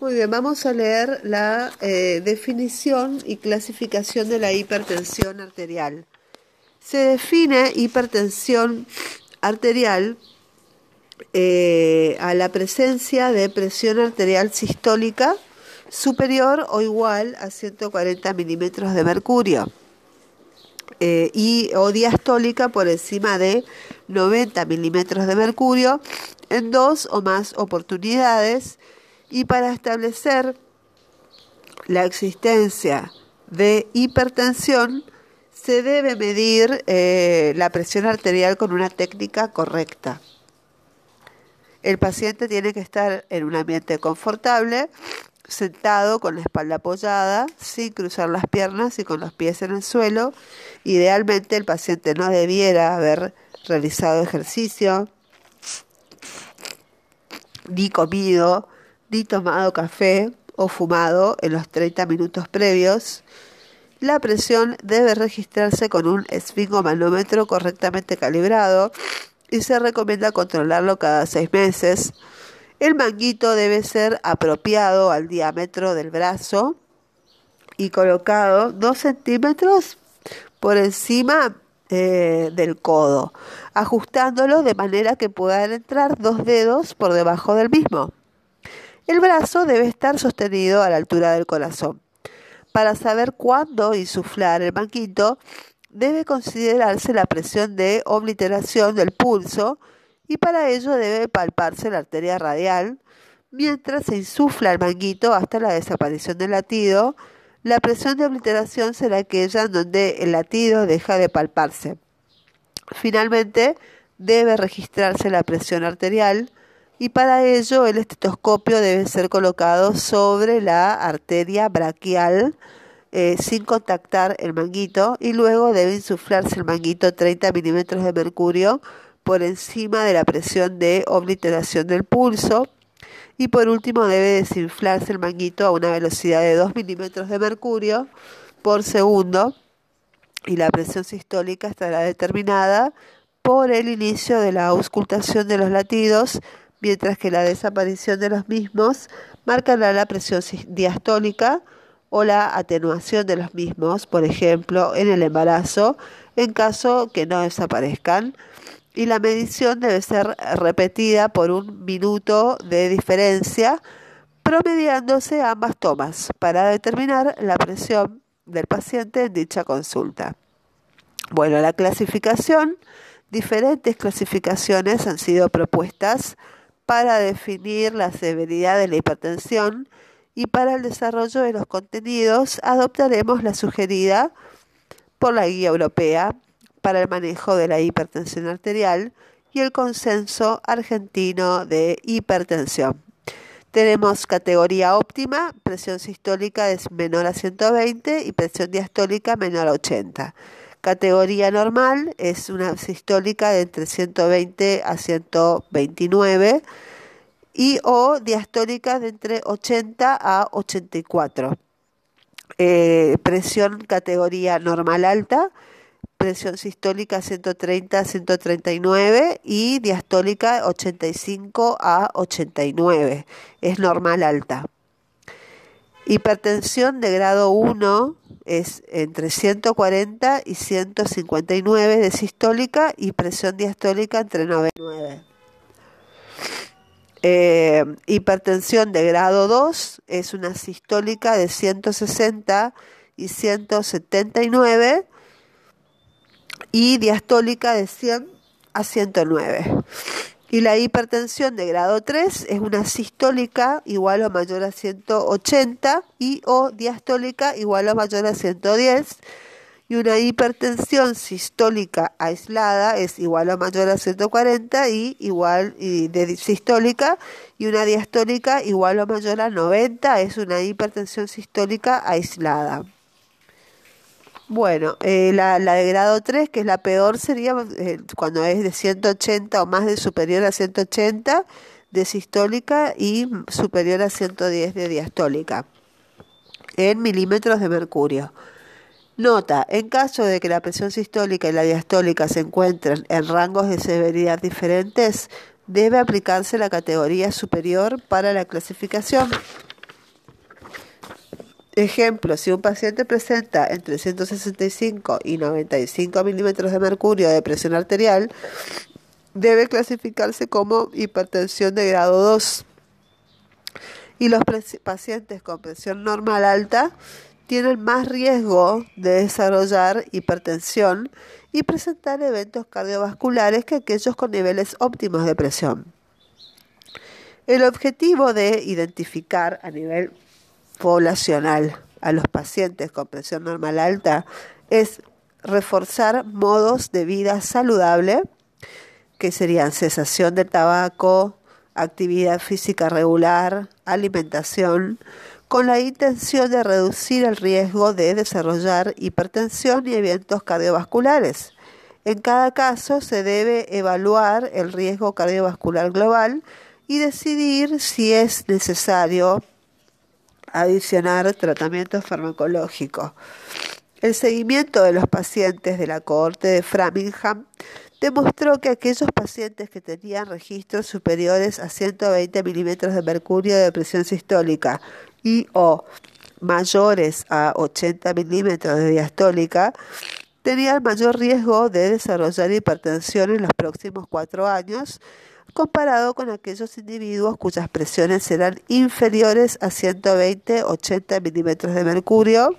Muy 0.00 0.14
bien, 0.14 0.30
vamos 0.30 0.64
a 0.64 0.72
leer 0.72 1.20
la 1.24 1.70
eh, 1.82 2.22
definición 2.24 3.18
y 3.26 3.36
clasificación 3.36 4.30
de 4.30 4.38
la 4.38 4.50
hipertensión 4.50 5.40
arterial. 5.40 6.06
Se 6.82 6.96
define 6.96 7.70
hipertensión 7.74 8.86
arterial 9.42 10.16
eh, 11.34 12.16
a 12.18 12.32
la 12.32 12.48
presencia 12.48 13.30
de 13.30 13.50
presión 13.50 13.98
arterial 13.98 14.50
sistólica 14.54 15.36
superior 15.90 16.66
o 16.70 16.80
igual 16.80 17.36
a 17.38 17.50
140 17.50 18.32
milímetros 18.32 18.94
de 18.94 19.04
mercurio 19.04 19.70
eh, 21.00 21.30
y 21.34 21.72
o 21.74 21.92
diastólica 21.92 22.70
por 22.70 22.88
encima 22.88 23.36
de 23.36 23.64
90 24.08 24.64
milímetros 24.64 25.26
de 25.26 25.36
mercurio 25.36 26.00
en 26.48 26.70
dos 26.70 27.06
o 27.12 27.20
más 27.20 27.52
oportunidades 27.58 28.78
y 29.30 29.44
para 29.44 29.72
establecer 29.72 30.56
la 31.86 32.04
existencia 32.04 33.12
de 33.48 33.88
hipertensión 33.92 35.04
se 35.52 35.82
debe 35.82 36.16
medir 36.16 36.84
eh, 36.86 37.52
la 37.56 37.70
presión 37.70 38.06
arterial 38.06 38.56
con 38.56 38.72
una 38.72 38.90
técnica 38.90 39.52
correcta. 39.52 40.20
El 41.82 41.98
paciente 41.98 42.48
tiene 42.48 42.72
que 42.72 42.80
estar 42.80 43.24
en 43.30 43.44
un 43.44 43.54
ambiente 43.54 43.98
confortable, 43.98 44.90
sentado 45.48 46.20
con 46.20 46.36
la 46.36 46.42
espalda 46.42 46.76
apoyada, 46.76 47.46
sin 47.58 47.92
cruzar 47.92 48.28
las 48.28 48.46
piernas 48.46 48.98
y 48.98 49.04
con 49.04 49.20
los 49.20 49.32
pies 49.32 49.62
en 49.62 49.72
el 49.72 49.82
suelo. 49.82 50.32
Idealmente 50.84 51.56
el 51.56 51.64
paciente 51.64 52.14
no 52.14 52.28
debiera 52.28 52.96
haber 52.96 53.34
realizado 53.66 54.22
ejercicio, 54.22 55.08
ni 57.68 57.88
comido, 57.88 58.68
ni 59.10 59.24
tomado 59.24 59.72
café 59.72 60.32
o 60.56 60.68
fumado 60.68 61.36
en 61.42 61.52
los 61.52 61.68
30 61.68 62.06
minutos 62.06 62.48
previos. 62.48 63.24
La 64.00 64.18
presión 64.18 64.76
debe 64.82 65.14
registrarse 65.14 65.88
con 65.88 66.06
un 66.06 66.24
esfingomanómetro 66.30 67.46
correctamente 67.46 68.16
calibrado 68.16 68.92
y 69.50 69.62
se 69.62 69.78
recomienda 69.78 70.32
controlarlo 70.32 70.98
cada 70.98 71.26
seis 71.26 71.52
meses. 71.52 72.12
El 72.78 72.94
manguito 72.94 73.54
debe 73.54 73.82
ser 73.82 74.20
apropiado 74.22 75.10
al 75.10 75.28
diámetro 75.28 75.94
del 75.94 76.10
brazo 76.10 76.76
y 77.76 77.90
colocado 77.90 78.72
2 78.72 78.96
centímetros 78.96 79.98
por 80.60 80.76
encima 80.76 81.56
eh, 81.90 82.50
del 82.52 82.80
codo, 82.80 83.32
ajustándolo 83.74 84.62
de 84.62 84.74
manera 84.74 85.16
que 85.16 85.28
puedan 85.28 85.72
entrar 85.72 86.16
dos 86.18 86.44
dedos 86.44 86.94
por 86.94 87.12
debajo 87.12 87.54
del 87.54 87.68
mismo. 87.68 88.12
El 89.06 89.20
brazo 89.20 89.64
debe 89.64 89.86
estar 89.86 90.18
sostenido 90.18 90.82
a 90.82 90.90
la 90.90 90.96
altura 90.96 91.32
del 91.32 91.46
corazón. 91.46 92.00
Para 92.72 92.94
saber 92.94 93.32
cuándo 93.32 93.94
insuflar 93.94 94.62
el 94.62 94.72
manguito, 94.72 95.38
debe 95.88 96.24
considerarse 96.24 97.12
la 97.12 97.26
presión 97.26 97.76
de 97.76 98.02
obliteración 98.06 98.94
del 98.94 99.10
pulso 99.10 99.78
y 100.28 100.36
para 100.36 100.70
ello 100.70 100.92
debe 100.92 101.26
palparse 101.26 101.90
la 101.90 101.98
arteria 101.98 102.38
radial 102.38 103.00
mientras 103.50 104.06
se 104.06 104.16
insufla 104.16 104.72
el 104.72 104.78
manguito 104.78 105.34
hasta 105.34 105.58
la 105.58 105.72
desaparición 105.72 106.38
del 106.38 106.52
latido. 106.52 107.16
La 107.62 107.80
presión 107.80 108.16
de 108.16 108.26
obliteración 108.26 108.94
será 108.94 109.18
aquella 109.18 109.62
en 109.62 109.72
donde 109.72 110.16
el 110.20 110.32
latido 110.32 110.86
deja 110.86 111.18
de 111.18 111.28
palparse. 111.28 111.98
Finalmente, 112.94 113.76
debe 114.18 114.56
registrarse 114.56 115.30
la 115.30 115.42
presión 115.42 115.84
arterial 115.84 116.50
y 117.00 117.08
para 117.08 117.42
ello 117.46 117.86
el 117.86 117.96
estetoscopio 117.96 118.78
debe 118.78 119.06
ser 119.06 119.30
colocado 119.30 119.96
sobre 119.96 120.60
la 120.60 120.92
arteria 120.92 121.66
braquial 121.70 122.54
eh, 123.10 123.36
sin 123.40 123.64
contactar 123.64 124.36
el 124.38 124.52
manguito 124.52 125.16
y 125.18 125.32
luego 125.32 125.72
debe 125.72 125.94
insuflarse 125.94 126.56
el 126.56 126.64
manguito 126.64 127.14
30 127.14 127.52
milímetros 127.52 128.04
de 128.04 128.12
mercurio 128.12 128.82
por 129.24 129.42
encima 129.42 130.04
de 130.04 130.12
la 130.12 130.24
presión 130.24 130.78
de 130.78 131.02
obliteración 131.08 131.86
del 131.86 132.04
pulso. 132.04 132.68
Y 133.38 133.48
por 133.48 133.68
último 133.68 134.04
debe 134.04 134.42
desinflarse 134.42 135.10
el 135.10 135.18
manguito 135.18 135.64
a 135.64 135.70
una 135.70 135.90
velocidad 135.90 136.42
de 136.42 136.54
2 136.54 136.74
milímetros 136.74 137.30
de 137.30 137.38
mercurio 137.38 138.08
por 138.60 138.82
segundo 138.82 139.54
y 140.44 140.56
la 140.56 140.68
presión 140.68 141.04
sistólica 141.04 141.66
estará 141.66 142.00
determinada 142.00 142.92
por 143.40 143.70
el 143.70 143.88
inicio 143.88 144.38
de 144.40 144.52
la 144.52 144.66
auscultación 144.66 145.48
de 145.48 145.56
los 145.56 145.70
latidos, 145.70 146.40
mientras 146.80 147.18
que 147.18 147.30
la 147.30 147.42
desaparición 147.42 148.18
de 148.20 148.30
los 148.30 148.48
mismos 148.48 149.08
marcará 149.44 149.92
la 149.92 150.06
presión 150.06 150.42
diastólica 150.68 151.62
o 152.08 152.24
la 152.24 152.56
atenuación 152.56 153.26
de 153.26 153.36
los 153.36 153.54
mismos, 153.54 154.06
por 154.06 154.24
ejemplo, 154.24 154.94
en 154.94 155.08
el 155.08 155.22
embarazo, 155.22 155.96
en 156.36 156.52
caso 156.52 157.10
que 157.12 157.26
no 157.26 157.40
desaparezcan. 157.40 158.36
Y 158.94 159.06
la 159.06 159.20
medición 159.20 159.78
debe 159.78 160.02
ser 160.02 160.36
repetida 160.56 161.28
por 161.28 161.52
un 161.52 161.84
minuto 161.84 162.58
de 162.64 162.88
diferencia, 162.88 163.80
promediándose 164.42 165.42
ambas 165.42 165.76
tomas 165.76 166.30
para 166.40 166.68
determinar 166.68 167.36
la 167.40 167.56
presión 167.56 168.22
del 168.46 168.66
paciente 168.66 169.26
en 169.26 169.32
dicha 169.32 169.62
consulta. 169.62 170.34
Bueno, 171.30 171.60
la 171.60 171.72
clasificación, 171.72 172.76
diferentes 173.30 173.96
clasificaciones 173.96 175.06
han 175.06 175.18
sido 175.18 175.48
propuestas 175.48 176.36
para 176.90 177.20
definir 177.20 177.94
la 177.94 178.10
severidad 178.10 178.76
de 178.76 178.88
la 178.88 178.96
hipertensión 178.96 179.88
y 180.34 180.48
para 180.48 180.74
el 180.74 180.82
desarrollo 180.82 181.42
de 181.42 181.52
los 181.52 181.64
contenidos 181.66 182.58
adoptaremos 182.64 183.44
la 183.44 183.54
sugerida 183.54 184.32
por 185.20 185.32
la 185.32 185.46
Guía 185.46 185.68
Europea 185.68 186.34
para 186.82 187.00
el 187.00 187.08
manejo 187.08 187.54
de 187.54 187.68
la 187.68 187.78
hipertensión 187.78 188.48
arterial 188.48 189.12
y 189.52 189.60
el 189.60 189.70
consenso 189.70 190.62
argentino 190.66 191.64
de 191.64 191.96
hipertensión. 192.02 193.00
Tenemos 193.70 194.26
categoría 194.26 194.96
óptima, 194.96 195.54
presión 195.62 196.00
sistólica 196.00 196.72
es 196.72 196.90
menor 196.90 197.24
a 197.26 197.34
120 197.34 198.24
y 198.24 198.32
presión 198.32 198.68
diastólica 198.68 199.36
menor 199.36 199.68
a 199.68 199.72
80. 199.74 200.34
Categoría 200.80 201.50
normal 201.50 202.14
es 202.16 202.48
una 202.48 202.78
sistólica 202.78 203.50
de 203.50 203.62
entre 203.62 203.84
120 203.84 204.82
a 204.82 204.96
129 204.96 206.62
y 207.52 207.80
o 207.84 208.18
diastólica 208.20 208.98
de 208.98 209.08
entre 209.08 209.40
80 209.44 210.16
a 210.18 210.48
84. 210.52 211.58
Eh, 212.56 213.18
presión 213.22 213.80
categoría 213.80 214.58
normal 214.58 215.04
alta, 215.04 215.50
presión 216.16 216.56
sistólica 216.56 217.20
130 217.20 217.98
a 217.98 218.04
139 218.04 219.40
y 219.44 219.80
diastólica 219.80 220.66
85 220.66 221.76
a 221.78 222.10
89. 222.14 223.26
Es 223.60 223.78
normal 223.78 224.22
alta. 224.22 224.64
Hipertensión 226.06 227.02
de 227.02 227.12
grado 227.12 227.50
1 227.50 228.19
es 228.44 228.82
entre 228.88 229.30
140 229.30 230.42
y 230.44 230.54
159 230.54 231.96
de 231.96 232.10
sistólica 232.10 232.92
y 232.96 233.12
presión 233.12 233.56
diastólica 233.56 234.20
entre 234.20 234.46
99. 234.46 235.24
Eh, 237.22 237.84
hipertensión 238.06 238.92
de 238.92 239.04
grado 239.06 239.46
2 239.46 240.02
es 240.06 240.32
una 240.32 240.54
sistólica 240.54 241.36
de 241.36 241.48
160 241.48 242.74
y 243.16 243.28
179 243.28 245.06
y 246.72 246.96
diastólica 246.96 247.74
de 247.74 247.86
100 247.86 248.26
a 248.72 248.84
109. 248.84 249.84
Y 250.52 250.62
la 250.62 250.76
hipertensión 250.76 251.54
de 251.54 251.66
grado 251.66 252.02
3 252.02 252.46
es 252.48 252.58
una 252.58 252.84
sistólica 252.84 253.82
igual 253.84 254.24
o 254.24 254.30
mayor 254.30 254.64
a 254.64 254.72
180 254.72 256.02
y 256.18 256.42
o 256.44 256.72
diastólica 256.72 257.56
igual 257.56 257.88
o 257.88 257.94
mayor 257.94 258.26
a 258.26 258.34
110 258.34 259.06
y 259.88 259.94
una 259.94 260.18
hipertensión 260.18 261.14
sistólica 261.14 262.14
aislada 262.18 262.96
es 262.96 263.20
igual 263.20 263.50
o 263.50 263.58
mayor 263.58 263.88
a 263.90 263.96
140 263.96 264.88
y 264.88 265.16
igual 265.20 265.76
y 265.78 266.08
de 266.08 266.36
sistólica 266.36 267.16
y 267.56 267.66
una 267.66 267.84
diastólica 267.84 268.60
igual 268.64 268.98
o 268.98 269.06
mayor 269.06 269.40
a 269.40 269.50
90 269.50 270.20
es 270.20 270.36
una 270.36 270.62
hipertensión 270.62 271.28
sistólica 271.28 272.02
aislada. 272.04 272.84
Bueno, 274.52 274.96
eh, 274.98 275.30
la, 275.32 275.60
de 275.60 275.86
grado 275.86 276.20
3, 276.22 276.48
que 276.48 276.58
es 276.58 276.66
la 276.66 276.78
peor, 276.78 277.18
sería 277.18 277.54
eh, 277.78 278.00
cuando 278.16 278.44
es 278.44 278.60
de 278.64 278.72
180 278.72 279.62
o 279.62 279.66
más 279.66 279.86
de 279.86 279.96
superior 279.96 280.42
a 280.42 280.50
180 280.50 281.46
de 281.92 282.04
sistólica 282.04 282.92
y 282.98 283.28
superior 283.46 284.02
a 284.02 284.10
110 284.10 284.74
de 284.74 284.88
diastólica 284.88 285.66
en 286.76 287.00
milímetros 287.00 287.60
de 287.60 287.68
mercurio. 287.68 288.32
Nota, 289.16 289.64
en 289.68 289.88
caso 289.88 290.24
de 290.24 290.40
que 290.40 290.48
la 290.48 290.58
presión 290.58 290.90
sistólica 290.90 291.48
y 291.48 291.52
la 291.52 291.62
diastólica 291.62 292.26
se 292.26 292.40
encuentren 292.40 293.06
en 293.08 293.28
rangos 293.28 293.68
de 293.68 293.78
severidad 293.78 294.40
diferentes, 294.40 295.30
debe 295.68 296.00
aplicarse 296.00 296.58
la 296.58 296.70
categoría 296.70 297.30
superior 297.30 298.02
para 298.08 298.32
la 298.32 298.46
clasificación. 298.46 299.30
Ejemplo, 301.80 302.36
si 302.36 302.52
un 302.52 302.60
paciente 302.60 303.06
presenta 303.06 303.66
entre 303.66 303.96
165 303.96 305.18
y 305.24 305.38
95 305.38 306.24
milímetros 306.24 306.72
de 306.72 306.78
mercurio 306.78 307.30
de 307.30 307.40
presión 307.40 307.72
arterial, 307.72 308.30
debe 309.32 309.66
clasificarse 309.66 310.46
como 310.46 310.90
hipertensión 310.92 311.74
de 311.74 311.88
grado 311.88 312.22
2. 312.22 312.66
Y 314.18 314.28
los 314.28 314.42
pacientes 314.82 315.42
con 315.42 315.62
presión 315.62 316.04
normal 316.04 316.44
alta 316.44 316.94
tienen 317.46 317.82
más 317.82 318.06
riesgo 318.06 318.84
de 318.96 319.22
desarrollar 319.22 320.04
hipertensión 320.12 321.10
y 321.50 321.62
presentar 321.62 322.22
eventos 322.22 322.66
cardiovasculares 322.66 323.64
que 323.64 323.76
aquellos 323.76 324.16
con 324.16 324.32
niveles 324.32 324.76
óptimos 324.80 325.24
de 325.24 325.34
presión. 325.34 325.86
El 327.46 327.62
objetivo 327.62 328.34
de 328.34 328.62
identificar 328.66 329.58
a 329.62 329.70
nivel 329.70 330.12
poblacional 330.80 331.76
a 332.00 332.10
los 332.10 332.24
pacientes 332.24 332.90
con 332.90 333.06
presión 333.06 333.44
normal 333.44 333.78
alta 333.78 334.26
es 334.70 335.02
reforzar 335.42 336.24
modos 336.24 336.90
de 336.90 337.04
vida 337.04 337.40
saludable, 337.40 338.22
que 339.18 339.30
serían 339.30 339.70
cesación 339.70 340.34
del 340.34 340.48
tabaco, 340.48 341.36
actividad 341.74 342.40
física 342.40 342.88
regular, 342.88 343.68
alimentación, 343.84 344.98
con 345.48 345.66
la 345.66 345.78
intención 345.80 346.50
de 346.50 346.62
reducir 346.62 347.24
el 347.24 347.36
riesgo 347.36 347.92
de 347.92 348.14
desarrollar 348.14 348.94
hipertensión 348.96 349.86
y 349.86 349.94
eventos 349.94 350.42
cardiovasculares. 350.42 351.52
En 352.04 352.20
cada 352.20 352.52
caso 352.52 353.00
se 353.00 353.22
debe 353.22 353.76
evaluar 353.76 354.50
el 354.54 354.72
riesgo 354.72 355.14
cardiovascular 355.14 355.90
global 355.90 356.42
y 356.86 356.98
decidir 356.98 357.80
si 357.80 358.12
es 358.12 358.48
necesario 358.48 359.42
adicionar 360.52 361.32
tratamiento 361.34 362.00
farmacológico. 362.02 363.14
El 364.00 364.14
seguimiento 364.14 364.82
de 364.82 364.92
los 364.92 365.06
pacientes 365.06 365.78
de 365.78 365.86
la 365.86 366.00
cohorte 366.00 366.48
de 366.48 366.62
Framingham 366.62 367.46
demostró 368.00 368.58
que 368.58 368.70
aquellos 368.70 369.10
pacientes 369.14 369.68
que 369.68 369.80
tenían 369.80 370.26
registros 370.26 370.86
superiores 370.86 371.58
a 371.58 371.68
120 371.68 372.42
milímetros 372.42 372.94
de 372.94 373.02
mercurio 373.02 373.56
de 373.56 373.70
presión 373.72 374.04
sistólica 374.04 374.80
y 375.22 375.46
o 375.52 375.84
mayores 376.40 377.26
a 377.28 377.52
80 377.56 378.14
milímetros 378.14 378.76
de 378.76 378.90
diastólica 378.90 379.74
tenían 380.42 380.82
mayor 380.82 381.18
riesgo 381.18 381.68
de 381.68 381.90
desarrollar 381.90 382.50
hipertensión 382.50 383.30
en 383.30 383.42
los 383.42 383.50
próximos 383.54 384.06
cuatro 384.08 384.46
años 384.46 385.00
comparado 385.52 386.14
con 386.14 386.30
aquellos 386.30 386.76
individuos 386.78 387.36
cuyas 387.36 387.68
presiones 387.68 388.30
eran 388.30 388.60
inferiores 388.68 389.58
a 389.60 389.68
120-80 389.68 391.20
milímetros 391.22 391.74
de 391.74 391.84
mercurio, 391.84 392.56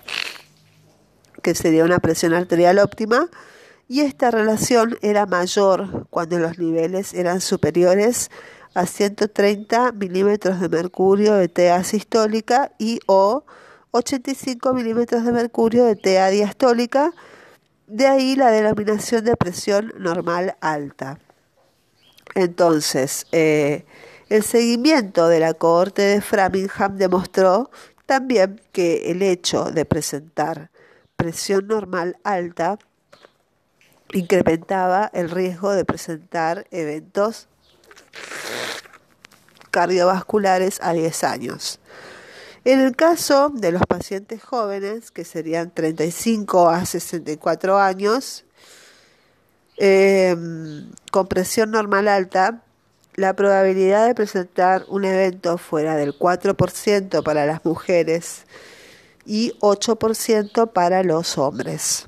que 1.42 1.54
sería 1.54 1.84
una 1.84 1.98
presión 1.98 2.34
arterial 2.34 2.78
óptima, 2.78 3.28
y 3.88 4.00
esta 4.00 4.30
relación 4.30 4.98
era 5.02 5.26
mayor 5.26 6.06
cuando 6.08 6.38
los 6.38 6.58
niveles 6.58 7.14
eran 7.14 7.40
superiores 7.40 8.30
a 8.74 8.86
130 8.86 9.92
milímetros 9.92 10.60
de 10.60 10.68
mercurio 10.68 11.34
de 11.34 11.48
TA 11.48 11.84
sistólica 11.84 12.72
y 12.78 13.00
o 13.06 13.44
85 13.90 14.72
milímetros 14.72 15.24
de 15.24 15.32
mercurio 15.32 15.84
de 15.84 15.96
TA 15.96 16.28
diastólica, 16.28 17.12
de 17.86 18.06
ahí 18.06 18.36
la 18.36 18.50
denominación 18.50 19.24
de 19.24 19.36
presión 19.36 19.92
normal 19.98 20.56
alta. 20.60 21.18
Entonces, 22.34 23.26
eh, 23.32 23.84
el 24.28 24.42
seguimiento 24.42 25.28
de 25.28 25.40
la 25.40 25.54
cohorte 25.54 26.02
de 26.02 26.20
Framingham 26.20 26.96
demostró 26.96 27.70
también 28.06 28.60
que 28.72 29.10
el 29.10 29.22
hecho 29.22 29.70
de 29.70 29.84
presentar 29.84 30.70
presión 31.16 31.66
normal 31.66 32.16
alta 32.24 32.78
incrementaba 34.12 35.10
el 35.12 35.30
riesgo 35.30 35.72
de 35.72 35.84
presentar 35.84 36.66
eventos 36.70 37.48
cardiovasculares 39.70 40.78
a 40.82 40.92
10 40.92 41.24
años. 41.24 41.80
En 42.64 42.80
el 42.80 42.94
caso 42.94 43.50
de 43.52 43.72
los 43.72 43.82
pacientes 43.86 44.42
jóvenes, 44.42 45.10
que 45.10 45.24
serían 45.24 45.72
35 45.72 46.68
a 46.68 46.84
64 46.84 47.78
años, 47.78 48.44
Em, 49.84 50.92
con 51.10 51.26
presión 51.26 51.72
normal 51.72 52.06
alta, 52.06 52.62
la 53.16 53.34
probabilidad 53.34 54.06
de 54.06 54.14
presentar 54.14 54.84
un 54.86 55.04
evento 55.04 55.58
fuera 55.58 55.96
del 55.96 56.16
4% 56.16 57.24
para 57.24 57.46
las 57.46 57.64
mujeres 57.64 58.44
y 59.26 59.54
8% 59.58 60.68
para 60.68 61.02
los 61.02 61.36
hombres. 61.36 62.06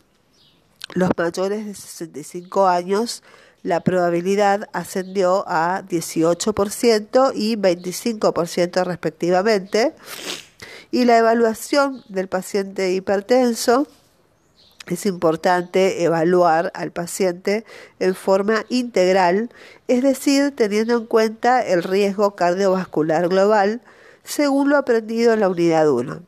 Los 0.94 1.10
mayores 1.16 1.66
de 1.66 1.74
65 1.74 2.68
años, 2.68 3.24
la 3.64 3.80
probabilidad 3.80 4.68
ascendió 4.72 5.44
a 5.48 5.82
18% 5.82 7.32
y 7.34 7.56
25% 7.56 8.84
respectivamente. 8.84 9.94
Y 10.92 11.06
la 11.06 11.18
evaluación 11.18 12.04
del 12.08 12.28
paciente 12.28 12.92
hipertenso 12.92 13.88
es 14.86 15.06
importante 15.06 16.04
evaluar 16.04 16.70
al 16.74 16.92
paciente 16.92 17.64
en 17.98 18.14
forma 18.14 18.64
integral, 18.68 19.50
es 19.88 20.02
decir, 20.02 20.52
teniendo 20.54 20.96
en 20.98 21.06
cuenta 21.06 21.64
el 21.64 21.82
riesgo 21.82 22.34
cardiovascular 22.34 23.28
global, 23.28 23.80
según 24.24 24.70
lo 24.70 24.76
aprendido 24.76 25.32
en 25.32 25.40
la 25.40 25.48
unidad 25.48 25.88
1. 25.88 26.20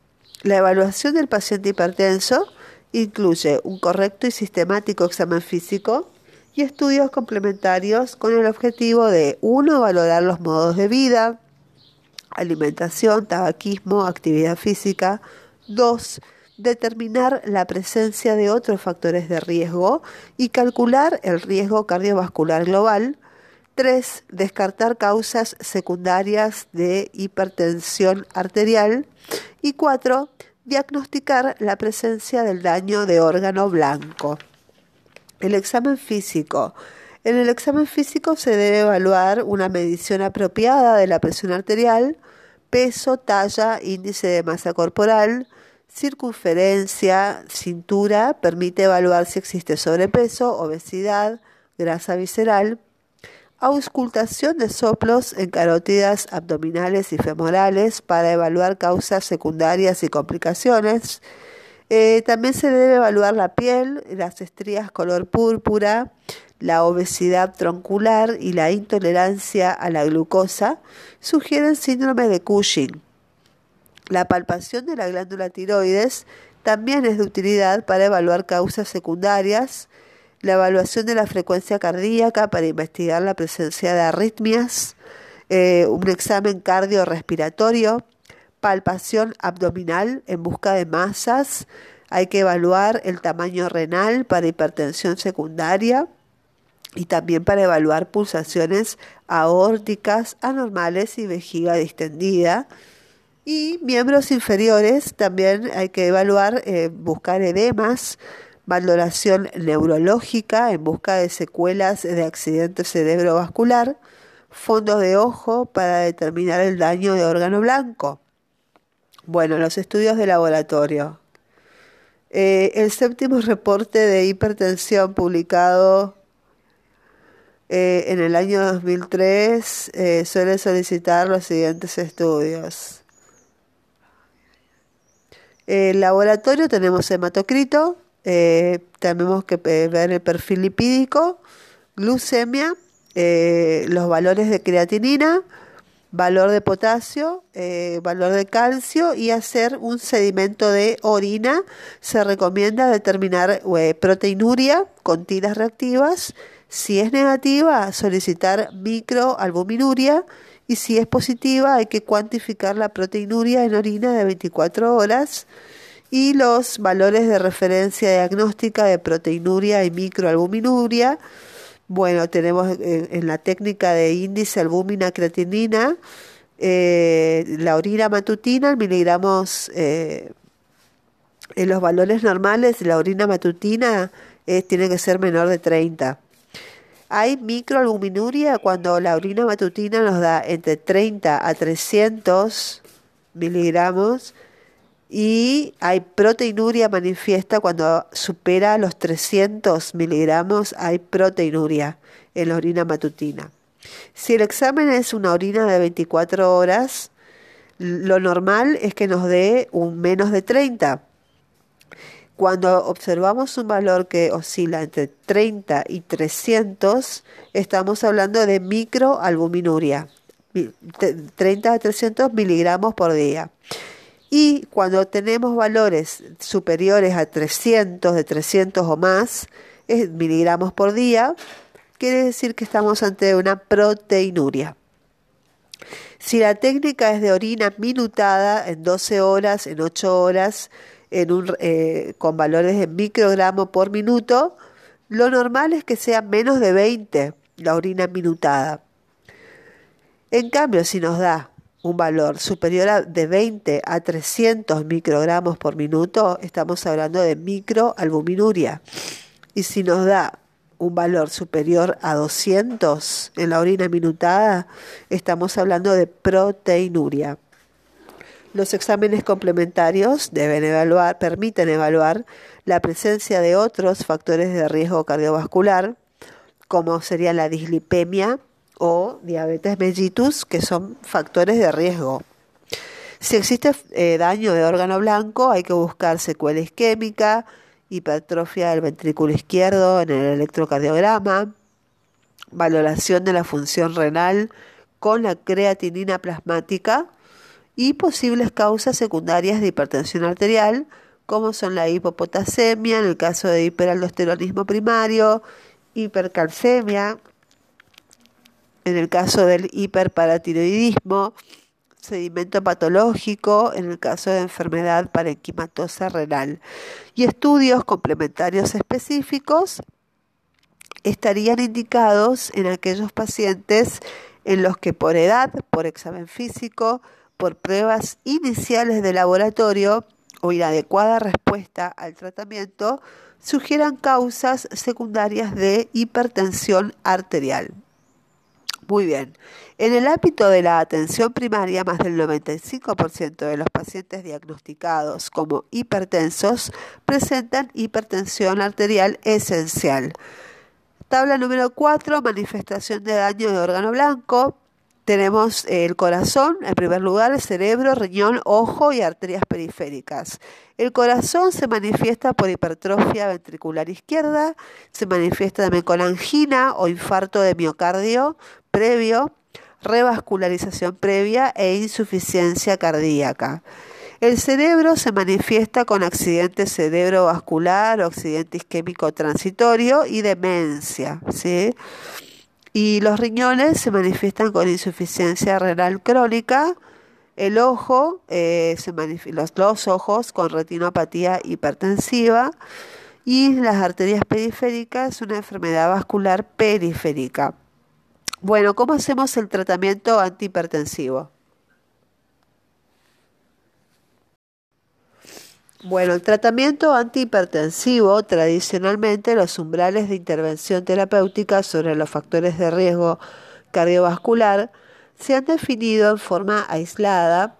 La 0.43 0.57
evaluación 0.57 1.15
del 1.15 1.27
paciente 1.27 1.69
hipertenso 1.69 2.47
incluye 2.91 3.59
un 3.63 3.79
correcto 3.79 4.27
y 4.27 4.31
sistemático 4.31 5.05
examen 5.05 5.41
físico 5.41 6.09
y 6.53 6.61
estudios 6.61 7.11
complementarios 7.11 8.15
con 8.15 8.33
el 8.33 8.45
objetivo 8.45 9.05
de 9.05 9.37
1. 9.41 9.79
valorar 9.79 10.23
los 10.23 10.39
modos 10.39 10.75
de 10.75 10.87
vida, 10.87 11.39
alimentación, 12.31 13.27
tabaquismo, 13.27 14.05
actividad 14.05 14.55
física, 14.55 15.21
2 15.67 16.21
determinar 16.57 17.41
la 17.45 17.65
presencia 17.65 18.35
de 18.35 18.49
otros 18.49 18.81
factores 18.81 19.29
de 19.29 19.39
riesgo 19.39 20.01
y 20.37 20.49
calcular 20.49 21.19
el 21.23 21.41
riesgo 21.41 21.87
cardiovascular 21.87 22.65
global. 22.65 23.17
3. 23.75 24.23
Descartar 24.29 24.97
causas 24.97 25.55
secundarias 25.59 26.67
de 26.73 27.11
hipertensión 27.13 28.25
arterial. 28.33 29.05
Y 29.61 29.73
4. 29.73 30.29
Diagnosticar 30.65 31.55
la 31.59 31.77
presencia 31.77 32.43
del 32.43 32.63
daño 32.63 33.05
de 33.05 33.21
órgano 33.21 33.69
blanco. 33.69 34.39
El 35.39 35.53
examen 35.53 35.97
físico. 35.97 36.73
En 37.23 37.35
el 37.35 37.49
examen 37.49 37.85
físico 37.85 38.35
se 38.35 38.55
debe 38.55 38.79
evaluar 38.79 39.43
una 39.43 39.69
medición 39.69 40.21
apropiada 40.21 40.97
de 40.97 41.07
la 41.07 41.19
presión 41.19 41.51
arterial, 41.51 42.17
peso, 42.69 43.17
talla, 43.17 43.79
índice 43.81 44.27
de 44.27 44.43
masa 44.43 44.73
corporal, 44.73 45.47
circunferencia, 45.91 47.43
cintura, 47.49 48.37
permite 48.41 48.83
evaluar 48.83 49.25
si 49.25 49.39
existe 49.39 49.77
sobrepeso, 49.77 50.57
obesidad, 50.57 51.41
grasa 51.77 52.15
visceral, 52.15 52.79
auscultación 53.59 54.57
de 54.57 54.69
soplos 54.69 55.33
en 55.33 55.49
carótidas 55.49 56.27
abdominales 56.31 57.11
y 57.13 57.17
femorales 57.17 58.01
para 58.01 58.31
evaluar 58.31 58.77
causas 58.77 59.25
secundarias 59.25 60.03
y 60.03 60.09
complicaciones. 60.09 61.21
Eh, 61.89 62.21
también 62.25 62.53
se 62.53 62.69
debe 62.69 62.95
evaluar 62.95 63.33
la 63.33 63.55
piel, 63.55 64.03
las 64.09 64.41
estrías 64.41 64.91
color 64.91 65.27
púrpura, 65.27 66.11
la 66.59 66.83
obesidad 66.83 67.55
troncular 67.55 68.37
y 68.39 68.53
la 68.53 68.71
intolerancia 68.71 69.71
a 69.71 69.89
la 69.89 70.03
glucosa. 70.03 70.79
Sugieren 71.19 71.75
síndrome 71.75 72.27
de 72.27 72.41
Cushing. 72.41 73.06
La 74.09 74.25
palpación 74.25 74.85
de 74.85 74.95
la 74.95 75.09
glándula 75.09 75.49
tiroides 75.49 76.25
también 76.63 77.05
es 77.05 77.17
de 77.17 77.23
utilidad 77.23 77.85
para 77.85 78.05
evaluar 78.05 78.45
causas 78.45 78.87
secundarias, 78.87 79.89
la 80.41 80.53
evaluación 80.53 81.05
de 81.05 81.15
la 81.15 81.27
frecuencia 81.27 81.79
cardíaca 81.79 82.49
para 82.49 82.67
investigar 82.67 83.21
la 83.21 83.33
presencia 83.33 83.93
de 83.93 84.01
arritmias, 84.01 84.95
eh, 85.49 85.87
un 85.89 86.07
examen 86.09 86.59
cardiorrespiratorio, 86.59 88.05
palpación 88.59 89.33
abdominal 89.39 90.23
en 90.27 90.43
busca 90.43 90.73
de 90.73 90.85
masas, 90.85 91.67
hay 92.09 92.27
que 92.27 92.39
evaluar 92.39 93.01
el 93.03 93.21
tamaño 93.21 93.67
renal 93.69 94.25
para 94.25 94.47
hipertensión 94.47 95.17
secundaria 95.17 96.07
y 96.95 97.05
también 97.05 97.43
para 97.43 97.63
evaluar 97.63 98.09
pulsaciones 98.11 98.97
aórticas 99.27 100.37
anormales 100.41 101.17
y 101.17 101.27
vejiga 101.27 101.73
distendida. 101.75 102.67
Y 103.49 103.79
miembros 103.81 104.31
inferiores 104.31 105.13
también 105.15 105.71
hay 105.73 105.87
que 105.87 106.07
evaluar, 106.07 106.63
eh, 106.65 106.89
buscar 106.91 107.41
edemas, 107.41 108.19
valoración 108.65 109.49
neurológica 109.55 110.73
en 110.73 110.83
busca 110.83 111.15
de 111.15 111.29
secuelas 111.29 112.03
de 112.03 112.25
accidente 112.25 112.83
cerebrovascular, 112.83 113.97
fondos 114.49 114.99
de 114.99 115.15
ojo 115.15 115.63
para 115.63 115.99
determinar 115.99 116.59
el 116.59 116.77
daño 116.77 117.13
de 117.13 117.23
órgano 117.23 117.61
blanco, 117.61 118.19
Bueno, 119.25 119.57
los 119.57 119.77
estudios 119.77 120.17
de 120.17 120.27
laboratorio. 120.27 121.17
Eh, 122.29 122.73
el 122.75 122.91
séptimo 122.91 123.39
reporte 123.39 123.99
de 123.99 124.25
hipertensión 124.25 125.13
publicado 125.13 126.15
eh, 127.69 128.03
en 128.07 128.19
el 128.19 128.35
año 128.35 128.61
2003 128.73 129.91
eh, 129.93 130.25
suele 130.25 130.57
solicitar 130.57 131.29
los 131.29 131.45
siguientes 131.45 131.97
estudios. 131.97 132.96
El 135.67 135.99
laboratorio 135.99 136.67
tenemos 136.67 137.11
hematocrito, 137.11 137.97
tenemos 138.23 139.43
que 139.43 139.57
ver 139.57 140.11
el 140.11 140.21
perfil 140.21 140.63
lipídico, 140.63 141.39
glucemia, 141.95 142.73
los 143.13 144.09
valores 144.09 144.49
de 144.49 144.63
creatinina, 144.63 145.43
valor 146.11 146.51
de 146.51 146.61
potasio, 146.61 147.43
eh, 147.53 147.99
valor 148.03 148.31
de 148.33 148.45
calcio 148.45 149.13
y 149.13 149.31
hacer 149.31 149.77
un 149.79 149.99
sedimento 149.99 150.71
de 150.71 150.97
orina. 151.01 151.61
Se 151.99 152.23
recomienda 152.23 152.89
determinar 152.89 153.61
eh, 153.77 153.93
proteinuria 153.93 154.85
con 155.03 155.25
tiras 155.25 155.57
reactivas. 155.57 156.33
Si 156.69 156.99
es 156.99 157.11
negativa, 157.11 157.91
solicitar 157.93 158.73
microalbuminuria 158.73 160.25
y 160.67 160.75
si 160.75 160.97
es 160.97 161.07
positiva, 161.07 161.75
hay 161.75 161.85
que 161.85 162.03
cuantificar 162.03 162.75
la 162.75 162.89
proteinuria 162.89 163.63
en 163.63 163.75
orina 163.75 164.13
de 164.13 164.25
24 164.25 164.95
horas 164.95 165.47
y 166.11 166.33
los 166.33 166.79
valores 166.79 167.27
de 167.27 167.39
referencia 167.39 168.09
diagnóstica 168.11 168.85
de 168.85 168.99
proteinuria 168.99 169.83
y 169.83 169.91
microalbuminuria 169.91 171.19
bueno, 171.87 172.29
tenemos 172.29 172.77
eh, 172.79 173.07
en, 173.11 173.27
la 173.27 173.37
técnica 173.37 173.93
de 173.93 174.13
índice 174.13 174.59
albúmina 174.59 175.11
creatinina, 175.11 175.95
eh, 176.57 177.45
la 177.59 177.77
orina 177.77 178.09
matutina, 178.09 178.75
miligramos 178.75 179.71
eh, 179.73 180.31
en 181.55 181.69
los 181.69 181.79
valores 181.79 182.23
normales, 182.23 182.81
la 182.81 182.97
orina 182.97 183.25
matutina 183.25 184.11
tiene 184.67 184.87
que 184.87 184.97
ser 184.97 185.19
menor 185.19 185.49
de 185.49 185.59
30. 185.59 186.19
Hay 187.09 187.37
microalbuminuria 187.37 188.57
cuando 188.57 188.99
la 188.99 189.15
orina 189.15 189.45
matutina 189.45 190.01
nos 190.01 190.19
da 190.19 190.43
entre 190.45 190.75
30 190.75 191.47
a 191.47 191.53
300 191.53 192.81
miligramos 193.33 194.33
y 195.09 195.73
hay 195.79 196.01
proteinuria 196.01 196.89
manifiesta 196.89 197.61
cuando 197.61 198.05
supera 198.11 198.77
los 198.77 198.99
300 198.99 199.95
miligramos, 199.95 200.75
hay 200.77 200.99
proteinuria 200.99 201.97
en 202.35 202.49
la 202.49 202.55
orina 202.55 202.83
matutina. 202.83 203.51
Si 204.13 204.33
el 204.33 204.41
examen 204.41 204.89
es 204.89 205.13
una 205.13 205.31
orina 205.31 205.65
de 205.65 205.79
24 205.79 206.57
horas, 206.57 207.11
lo 207.77 208.19
normal 208.19 208.77
es 208.81 208.93
que 208.93 209.07
nos 209.07 209.23
dé 209.27 209.69
un 209.71 210.01
menos 210.01 210.31
de 210.31 210.41
30. 210.41 211.06
Cuando 212.37 212.85
observamos 212.85 213.57
un 213.57 213.67
valor 213.67 214.07
que 214.07 214.31
oscila 214.31 214.83
entre 214.83 215.07
30 215.07 215.85
y 215.89 216.01
300, 216.01 217.23
estamos 217.53 218.03
hablando 218.03 218.45
de 218.45 218.59
microalbuminuria, 218.59 220.07
30 221.35 221.73
a 221.73 221.79
300 221.79 222.31
miligramos 222.33 222.93
por 222.93 223.13
día. 223.13 223.49
Y 224.29 224.67
cuando 224.69 225.07
tenemos 225.07 225.55
valores 225.55 226.23
superiores 226.39 227.15
a 227.15 227.25
300, 227.25 228.13
de 228.13 228.23
300 228.23 228.85
o 228.85 228.97
más 228.97 229.47
miligramos 229.87 230.71
por 230.71 230.93
día, 230.93 231.33
quiere 231.97 232.23
decir 232.23 232.53
que 232.53 232.65
estamos 232.65 233.01
ante 233.01 233.33
una 233.35 233.57
proteinuria. 233.57 234.77
Si 236.19 236.37
la 236.37 236.53
técnica 236.53 237.13
es 237.13 237.21
de 237.21 237.31
orina 237.31 237.73
minutada 237.77 238.67
en 238.69 238.83
12 238.83 239.21
horas, 239.21 239.65
en 239.65 239.81
8 239.81 240.21
horas, 240.21 240.69
en 241.11 241.31
un, 241.31 241.55
eh, 241.59 242.13
con 242.17 242.37
valores 242.37 242.77
de 242.77 242.87
microgramo 242.87 243.71
por 243.71 243.91
minuto, 243.91 244.57
lo 245.09 245.29
normal 245.29 245.73
es 245.73 245.83
que 245.83 245.95
sea 245.95 246.21
menos 246.21 246.59
de 246.59 246.73
20 246.73 247.33
la 247.57 247.75
orina 247.75 248.07
minutada. 248.07 248.81
En 250.31 250.49
cambio, 250.49 250.83
si 250.83 250.99
nos 250.99 251.17
da 251.19 251.51
un 251.83 251.95
valor 251.95 252.39
superior 252.39 252.89
a 252.89 253.01
de 253.01 253.27
20 253.27 253.81
a 253.85 253.99
300 254.01 254.85
microgramos 254.85 255.57
por 255.57 255.75
minuto, 255.75 256.37
estamos 256.41 256.85
hablando 256.85 257.21
de 257.21 257.35
microalbuminuria. 257.35 258.81
Y 259.53 259.63
si 259.63 259.83
nos 259.83 260.05
da 260.05 260.39
un 260.77 260.93
valor 260.93 261.29
superior 261.29 261.97
a 262.01 262.13
200 262.15 263.31
en 263.37 263.49
la 263.49 263.59
orina 263.59 263.87
minutada, 263.87 264.67
estamos 265.09 265.57
hablando 265.57 265.93
de 265.93 266.07
proteinuria. 266.07 267.37
Los 268.57 268.73
exámenes 268.73 269.23
complementarios 269.23 270.29
deben 270.31 270.63
evaluar, 270.63 271.19
permiten 271.19 271.69
evaluar 271.69 272.25
la 272.65 272.79
presencia 272.79 273.39
de 273.39 273.55
otros 273.55 274.03
factores 274.03 274.51
de 274.51 274.67
riesgo 274.67 275.03
cardiovascular, 275.03 275.95
como 276.67 276.99
sería 277.01 277.33
la 277.33 277.49
dislipemia, 277.49 278.39
o 278.79 279.19
diabetes 279.21 279.77
mellitus, 279.77 280.43
que 280.43 280.63
son 280.63 280.97
factores 281.03 281.59
de 281.59 281.71
riesgo. 281.71 282.23
Si 283.19 283.35
existe 283.35 283.73
eh, 283.91 284.17
daño 284.17 284.53
de 284.53 284.63
órgano 284.63 284.97
blanco, 284.97 285.51
hay 285.51 285.61
que 285.61 285.73
buscar 285.73 286.17
secuela 286.17 286.59
isquémica, 286.59 287.45
hipertrofia 287.91 288.71
del 288.71 288.81
ventrículo 288.81 289.33
izquierdo 289.33 290.01
en 290.01 290.09
el 290.09 290.25
electrocardiograma, 290.33 291.53
valoración 292.49 293.23
de 293.23 293.33
la 293.33 293.43
función 293.43 293.93
renal 293.93 294.49
con 294.97 295.21
la 295.21 295.35
creatinina 295.35 296.17
plasmática 296.17 297.05
y 297.77 297.93
posibles 297.93 298.51
causas 298.51 298.97
secundarias 298.97 299.61
de 299.61 299.67
hipertensión 299.67 300.23
arterial, 300.23 300.87
como 301.27 301.53
son 301.53 301.75
la 301.75 301.87
hipopotasemia 301.87 302.97
en 302.97 303.05
el 303.05 303.17
caso 303.17 303.47
de 303.47 303.65
hiperaldosteronismo 303.65 304.65
primario, 304.65 305.43
hipercalcemia, 305.93 307.19
en 308.83 308.97
el 308.97 309.09
caso 309.09 309.45
del 309.45 309.69
hiperparatiroidismo, 309.71 311.35
sedimento 312.01 312.63
patológico 312.63 313.71
en 313.75 313.91
el 313.91 313.99
caso 313.99 314.31
de 314.31 314.39
enfermedad 314.39 315.11
parenquimatosa 315.11 316.09
renal. 316.09 316.59
Y 317.13 317.25
estudios 317.25 317.85
complementarios 317.85 318.73
específicos 318.73 319.83
estarían 321.03 321.59
indicados 321.59 322.51
en 322.55 322.65
aquellos 322.65 323.11
pacientes 323.11 323.99
en 324.45 324.63
los 324.63 324.77
que 324.77 324.93
por 324.93 325.15
edad, 325.15 325.53
por 325.69 325.85
examen 325.85 326.27
físico, 326.27 327.03
por 327.37 327.55
pruebas 327.55 328.17
iniciales 328.23 329.01
de 329.03 329.13
laboratorio 329.13 330.05
o 330.41 330.51
inadecuada 330.51 331.19
respuesta 331.19 331.87
al 331.87 332.15
tratamiento, 332.15 333.01
sugieran 333.39 333.95
causas 333.95 334.67
secundarias 334.71 335.55
de 335.55 335.89
hipertensión 335.93 336.93
arterial. 337.03 337.73
Muy 338.87 339.05
bien. 339.05 339.37
En 339.77 339.93
el 339.93 340.07
ámbito 340.07 340.49
de 340.49 340.61
la 340.61 340.79
atención 340.79 341.33
primaria, 341.33 341.83
más 341.83 341.97
del 341.97 342.17
95% 342.17 343.45
de 343.45 343.57
los 343.57 343.67
pacientes 343.69 344.23
diagnosticados 344.23 345.29
como 345.29 345.65
hipertensos 345.71 346.71
presentan 347.05 347.69
hipertensión 347.73 348.61
arterial 348.61 349.19
esencial. 349.23 350.13
Tabla 351.09 351.37
número 351.37 351.69
4, 351.69 352.21
manifestación 352.21 353.03
de 353.03 353.13
daño 353.13 353.51
de 353.51 353.59
órgano 353.59 353.91
blanco. 353.91 354.57
Tenemos 355.07 355.63
el 355.69 355.95
corazón, 355.95 356.57
en 356.63 356.75
primer 356.75 356.99
lugar, 356.99 357.31
el 357.31 357.39
cerebro, 357.39 357.95
riñón, 357.95 358.41
ojo 358.43 358.91
y 358.91 358.99
arterias 358.99 359.41
periféricas. 359.47 360.41
El 360.77 360.91
corazón 360.91 361.53
se 361.53 361.65
manifiesta 361.69 362.33
por 362.33 362.49
hipertrofia 362.49 363.29
ventricular 363.29 363.87
izquierda, 363.87 364.57
se 364.91 365.05
manifiesta 365.05 365.63
también 365.63 365.85
con 365.85 366.01
angina 366.01 366.73
o 366.75 366.89
infarto 366.89 367.39
de 367.39 367.55
miocardio 367.55 368.35
previo, 368.69 369.31
revascularización 369.81 370.97
previa 370.97 371.53
e 371.55 371.77
insuficiencia 371.77 372.75
cardíaca. 372.75 373.63
El 374.19 374.37
cerebro 374.37 374.97
se 374.97 375.13
manifiesta 375.13 375.85
con 375.85 376.03
accidente 376.03 376.65
cerebrovascular 376.65 378.01
o 378.01 378.07
accidente 378.07 378.57
isquémico 378.57 379.13
transitorio 379.13 380.05
y 380.05 380.21
demencia. 380.21 381.21
¿sí? 381.29 381.73
Y 382.79 383.01
los 383.01 383.19
riñones 383.19 383.81
se 383.81 383.89
manifiestan 383.89 384.51
con 384.51 384.69
insuficiencia 384.69 385.57
renal 385.57 385.99
crónica. 385.99 386.75
El 387.35 387.57
ojo, 387.57 388.21
eh, 388.27 388.75
los, 389.31 389.53
los 389.55 389.87
ojos 389.87 390.31
con 390.31 390.51
retinopatía 390.51 391.39
hipertensiva. 391.43 392.51
Y 393.25 393.53
las 393.53 393.77
arterias 393.77 394.21
periféricas, 394.27 395.23
una 395.23 395.37
enfermedad 395.37 395.89
vascular 395.89 396.47
periférica. 396.47 397.55
Bueno, 398.41 398.75
¿cómo 398.75 398.93
hacemos 398.93 399.35
el 399.37 399.49
tratamiento 399.49 400.19
antihipertensivo? 400.19 401.31
Bueno, 405.83 406.13
el 406.13 406.23
tratamiento 406.23 406.95
antihipertensivo, 406.95 408.23
tradicionalmente 408.23 409.35
los 409.35 409.59
umbrales 409.59 410.09
de 410.09 410.15
intervención 410.15 410.83
terapéutica 410.83 411.61
sobre 411.61 411.95
los 411.95 412.09
factores 412.09 412.57
de 412.57 412.71
riesgo 412.71 413.19
cardiovascular 413.69 414.71
se 415.19 415.35
han 415.35 415.45
definido 415.45 416.09
en 416.09 416.17
forma 416.17 416.65
aislada 416.67 417.57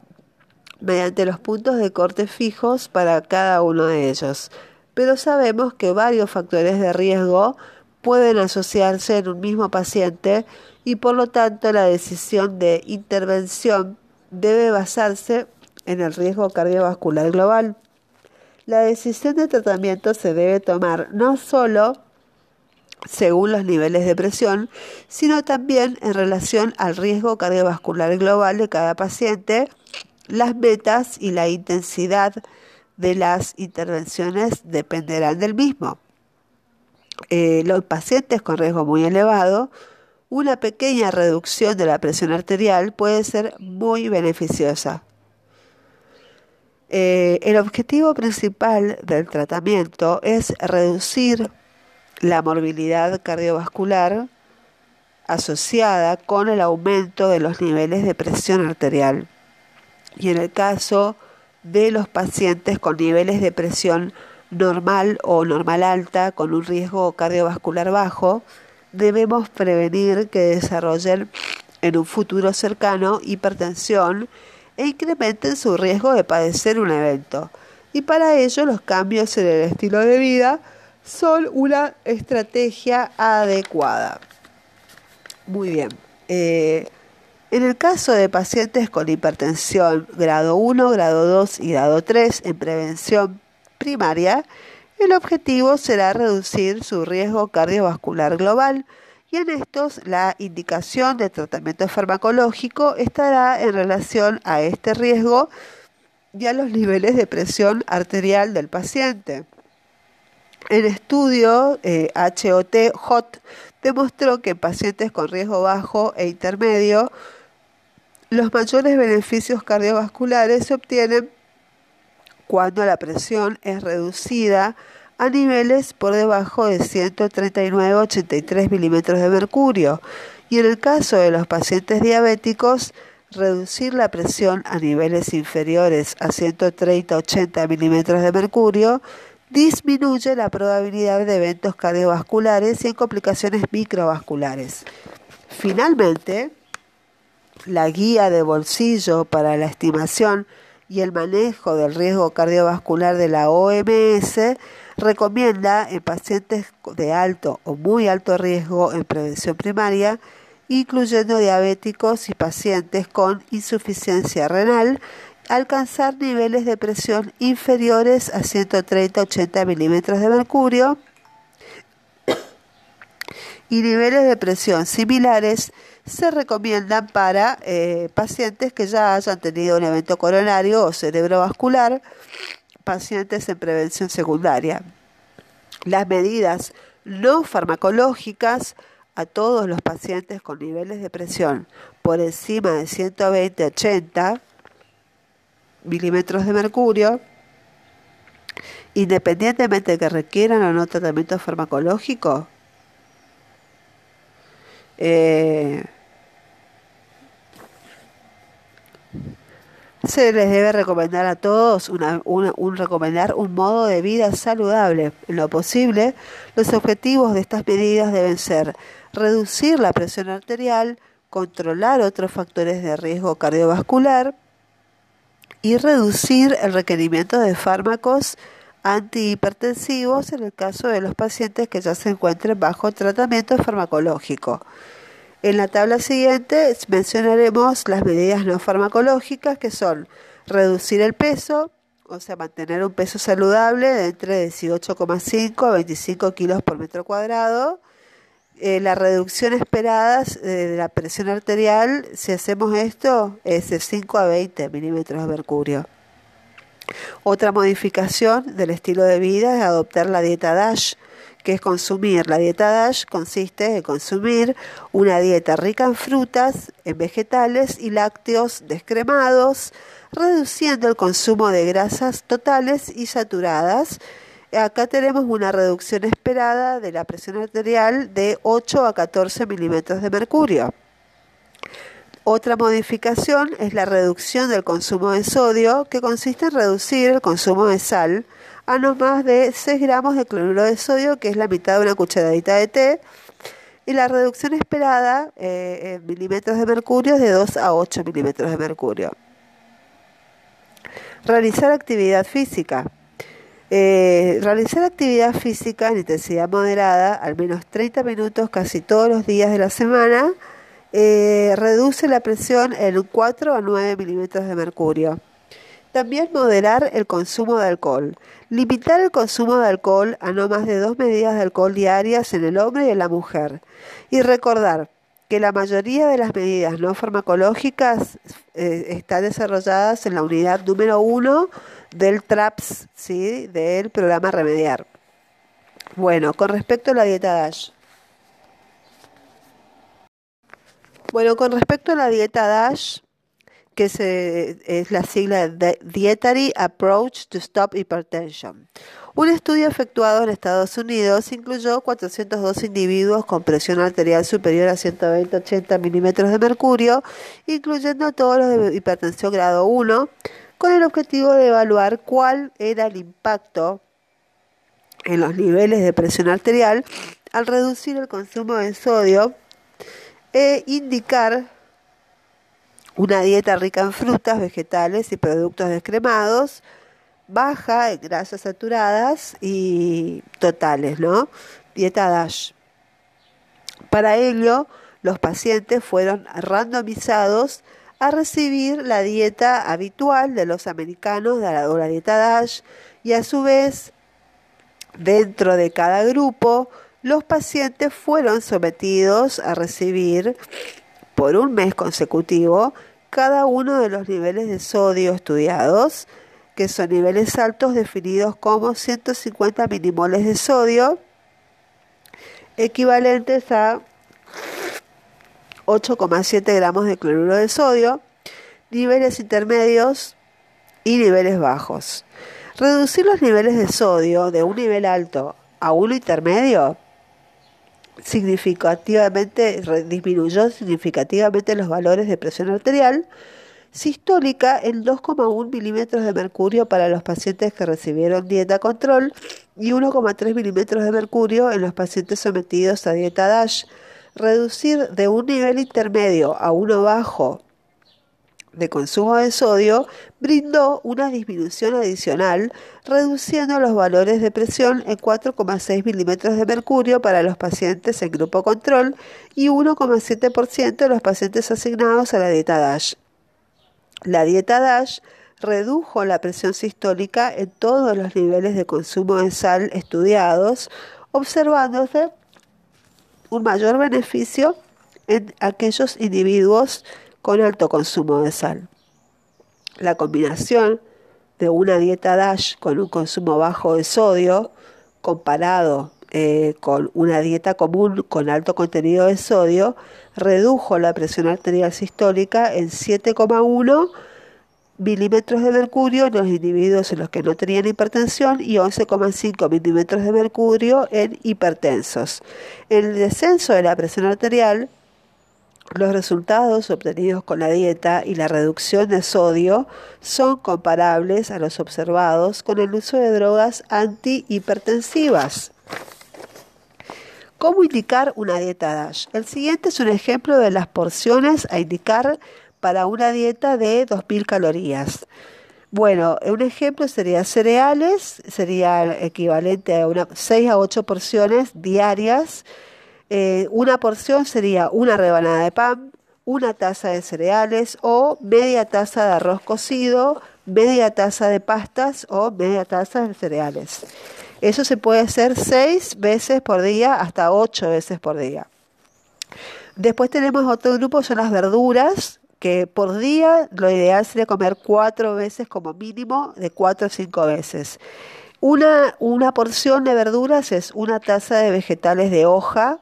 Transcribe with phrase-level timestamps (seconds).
[0.79, 4.50] mediante los puntos de corte fijos para cada uno de ellos.
[4.95, 7.55] Pero sabemos que varios factores de riesgo
[8.01, 10.47] pueden asociarse en un mismo paciente
[10.83, 13.95] y por lo tanto la decisión de intervención
[14.31, 15.45] debe basarse
[15.86, 17.75] en el riesgo cardiovascular global.
[18.67, 21.93] La decisión de tratamiento se debe tomar no solo
[23.07, 24.69] según los niveles de presión,
[25.07, 29.69] sino también en relación al riesgo cardiovascular global de cada paciente,
[30.27, 32.33] las metas y la intensidad
[32.97, 35.97] de las intervenciones dependerán del mismo.
[37.29, 39.71] Eh, los pacientes con riesgo muy elevado,
[40.27, 45.07] una pequeña reducción de la presión arterial puede ser muy beneficiosa.
[46.89, 51.51] Eh, el objetivo principal del tratamiento es reducir
[52.22, 54.27] la morbilidad cardiovascular
[55.27, 59.27] asociada con el aumento de los niveles de presión arterial.
[60.15, 61.17] Y en el caso
[61.63, 64.13] de los pacientes con niveles de presión
[64.50, 68.41] normal o normal alta con un riesgo cardiovascular bajo,
[68.94, 71.29] debemos prevenir que desarrollen
[71.82, 74.29] en un futuro cercano hipertensión
[74.77, 77.51] e incrementen su riesgo de padecer un evento.
[77.93, 80.60] Y para ello los cambios en el estilo de vida
[81.03, 84.19] son una estrategia adecuada.
[85.48, 85.89] Muy bien.
[86.27, 86.88] Eh,
[87.50, 92.57] en el caso de pacientes con hipertensión grado 1, grado 2 y grado 3 en
[92.57, 93.41] prevención
[93.77, 94.43] primaria,
[95.00, 98.86] el objetivo será reducir su riesgo cardiovascular global
[99.29, 105.50] y en estos la indicación de tratamiento farmacológico estará en relación a este riesgo
[106.38, 109.46] y a los niveles de presión arterial del paciente.
[110.69, 112.12] El estudio eh,
[113.81, 117.12] demostró que en pacientes con riesgo bajo e intermedio,
[118.29, 121.29] los mayores beneficios cardiovasculares se obtienen
[122.48, 124.75] cuando la presión es reducida
[125.17, 130.01] a niveles por debajo de 139-83 milímetros de mercurio
[130.49, 132.93] y en el caso de los pacientes diabéticos,
[133.32, 139.01] reducir la presión a niveles inferiores a 130-80 milímetros de mercurio
[139.49, 144.86] disminuye la probabilidad de eventos cardiovasculares y en complicaciones microvasculares.
[145.49, 146.51] Finalmente,
[147.65, 150.45] la guía de bolsillo para la estimación
[150.89, 154.58] y el manejo del riesgo cardiovascular de la OMS
[154.97, 160.19] recomienda en pacientes de alto o muy alto riesgo en prevención primaria,
[160.67, 164.99] incluyendo diabéticos y pacientes con insuficiencia renal,
[165.49, 170.97] alcanzar niveles de presión inferiores a 130-80 milímetros de mercurio
[173.69, 175.71] y niveles de presión similares
[176.05, 182.01] se recomiendan para eh, pacientes que ya hayan tenido un evento coronario o cerebrovascular,
[182.88, 184.82] pacientes en prevención secundaria.
[185.84, 186.73] Las medidas
[187.04, 188.78] no farmacológicas
[189.13, 191.67] a todos los pacientes con niveles de presión
[192.02, 194.39] por encima de 120-80
[195.84, 197.19] milímetros de mercurio,
[198.93, 202.47] independientemente de que requieran o no tratamiento farmacológico,
[204.97, 205.84] eh,
[210.08, 215.12] se les debe recomendar a todos un recomendar un modo de vida saludable.
[215.28, 216.15] En lo posible,
[216.56, 218.76] los objetivos de estas medidas deben ser
[219.13, 224.36] reducir la presión arterial, controlar otros factores de riesgo cardiovascular,
[225.62, 228.38] y reducir el requerimiento de fármacos
[228.84, 234.62] antihipertensivos en el caso de los pacientes que ya se encuentren bajo tratamiento farmacológico.
[235.43, 240.08] En la tabla siguiente mencionaremos las medidas no farmacológicas que son
[240.47, 241.71] reducir el peso,
[242.06, 247.80] o sea, mantener un peso saludable de entre 18,5 a 25 kilos por metro cuadrado,
[248.60, 254.26] eh, la reducción esperada de la presión arterial, si hacemos esto, es de 5 a
[254.26, 255.86] 20 milímetros de mercurio.
[257.21, 260.95] Otra modificación del estilo de vida es adoptar la dieta DASH,
[261.47, 262.27] que es consumir.
[262.27, 264.57] La dieta DASH consiste en consumir
[264.91, 269.71] una dieta rica en frutas, en vegetales y lácteos descremados,
[270.12, 273.99] reduciendo el consumo de grasas totales y saturadas
[274.51, 280.10] Acá tenemos una reducción esperada de la presión arterial de 8 a 14 milímetros de
[280.10, 280.73] mercurio.
[282.23, 287.67] Otra modificación es la reducción del consumo de sodio, que consiste en reducir el consumo
[287.67, 288.25] de sal
[288.67, 291.86] a no más de 6 gramos de cloruro de sodio, que es la mitad de
[291.86, 293.01] una cucharadita de té,
[293.86, 298.51] y la reducción esperada eh, en milímetros de mercurio es de 2 a 8 milímetros
[298.51, 299.13] de mercurio.
[301.23, 302.91] Realizar actividad física.
[303.69, 309.49] Eh, realizar actividad física en intensidad moderada, al menos 30 minutos casi todos los días
[309.49, 310.34] de la semana,
[310.91, 315.21] eh, reduce la presión en 4 a 9 milímetros de mercurio.
[315.97, 318.15] También moderar el consumo de alcohol.
[318.49, 322.45] Limitar el consumo de alcohol a no más de dos medidas de alcohol diarias en
[322.45, 323.63] el hombre y en la mujer.
[324.12, 324.91] Y recordar
[325.27, 328.19] que la mayoría de las medidas no farmacológicas
[328.53, 331.49] eh, están desarrolladas en la unidad número 1
[331.95, 333.47] del TRAPS, ¿sí?
[333.47, 334.86] del programa Remediar.
[335.95, 337.71] Bueno, con respecto a la dieta DASH.
[341.12, 342.99] Bueno, con respecto a la dieta DASH,
[343.78, 348.68] que es la sigla de Dietary Approach to Stop Hypertension.
[349.13, 355.80] Un estudio efectuado en Estados Unidos incluyó 402 individuos con presión arterial superior a 120-80
[355.80, 357.04] milímetros de mercurio,
[357.46, 360.10] incluyendo a todos los de hipertensión grado 1,
[360.58, 363.80] con el objetivo de evaluar cuál era el impacto
[365.06, 366.84] en los niveles de presión arterial
[367.32, 369.36] al reducir el consumo de sodio
[370.34, 371.57] e indicar
[372.97, 376.63] una dieta rica en frutas, vegetales y productos descremados,
[377.27, 381.29] baja en grasas saturadas y totales, ¿no?
[381.75, 382.53] Dieta DASH.
[383.91, 384.67] Para ello,
[385.03, 387.63] los pacientes fueron randomizados
[387.99, 392.62] a recibir la dieta habitual de los americanos de la, dieta DASH
[393.03, 393.93] y a su vez,
[394.97, 396.69] dentro de cada grupo,
[397.03, 400.36] los pacientes fueron sometidos a recibir
[401.15, 402.73] por un mes consecutivo
[403.17, 406.08] cada uno de los niveles de sodio estudiados,
[406.53, 410.99] que son niveles altos definidos como 150 milimoles de sodio,
[412.58, 413.82] equivalentes a
[415.65, 418.01] 8,7 gramos de cloruro de sodio,
[418.69, 420.15] niveles intermedios
[420.84, 422.06] y niveles bajos.
[422.56, 426.77] Reducir los niveles de sodio de un nivel alto a uno intermedio
[428.03, 433.07] significativamente, disminuyó significativamente los valores de presión arterial
[433.71, 439.13] sistólica en 2,1 milímetros de mercurio para los pacientes que recibieron dieta control
[439.55, 443.65] y 1,3 milímetros de mercurio en los pacientes sometidos a dieta DASH.
[444.15, 447.43] Reducir de un nivel intermedio a uno bajo
[448.58, 449.88] de consumo de sodio
[450.20, 452.52] brindó una disminución adicional,
[452.86, 458.43] reduciendo los valores de presión en 4,6 milímetros de mercurio para los pacientes en grupo
[458.43, 458.96] control
[459.36, 462.96] y 1,7% de los pacientes asignados a la dieta DASH.
[464.04, 465.00] La dieta DASH
[465.39, 470.70] redujo la presión sistólica en todos los niveles de consumo de sal estudiados,
[471.12, 472.10] observándose
[473.30, 474.56] un mayor beneficio
[475.08, 476.84] en aquellos individuos
[477.28, 478.70] con alto consumo de sal.
[479.80, 480.80] La combinación
[481.40, 484.52] de una dieta DASH con un consumo bajo de sodio
[485.02, 489.76] comparado eh, con una dieta común con alto contenido de sodio
[490.16, 493.90] redujo la presión arterial sistólica en 7,1
[494.78, 500.02] milímetros de mercurio en los individuos en los que no tenían hipertensión y 11,5 milímetros
[500.02, 502.24] de mercurio en hipertensos.
[502.70, 504.70] El descenso de la presión arterial
[505.75, 509.67] los resultados obtenidos con la dieta y la reducción de sodio
[510.01, 515.51] son comparables a los observados con el uso de drogas antihipertensivas.
[517.38, 519.08] ¿Cómo indicar una dieta DASH?
[519.13, 522.19] El siguiente es un ejemplo de las porciones a indicar
[522.60, 525.06] para una dieta de 2.000 calorías.
[525.69, 532.45] Bueno, un ejemplo sería cereales, sería equivalente a una 6 a 8 porciones diarias
[533.10, 535.91] eh, una porción sería una rebanada de pan,
[536.26, 542.32] una taza de cereales o media taza de arroz cocido, media taza de pastas o
[542.32, 543.86] media taza de cereales.
[544.41, 548.48] Eso se puede hacer seis veces por día hasta ocho veces por día.
[549.76, 555.15] Después tenemos otro grupo, son las verduras, que por día lo ideal sería comer cuatro
[555.15, 557.80] veces como mínimo, de cuatro a cinco veces.
[558.39, 562.80] Una, una porción de verduras es una taza de vegetales de hoja,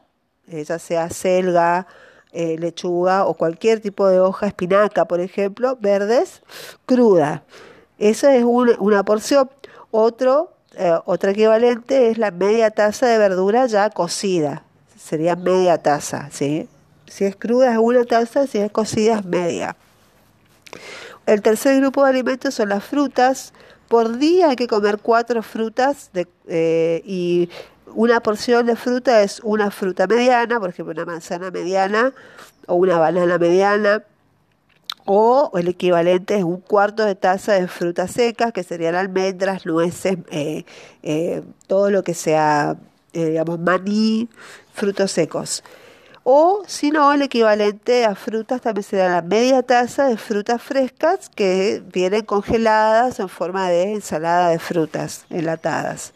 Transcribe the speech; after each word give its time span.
eh, 0.48 0.64
ya 0.64 0.78
sea 0.78 1.10
selga, 1.10 1.88
eh, 2.32 2.58
lechuga 2.60 3.26
o 3.26 3.34
cualquier 3.34 3.80
tipo 3.80 4.08
de 4.08 4.20
hoja, 4.20 4.48
espinaca, 4.48 5.06
por 5.06 5.20
ejemplo, 5.20 5.78
verdes, 5.80 6.42
cruda. 6.86 7.44
Esa 7.98 8.36
es 8.36 8.44
una, 8.44 9.04
porción. 9.04 9.50
Otro, 9.90 10.52
eh, 10.76 10.94
otra 11.06 11.32
equivalente 11.32 12.10
es 12.10 12.18
la 12.18 12.32
media 12.32 12.70
taza 12.72 13.08
de 13.08 13.18
verdura 13.18 13.66
ya 13.68 13.90
cocida. 13.90 14.64
Sería 14.98 15.36
media 15.36 15.78
taza, 15.78 16.30
¿sí? 16.32 16.68
Si 17.08 17.26
es 17.26 17.36
cruda 17.36 17.72
es 17.72 17.78
una 17.78 18.04
taza, 18.04 18.48
si 18.48 18.58
es 18.58 18.72
cocida 18.72 19.20
es 19.20 19.26
media. 19.26 19.76
El 21.26 21.42
tercer 21.42 21.80
grupo 21.80 22.04
de 22.04 22.10
alimentos 22.10 22.54
son 22.54 22.70
las 22.70 22.84
frutas. 22.84 23.54
Por 23.88 24.18
día 24.18 24.50
hay 24.50 24.56
que 24.56 24.68
comer 24.68 25.00
cuatro 25.02 25.42
frutas 25.42 26.10
de, 26.12 26.28
y 27.06 27.50
una 27.96 28.20
porción 28.20 28.66
de 28.66 28.76
fruta 28.76 29.24
es 29.24 29.40
una 29.44 29.72
fruta 29.72 30.08
mediana, 30.08 30.60
por 30.60 30.70
ejemplo, 30.70 30.94
una 30.94 31.06
manzana 31.06 31.50
mediana 31.52 32.14
o 32.68 32.76
una 32.76 32.98
banana 32.98 33.38
mediana 33.38 34.04
o 35.06 35.52
el 35.56 35.68
equivalente 35.68 36.36
es 36.36 36.44
un 36.44 36.60
cuarto 36.60 37.06
de 37.06 37.16
taza 37.16 37.54
de 37.54 37.68
frutas 37.68 38.12
secas, 38.12 38.52
que 38.52 38.64
serían 38.64 38.96
almendras, 38.96 39.66
nueces, 39.66 40.18
eh, 40.32 40.66
eh, 41.04 41.44
todo 41.68 41.92
lo 41.92 42.04
que 42.04 42.16
sea, 42.16 42.76
eh, 43.14 43.26
digamos, 43.26 43.60
maní, 43.60 44.28
frutos 44.74 45.12
secos. 45.12 45.64
O 46.24 46.64
si 46.66 46.90
no, 46.90 47.14
el 47.14 47.22
equivalente 47.22 48.04
a 48.04 48.16
frutas 48.16 48.62
también 48.62 48.84
sería 48.84 49.10
la 49.10 49.22
media 49.22 49.62
taza 49.62 50.08
de 50.08 50.18
frutas 50.18 50.60
frescas 50.60 51.30
que 51.30 51.84
vienen 51.94 52.26
congeladas 52.26 53.20
en 53.20 53.30
forma 53.30 53.70
de 53.70 53.94
ensalada 53.94 54.50
de 54.50 54.58
frutas 54.58 55.28
enlatadas. 55.30 56.14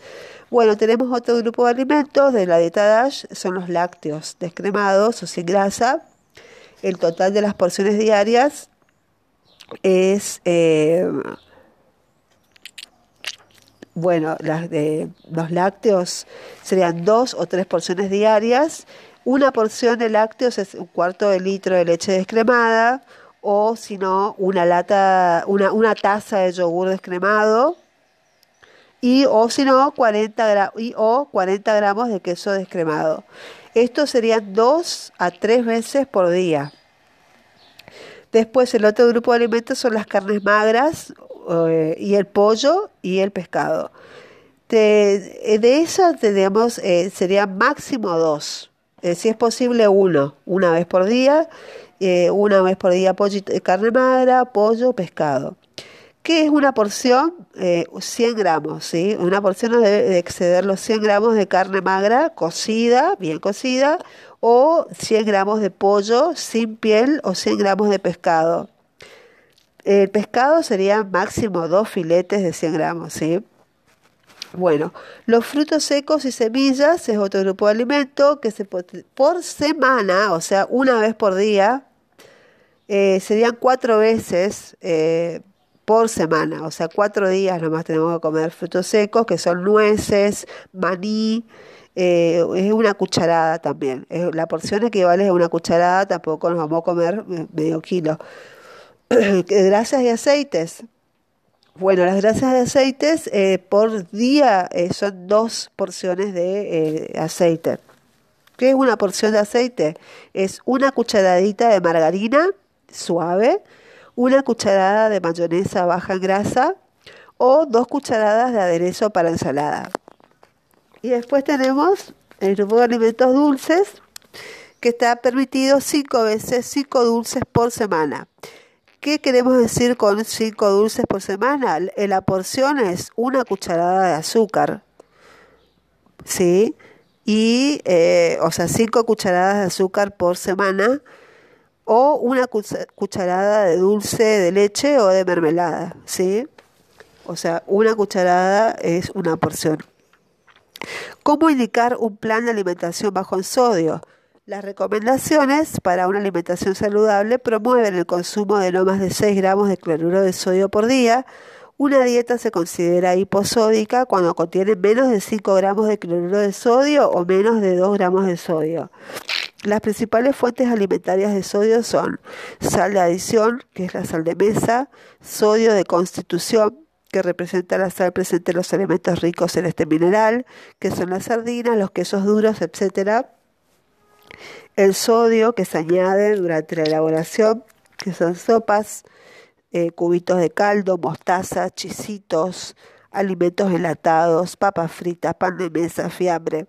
Bueno, 0.50 0.78
tenemos 0.78 1.16
otro 1.16 1.38
grupo 1.38 1.66
de 1.66 1.72
alimentos 1.72 2.34
de 2.34 2.48
la 2.48 2.58
dieta 2.58 2.84
DASH, 2.84 3.26
son 3.32 3.54
los 3.54 3.70
lácteos 3.70 4.36
descremados 4.40 5.22
o 5.22 5.28
sin 5.28 5.46
grasa. 5.46 6.02
El 6.82 6.98
total 6.98 7.34
de 7.34 7.44
las 7.44 7.54
porciones 7.54 8.00
diarias 8.00 8.70
es, 9.84 10.42
eh, 10.46 11.08
bueno, 13.94 14.38
las 14.40 14.72
de 14.72 15.10
los 15.30 15.52
lácteos 15.52 16.26
serían 16.64 17.06
dos 17.06 17.36
o 17.36 17.46
tres 17.46 17.68
porciones 17.68 18.10
diarias. 18.10 18.88
Una 19.26 19.52
porción 19.52 20.00
de 20.00 20.10
lácteos 20.10 20.58
es 20.58 20.74
un 20.74 20.88
cuarto 20.88 21.30
de 21.30 21.42
litro 21.42 21.76
de 21.76 21.86
leche 21.86 22.12
descremada 22.12 23.04
o 23.42 23.76
si 23.76 24.00
no, 24.00 24.34
una 24.40 24.66
lata, 24.66 25.44
una, 25.46 25.72
una 25.72 25.94
taza 25.94 26.40
de 26.40 26.54
yogur 26.54 26.90
descremado 26.90 27.78
y 29.02 29.26
o 29.26 29.50
si 29.50 29.64
no 29.64 29.92
40 29.92 30.74
y, 30.78 30.94
o 30.98 31.30
40 31.32 31.76
gramos 31.76 32.10
de 32.10 32.20
queso 32.20 32.52
descremado. 32.52 33.24
Esto 33.74 34.08
serían 34.08 34.54
dos 34.54 35.14
a 35.18 35.32
tres 35.32 35.66
veces 35.66 36.08
por 36.08 36.30
día. 36.30 36.74
Después 38.32 38.74
el 38.74 38.86
otro 38.86 39.08
grupo 39.08 39.32
de 39.32 39.38
alimentos 39.38 39.80
son 39.80 39.94
las 39.94 40.06
carnes 40.06 40.44
magras 40.44 41.14
eh, 41.50 41.96
y 41.98 42.16
el 42.16 42.26
pollo 42.26 42.90
y 43.02 43.20
el 43.20 43.32
pescado. 43.32 43.92
De, 44.68 45.58
de 45.60 45.82
esas 45.82 46.20
tenemos, 46.20 46.78
eh, 46.80 47.10
serían 47.10 47.58
máximo 47.58 48.18
dos. 48.18 48.70
Eh, 49.02 49.16
si 49.16 49.30
es 49.30 49.36
posible 49.36 49.88
uno, 49.88 50.36
una 50.46 50.72
vez 50.72 50.86
por 50.86 51.06
día, 51.06 51.50
una 52.32 52.62
vez 52.62 52.78
por 52.78 52.92
día 52.92 53.16
carne 53.64 53.92
magra, 53.92 54.46
pollo, 54.46 54.94
pescado. 54.94 55.56
¿Qué 56.24 56.44
es 56.44 56.50
una 56.50 56.74
porción? 56.74 57.34
100 57.56 58.36
gramos, 58.36 58.86
¿sí? 58.86 59.16
Una 59.20 59.42
porción 59.42 59.72
no 59.72 59.80
debe 59.80 60.18
exceder 60.18 60.66
los 60.66 60.80
100 60.82 61.02
gramos 61.02 61.36
de 61.36 61.48
carne 61.48 61.82
magra, 61.82 62.30
cocida, 62.32 63.16
bien 63.20 63.40
cocida, 63.40 64.00
o 64.40 64.86
100 64.92 65.26
gramos 65.26 65.62
de 65.62 65.72
pollo 65.72 66.36
sin 66.36 66.76
piel 66.78 67.20
o 67.24 67.36
100 67.36 67.58
gramos 67.58 67.90
de 67.90 68.00
pescado. 68.00 68.70
El 69.84 70.10
pescado 70.10 70.62
sería 70.62 71.04
máximo 71.04 71.68
dos 71.68 71.90
filetes 71.90 72.44
de 72.44 72.54
100 72.54 72.74
gramos, 72.74 73.14
¿sí? 73.14 73.44
Bueno, 74.54 74.94
los 75.26 75.46
frutos 75.46 75.84
secos 75.84 76.26
y 76.26 76.32
semillas 76.32 77.08
es 77.08 77.18
otro 77.18 77.42
grupo 77.42 77.68
de 77.68 77.72
alimento 77.72 78.40
que 78.42 78.52
se 78.52 78.66
por 78.66 79.44
semana, 79.44 80.34
o 80.34 80.42
sea, 80.42 80.66
una 80.70 81.00
vez 81.00 81.14
por 81.14 81.36
día, 81.36 81.86
eh, 82.88 83.20
serían 83.20 83.56
cuatro 83.60 84.00
veces 84.00 84.76
eh, 84.82 85.42
por 85.90 86.08
semana, 86.08 86.62
o 86.68 86.70
sea, 86.70 86.88
cuatro 86.88 87.28
días 87.28 87.60
nomás 87.60 87.84
tenemos 87.84 88.14
que 88.14 88.22
comer 88.22 88.52
frutos 88.52 88.86
secos, 88.86 89.26
que 89.26 89.40
son 89.40 89.64
nueces, 89.64 90.46
maní, 90.72 91.44
eh, 91.96 92.46
es 92.58 92.72
una 92.72 92.94
cucharada 92.94 93.58
también. 93.58 94.06
la 94.08 94.48
porción 94.48 94.84
equivale 94.84 95.28
a 95.28 95.34
una 95.34 95.50
cucharada, 95.50 96.08
tampoco 96.08 96.48
nos 96.52 96.60
vamos 96.60 96.82
a 96.82 96.84
comer 96.84 97.26
eh, 97.32 97.48
medio 97.52 97.82
kilo. 97.82 98.20
grasas 99.10 100.04
y 100.04 100.10
aceites. 100.10 100.84
Bueno, 101.74 102.06
las 102.06 102.18
grasas 102.18 102.54
de 102.54 102.60
aceites 102.60 103.28
eh, 103.34 103.58
por 103.58 104.12
día 104.12 104.70
son 104.94 105.26
dos 105.26 105.72
porciones 105.76 106.36
de 106.36 107.16
aceite. 107.18 107.80
¿Qué 108.58 108.70
es 108.70 108.76
una 108.76 108.96
porción 108.96 109.32
de 109.32 109.40
aceite? 109.40 109.98
Es 110.36 110.62
una 110.66 110.92
cucharadita 110.92 111.70
de 111.70 111.82
margarina 111.82 112.46
suave, 112.92 113.64
una 114.20 114.44
cucharada 114.44 115.08
de 115.08 115.22
mayonesa 115.22 115.86
baja 115.86 116.12
en 116.12 116.20
grasa 116.20 116.76
o 117.38 117.66
dos 117.66 117.88
cucharadas 117.88 118.52
de 118.52 118.60
aderezo 118.60 119.12
para 119.12 119.30
ensalada. 119.30 119.92
Y 121.02 121.08
después 121.08 121.46
tenemos 121.46 122.14
el 122.42 122.58
grupo 122.58 122.80
de 122.80 122.84
alimentos 122.84 123.34
dulces, 123.34 124.02
que 124.82 124.90
está 124.90 125.16
permitido 125.16 125.80
cinco 125.80 126.24
veces, 126.24 126.66
cinco 126.66 127.06
dulces 127.06 127.44
por 127.50 127.72
semana. 127.72 128.28
¿Qué 129.00 129.20
queremos 129.20 129.58
decir 129.58 129.96
con 129.96 130.26
cinco 130.26 130.70
dulces 130.70 131.06
por 131.08 131.22
semana? 131.22 131.80
La 131.96 132.20
porción 132.20 132.78
es 132.78 133.14
una 133.16 133.46
cucharada 133.46 134.06
de 134.06 134.14
azúcar, 134.16 134.84
¿sí? 136.26 136.76
Y, 137.24 137.80
eh, 137.86 138.38
o 138.42 138.52
sea, 138.52 138.68
cinco 138.68 139.06
cucharadas 139.06 139.60
de 139.60 139.64
azúcar 139.68 140.18
por 140.18 140.36
semana 140.36 141.02
o 141.92 142.18
una 142.18 142.46
cucharada 142.46 143.66
de 143.66 143.78
dulce 143.78 144.24
de 144.24 144.52
leche 144.52 145.00
o 145.00 145.08
de 145.08 145.26
mermelada, 145.26 145.96
¿sí? 146.06 146.48
O 147.26 147.36
sea, 147.36 147.64
una 147.66 147.96
cucharada 147.96 148.74
es 148.74 149.10
una 149.16 149.38
porción. 149.38 149.80
¿Cómo 151.24 151.50
indicar 151.50 151.96
un 152.00 152.16
plan 152.16 152.46
de 152.46 152.52
alimentación 152.52 153.12
bajo 153.12 153.38
en 153.38 153.44
sodio? 153.44 154.02
Las 154.46 154.64
recomendaciones 154.64 155.82
para 155.82 156.08
una 156.08 156.20
alimentación 156.20 156.76
saludable 156.76 157.40
promueven 157.40 157.96
el 157.96 158.06
consumo 158.06 158.60
de 158.60 158.72
no 158.72 158.86
más 158.86 159.00
de 159.00 159.10
6 159.10 159.36
gramos 159.38 159.68
de 159.68 159.78
cloruro 159.78 160.22
de 160.22 160.32
sodio 160.32 160.70
por 160.70 160.86
día. 160.86 161.26
Una 161.78 162.04
dieta 162.04 162.38
se 162.38 162.52
considera 162.52 163.16
hiposódica 163.16 164.06
cuando 164.06 164.36
contiene 164.36 164.76
menos 164.76 165.10
de 165.10 165.22
5 165.22 165.56
gramos 165.56 165.88
de 165.88 165.98
cloruro 165.98 166.38
de 166.38 166.54
sodio 166.54 167.10
o 167.10 167.26
menos 167.26 167.62
de 167.62 167.76
2 167.76 167.98
gramos 167.98 168.28
de 168.28 168.38
sodio. 168.38 168.92
Las 169.64 169.82
principales 169.82 170.38
fuentes 170.38 170.70
alimentarias 170.70 171.34
de 171.34 171.44
sodio 171.44 171.84
son 171.84 172.22
sal 172.62 172.94
de 172.94 173.02
adición, 173.02 173.62
que 173.74 173.84
es 173.86 173.94
la 173.94 174.06
sal 174.06 174.24
de 174.24 174.36
mesa, 174.36 174.90
sodio 175.22 175.74
de 175.74 175.84
constitución, 175.84 176.86
que 177.12 177.22
representa 177.22 177.78
la 177.78 177.90
sal 177.90 178.14
presente 178.14 178.52
en 178.52 178.58
los 178.58 178.72
elementos 178.72 179.20
ricos 179.20 179.58
en 179.58 179.66
este 179.66 179.86
mineral, 179.86 180.46
que 180.80 180.92
son 180.92 181.10
las 181.10 181.26
sardinas, 181.26 181.78
los 181.78 181.92
quesos 181.92 182.24
duros, 182.24 182.62
etc. 182.62 183.26
El 184.78 184.94
sodio 184.94 185.54
que 185.54 185.66
se 185.66 185.80
añade 185.80 186.38
durante 186.38 186.78
la 186.78 186.84
elaboración, 186.84 187.66
que 187.98 188.14
son 188.14 188.36
sopas, 188.36 189.04
eh, 189.72 189.92
cubitos 189.92 190.40
de 190.40 190.52
caldo, 190.52 190.98
mostaza, 190.98 191.70
chisitos, 191.70 192.78
alimentos 193.12 193.72
enlatados, 193.72 194.56
papas 194.56 194.92
fritas, 194.92 195.36
pan 195.36 195.58
de 195.58 195.70
mesa, 195.70 196.10
fiambre. 196.10 196.68